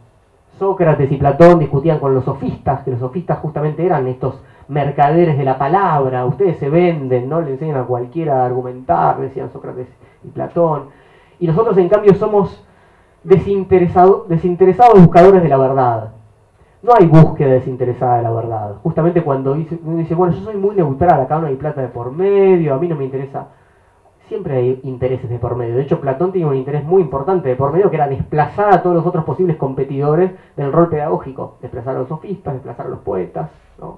[0.57, 5.43] Sócrates y Platón discutían con los sofistas, que los sofistas justamente eran estos mercaderes de
[5.43, 7.41] la palabra, ustedes se venden, ¿no?
[7.41, 9.87] Le enseñan a cualquiera a argumentar, decían Sócrates
[10.23, 10.89] y Platón.
[11.39, 12.65] Y nosotros en cambio somos
[13.23, 14.25] desinteresados
[14.99, 16.14] buscadores de la verdad.
[16.85, 18.75] No hay búsqueda desinteresada de la verdad.
[18.83, 22.11] Justamente cuando dice, dice, bueno, yo soy muy neutral, acá no hay plata de por
[22.11, 23.47] medio, a mí no me interesa.
[24.27, 25.75] Siempre hay intereses de por medio.
[25.75, 28.83] De hecho, Platón tiene un interés muy importante de por medio, que era desplazar a
[28.83, 31.55] todos los otros posibles competidores del rol pedagógico.
[31.59, 33.49] Desplazar a los sofistas, desplazar a los poetas.
[33.79, 33.97] ¿no?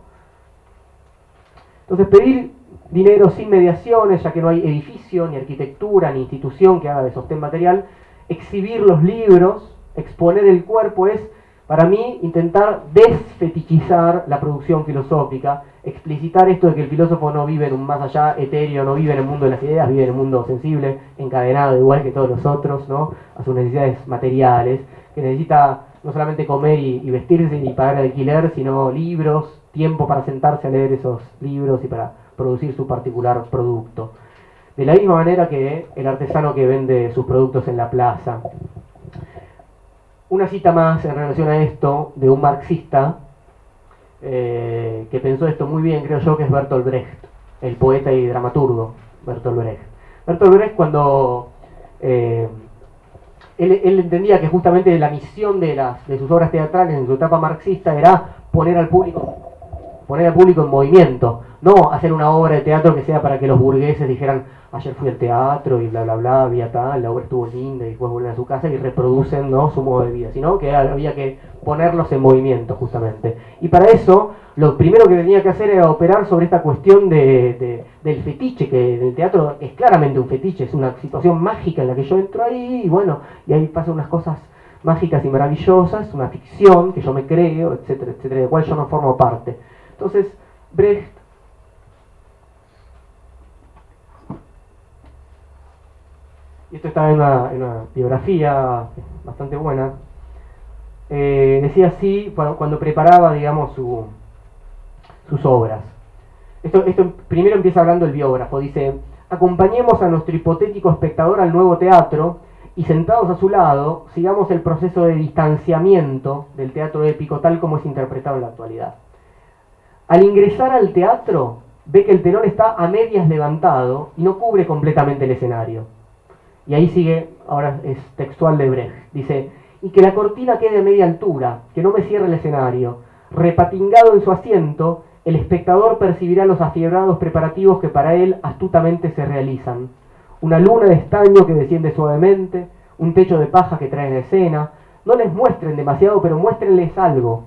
[1.89, 2.53] Entonces, pedir
[2.89, 7.11] dinero sin mediaciones, ya que no hay edificio, ni arquitectura, ni institución que haga de
[7.11, 7.83] sostén material,
[8.29, 11.21] exhibir los libros, exponer el cuerpo es
[11.67, 17.67] para mí, intentar desfetichizar la producción filosófica, explicitar esto de que el filósofo no vive
[17.67, 20.09] en un más allá etéreo, no vive en el mundo de las ideas, vive en
[20.09, 23.13] el mundo sensible, encadenado igual que todos los otros, ¿no?
[23.35, 24.79] a sus necesidades materiales,
[25.13, 30.23] que necesita no solamente comer y, y vestirse y pagar alquiler, sino libros, tiempo para
[30.23, 34.11] sentarse a leer esos libros y para producir su particular producto.
[34.77, 38.41] De la misma manera que el artesano que vende sus productos en la plaza,
[40.29, 43.19] una cita más en relación a esto de un marxista
[44.21, 47.25] eh, que pensó esto muy bien, creo yo, que es Bertolt Brecht,
[47.61, 48.93] el poeta y dramaturgo
[49.25, 49.81] Bertolt Brecht.
[50.25, 51.49] Bertolt Brecht cuando
[52.01, 52.47] eh,
[53.57, 57.39] él, entendía que justamente la misión de, las, de sus obras teatrales en su etapa
[57.39, 59.47] marxista era poner al público
[60.07, 63.47] poner al público en movimiento, no hacer una obra de teatro que sea para que
[63.47, 67.23] los burgueses dijeran, ayer fui al teatro y bla bla bla, había tal, la obra
[67.23, 69.71] estuvo linda y después vuelven a su casa y reproducen ¿no?
[69.71, 73.37] su modo de vida, sino que había que ponerlos en movimiento justamente.
[73.61, 77.85] Y para eso, lo primero que tenía que hacer era operar sobre esta cuestión de,
[78.03, 81.87] del fetiche, que en el teatro es claramente un fetiche, es una situación mágica en
[81.89, 84.37] la que yo entro ahí y bueno, y ahí pasan unas cosas
[84.83, 88.87] mágicas y maravillosas, una ficción que yo me creo, etcétera, etcétera, de cual yo no
[88.87, 89.57] formo parte.
[89.91, 90.27] Entonces,
[90.71, 91.16] Brecht
[96.71, 98.87] y esto está en una, biografía
[99.23, 99.93] bastante buena,
[101.09, 105.81] eh, decía así cuando preparaba, digamos, sus obras.
[106.63, 108.95] Esto, primero empieza hablando el biógrafo, dice,
[109.29, 112.39] acompañemos a nuestro hipotético espectador al nuevo teatro
[112.75, 117.77] y sentados a su lado, sigamos el proceso de distanciamiento del teatro épico tal como
[117.77, 118.95] es interpretado en la actualidad.
[120.07, 124.67] Al ingresar al teatro, ve que el telón está a medias levantado y no cubre
[124.67, 125.96] completamente el escenario.
[126.67, 129.49] Y ahí sigue, ahora es textual de Brecht, dice,
[129.81, 132.99] y que la cortina quede a media altura, que no me cierre el escenario.
[133.31, 139.25] Repatingado en su asiento, el espectador percibirá los afiebrados preparativos que para él astutamente se
[139.25, 139.89] realizan.
[140.41, 142.67] Una luna de estaño que desciende suavemente,
[142.97, 144.71] un techo de paja que trae en escena.
[145.05, 147.43] No les muestren demasiado, pero muéstrenles algo,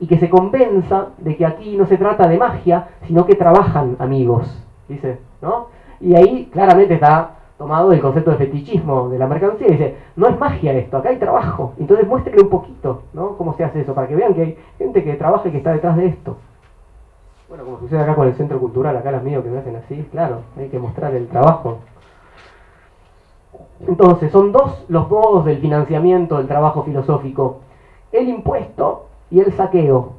[0.00, 3.96] y que se convenza de que aquí no se trata de magia, sino que trabajan
[3.98, 5.68] amigos, dice, ¿no?
[6.00, 10.28] Y ahí claramente está tomado el concepto de fetichismo de la mercancía y dice, no
[10.28, 13.36] es magia esto, acá hay trabajo, entonces muéstrenle un poquito, ¿no?
[13.36, 15.72] Cómo se hace eso, para que vean que hay gente que trabaja y que está
[15.72, 16.36] detrás de esto.
[17.48, 20.08] Bueno, como sucede acá con el centro cultural, acá los míos que me hacen así,
[20.12, 21.78] claro, hay que mostrar el trabajo.
[23.86, 27.60] Entonces, son dos los modos del financiamiento del trabajo filosófico.
[28.12, 30.17] El impuesto y el saqueo.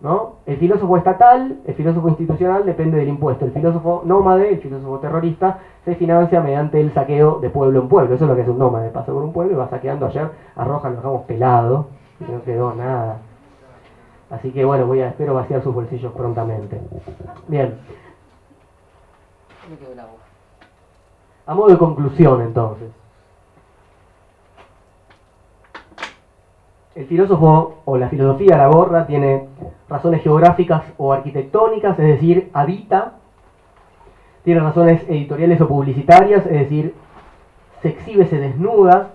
[0.00, 0.36] ¿No?
[0.46, 3.44] El filósofo estatal, el filósofo institucional depende del impuesto.
[3.44, 8.14] El filósofo nómade, el filósofo terrorista, se financia mediante el saqueo de pueblo en pueblo.
[8.14, 8.90] Eso es lo que es un nómade.
[8.90, 10.06] Pasa por un pueblo y va saqueando.
[10.06, 11.86] Ayer a Roja lo dejamos pelado
[12.20, 13.18] y no quedó nada.
[14.30, 16.80] Así que bueno, voy a espero vaciar sus bolsillos prontamente.
[17.48, 17.78] Bien.
[21.46, 22.88] A modo de conclusión entonces.
[26.98, 29.46] El filósofo o la filosofía la gorra tiene
[29.88, 33.12] razones geográficas o arquitectónicas, es decir, habita.
[34.42, 36.96] Tiene razones editoriales o publicitarias, es decir,
[37.82, 39.10] se exhibe, se desnuda.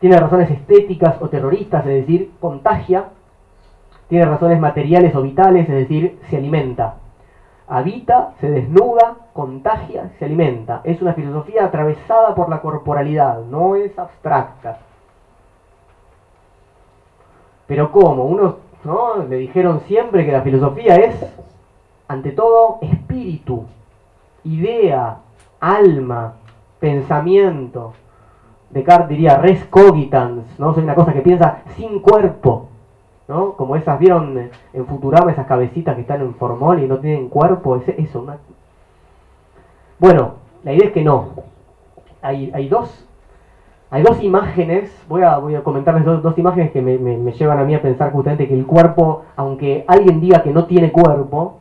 [0.00, 3.10] Tiene razones estéticas o terroristas, es decir, contagia.
[4.08, 6.96] Tiene razones materiales o vitales, es decir, se alimenta.
[7.68, 10.80] Habita, se desnuda, contagia, se alimenta.
[10.82, 14.80] Es una filosofía atravesada por la corporalidad, no es abstracta.
[17.66, 18.24] Pero ¿cómo?
[18.24, 19.24] Uno, ¿no?
[19.24, 21.14] Le dijeron siempre que la filosofía es,
[22.08, 23.64] ante todo, espíritu,
[24.44, 25.18] idea,
[25.60, 26.34] alma,
[26.78, 27.94] pensamiento.
[28.70, 30.74] Descartes diría res cogitans, ¿no?
[30.74, 32.68] Soy una cosa que piensa sin cuerpo,
[33.28, 33.52] ¿no?
[33.52, 37.76] Como esas, ¿vieron en Futurama esas cabecitas que están en formol y no tienen cuerpo?
[37.76, 38.26] Es eso,
[39.98, 41.30] Bueno, la idea es que no.
[42.20, 43.06] Hay, hay dos
[43.94, 48.10] hay dos imágenes, voy a, comentarles dos, imágenes que me, llevan a mí a pensar
[48.10, 51.60] justamente que el cuerpo, aunque alguien diga que no tiene cuerpo,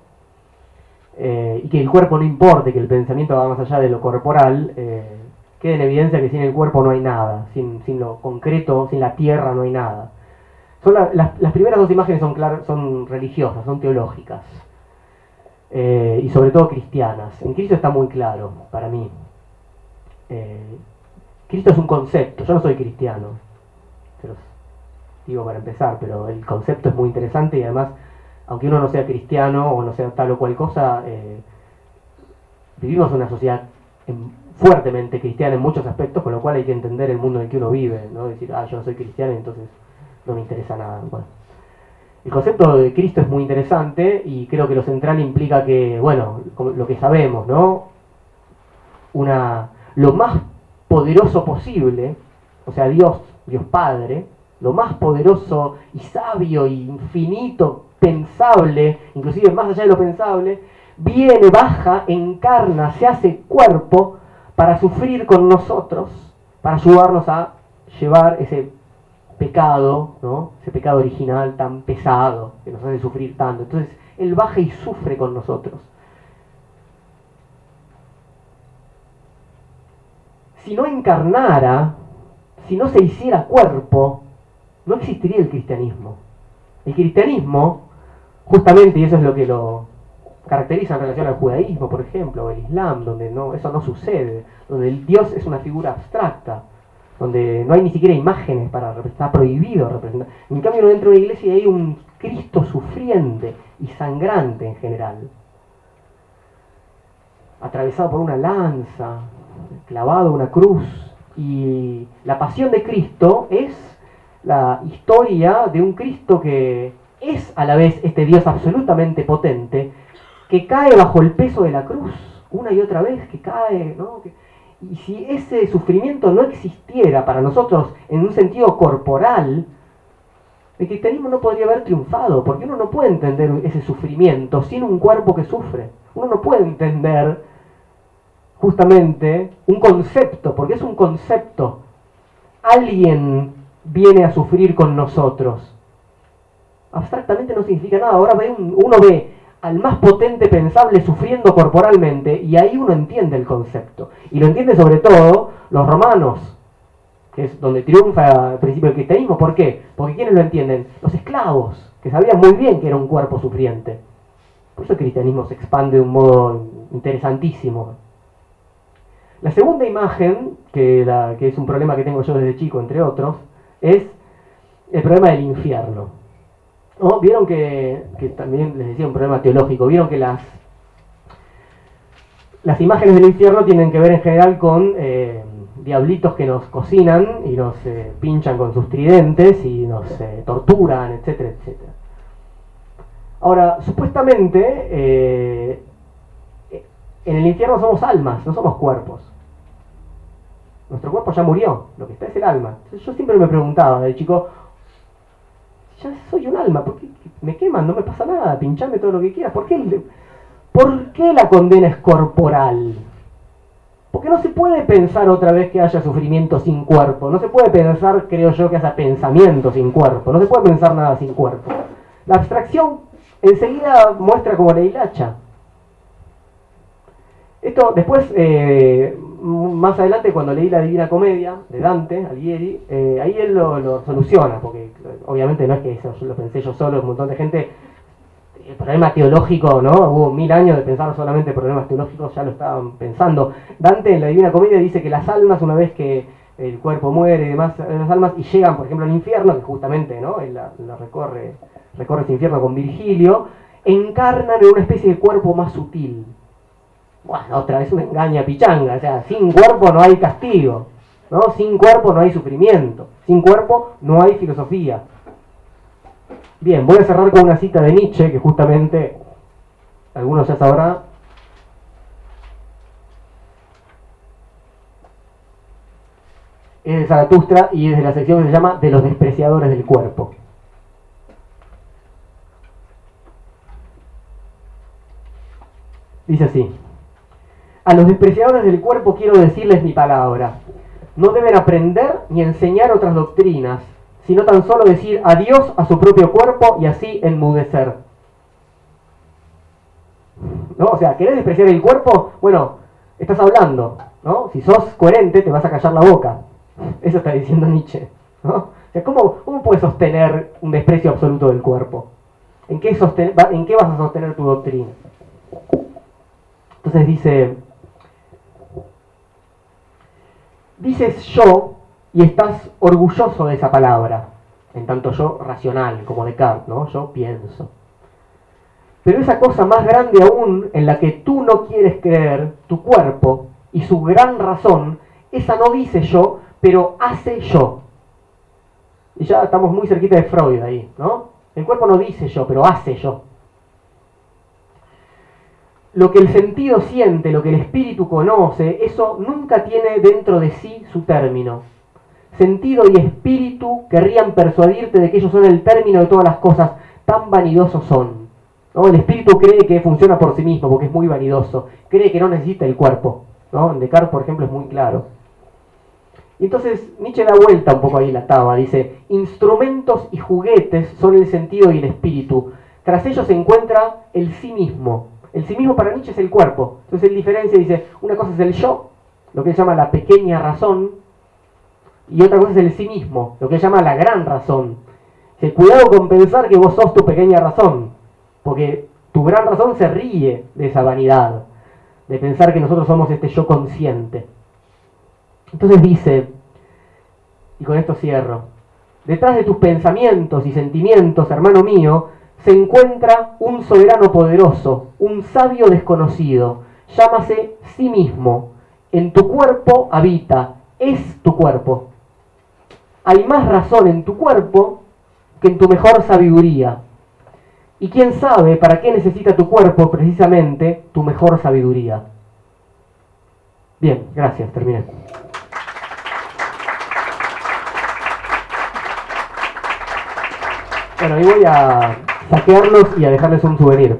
[1.15, 4.01] eh, y que el cuerpo no importe, que el pensamiento va más allá de lo
[4.01, 5.15] corporal, eh,
[5.59, 9.15] queda en evidencia que sin el cuerpo no hay nada, sin, lo concreto, sin la
[9.15, 10.09] tierra no hay nada.
[10.83, 14.41] Son las, primeras dos imágenes son, religiosas, son teológicas,
[15.69, 17.39] eh, y sobre todo cristianas.
[17.43, 19.11] En Cristo está muy claro, para mí.
[21.53, 23.27] Cristo es un concepto, yo no soy cristiano,
[25.27, 27.89] digo para empezar, pero el concepto es muy interesante y además,
[28.47, 31.41] aunque uno no sea cristiano o no sea tal o cual cosa, eh,
[32.77, 33.65] vivimos en una sociedad
[34.55, 37.51] fuertemente cristiana en muchos aspectos, con lo cual hay que entender el mundo en el
[37.51, 39.69] que uno vive, no decir, ah, yo no soy cristiano, entonces
[40.25, 41.01] no me interesa nada.
[42.25, 46.41] El concepto de Cristo es muy interesante y creo que lo central implica que, bueno,
[46.57, 47.89] lo que sabemos, ¿no?
[49.13, 50.41] Una, lo más
[50.93, 52.15] poderoso posible,
[52.67, 54.27] o sea, Dios, Dios Padre,
[54.59, 60.61] lo más poderoso y sabio y infinito, pensable, inclusive más allá de lo pensable,
[60.97, 64.17] viene, baja, encarna, se hace cuerpo
[64.55, 66.11] para sufrir con nosotros,
[66.61, 67.53] para ayudarnos a
[67.99, 68.69] llevar ese
[69.39, 73.63] pecado, ese pecado original tan pesado que nos hace sufrir tanto.
[73.63, 73.89] Entonces,
[74.19, 75.81] Él baja y sufre con nosotros.
[80.63, 81.95] Si no encarnara,
[82.67, 84.23] si no se hiciera cuerpo,
[84.85, 86.17] no existiría el cristianismo.
[86.85, 87.81] El cristianismo,
[88.45, 89.87] justamente, y eso es lo que lo
[90.47, 94.45] caracteriza en relación al judaísmo, por ejemplo, o el islam, donde no, eso no sucede,
[94.67, 96.63] donde el Dios es una figura abstracta,
[97.19, 100.27] donde no hay ni siquiera imágenes para representar, está prohibido representar.
[100.49, 105.29] En cambio, dentro de una iglesia hay un Cristo sufriente y sangrante en general,
[107.61, 109.21] atravesado por una lanza,
[109.85, 110.83] clavado una cruz.
[111.35, 113.73] Y la pasión de Cristo es
[114.43, 119.91] la historia de un Cristo que es a la vez este Dios absolutamente potente,
[120.49, 122.13] que cae bajo el peso de la cruz
[122.51, 123.97] una y otra vez, que cae,
[124.81, 129.65] y si ese sufrimiento no existiera para nosotros en un sentido corporal,
[130.77, 134.99] el cristianismo no podría haber triunfado, porque uno no puede entender ese sufrimiento sin un
[134.99, 135.89] cuerpo que sufre.
[136.15, 137.43] Uno no puede entender
[138.63, 141.79] justamente un concepto, porque es un concepto.
[142.61, 143.51] Alguien
[143.83, 145.75] viene a sufrir con nosotros.
[146.93, 148.13] Abstractamente no significa nada.
[148.13, 153.43] Ahora ve uno ve al más potente pensable sufriendo corporalmente y ahí uno entiende el
[153.43, 154.11] concepto.
[154.31, 156.39] Y lo entiende sobre todo los romanos,
[157.35, 159.37] que es donde triunfa el principio del cristianismo.
[159.37, 159.81] ¿Por qué?
[159.97, 160.87] Porque ¿quiénes lo entienden?
[161.01, 163.99] Los esclavos, que sabían muy bien que era un cuerpo sufriente.
[164.73, 166.63] Por eso el cristianismo se expande de un modo
[166.93, 168.02] interesantísimo.
[169.43, 171.01] La segunda imagen, que,
[171.41, 173.35] es un problema que tengo yo desde chico, entre otros,
[173.81, 174.07] es
[174.89, 176.11] el problema del infierno.
[177.21, 178.05] Vieron que,
[178.37, 180.41] también les decía un problema teológico, vieron que las,
[182.63, 185.43] las imágenes del infierno tienen que ver en general con eh,
[185.83, 191.11] diablitos que nos cocinan y nos eh, pinchan con sus tridentes y nos eh, torturan,
[191.11, 191.91] etcétera, etcétera.
[193.41, 195.81] Ahora, supuestamente,
[197.25, 199.32] en el infierno somos almas, no somos cuerpos.
[200.93, 202.77] Nuestro cuerpo ya murió, lo que está es el alma.
[202.91, 204.47] yo siempre me preguntaba de chico,
[205.99, 207.07] ya soy un alma, ¿por qué
[207.41, 207.87] me queman?
[207.87, 209.53] No me pasa nada, pinchame todo lo que quieras.
[209.53, 210.03] ¿Por qué,
[210.71, 212.93] ¿Por qué la condena es corporal?
[214.11, 217.31] Porque no se puede pensar otra vez que haya sufrimiento sin cuerpo.
[217.31, 220.31] No se puede pensar, creo yo, que haya pensamiento sin cuerpo.
[220.31, 221.71] No se puede pensar nada sin cuerpo.
[222.27, 222.99] La abstracción
[223.41, 225.37] enseguida muestra como la hilacha.
[227.63, 233.35] Esto después, eh, más adelante, cuando leí la Divina Comedia de Dante, Alighieri, eh, ahí
[233.37, 234.91] él lo, soluciona, porque
[235.25, 237.69] obviamente no es que eso lo pensé yo solo, un montón de gente
[238.67, 239.91] el problema teológico, ¿no?
[239.91, 243.51] Hubo mil años de pensar solamente problemas teológicos, ya lo estaban pensando.
[243.77, 246.25] Dante en la Divina Comedia dice que las almas, una vez que
[246.57, 250.21] el cuerpo muere y demás, las almas y llegan, por ejemplo, al infierno, que justamente,
[250.21, 250.39] ¿no?
[250.39, 251.55] Él la, recorre,
[251.97, 253.47] recorre ese infierno con Virgilio,
[253.83, 256.25] encarnan en una especie de cuerpo más sutil.
[257.23, 260.87] Bueno, otra vez una engaña pichanga, o sea, sin cuerpo no hay castigo,
[261.29, 261.53] ¿no?
[261.55, 265.03] Sin cuerpo no hay sufrimiento, sin cuerpo no hay filosofía.
[266.59, 269.17] Bien, voy a cerrar con una cita de Nietzsche que justamente
[270.13, 270.99] algunos ya sabrán.
[276.83, 279.85] Es de Zaratustra y es de la sección que se llama De los despreciadores del
[279.85, 280.35] cuerpo.
[286.27, 286.73] Dice así.
[287.85, 290.59] A los despreciadores del cuerpo quiero decirles mi palabra.
[291.15, 293.81] No deben aprender ni enseñar otras doctrinas,
[294.25, 297.95] sino tan solo decir adiós a su propio cuerpo y así enmudecer.
[300.77, 300.85] ¿No?
[300.85, 302.31] O sea, ¿querés despreciar el cuerpo?
[302.41, 302.77] Bueno,
[303.19, 304.49] estás hablando, ¿no?
[304.53, 306.39] Si sos coherente, te vas a callar la boca.
[307.01, 308.07] Eso está diciendo Nietzsche,
[308.43, 308.55] ¿no?
[308.55, 312.07] O sea, ¿cómo, cómo puedes sostener un desprecio absoluto del cuerpo?
[312.69, 312.97] ¿En qué,
[313.51, 314.87] ¿En qué vas a sostener tu doctrina?
[316.77, 317.55] Entonces dice,
[320.77, 321.75] dices yo
[322.13, 324.29] y estás orgulloso de esa palabra,
[324.73, 326.87] en tanto yo racional, como Descartes, ¿no?
[326.87, 327.69] Yo pienso.
[329.03, 333.47] Pero esa cosa más grande aún en la que tú no quieres creer, tu cuerpo
[333.71, 334.99] y su gran razón,
[335.31, 337.81] esa no dice yo, pero hace yo.
[339.15, 341.29] Y ya estamos muy cerquita de Freud ahí, ¿no?
[341.55, 343.23] El cuerpo no dice yo, pero hace yo.
[345.93, 350.51] Lo que el sentido siente, lo que el espíritu conoce, eso nunca tiene dentro de
[350.51, 351.73] sí su término
[352.37, 356.71] sentido y espíritu querrían persuadirte de que ellos son el término de todas las cosas,
[357.05, 358.29] tan vanidosos son.
[358.73, 358.87] ¿no?
[358.87, 362.29] El espíritu cree que funciona por sí mismo, porque es muy vanidoso, cree que no
[362.29, 363.25] necesita el cuerpo.
[363.51, 363.71] ¿no?
[363.71, 365.05] En Descartes, por ejemplo, es muy claro.
[366.39, 371.15] Y entonces Nietzsche da vuelta un poco ahí la taba, dice, instrumentos y juguetes son
[371.15, 372.51] el sentido y el espíritu.
[372.83, 375.07] Tras ellos se encuentra el sí mismo.
[375.33, 376.79] El sí mismo para Nietzsche es el cuerpo.
[376.85, 378.91] Entonces él diferencia, dice, una cosa es el yo,
[379.33, 380.91] lo que él llama la pequeña razón,
[382.09, 384.77] y otra cosa es el sí mismo, lo que llama la gran razón.
[385.39, 387.91] Se cuidado con pensar que vos sos tu pequeña razón,
[388.43, 391.43] porque tu gran razón se ríe de esa vanidad,
[392.07, 394.27] de pensar que nosotros somos este yo consciente.
[395.51, 396.27] Entonces dice,
[397.59, 398.43] y con esto cierro,
[399.05, 402.09] detrás de tus pensamientos y sentimientos, hermano mío,
[402.43, 406.63] se encuentra un soberano poderoso, un sabio desconocido,
[406.95, 408.51] llámase sí mismo,
[408.91, 411.93] en tu cuerpo habita, es tu cuerpo
[413.03, 414.83] hay más razón en tu cuerpo
[415.41, 416.79] que en tu mejor sabiduría.
[417.79, 422.03] Y quién sabe para qué necesita tu cuerpo precisamente tu mejor sabiduría.
[423.79, 424.85] Bien, gracias, terminé.
[430.99, 431.97] Bueno, y voy a
[432.29, 433.99] saquearlos y a dejarles un souvenir.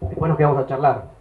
[0.00, 1.19] Después nos quedamos a charlar.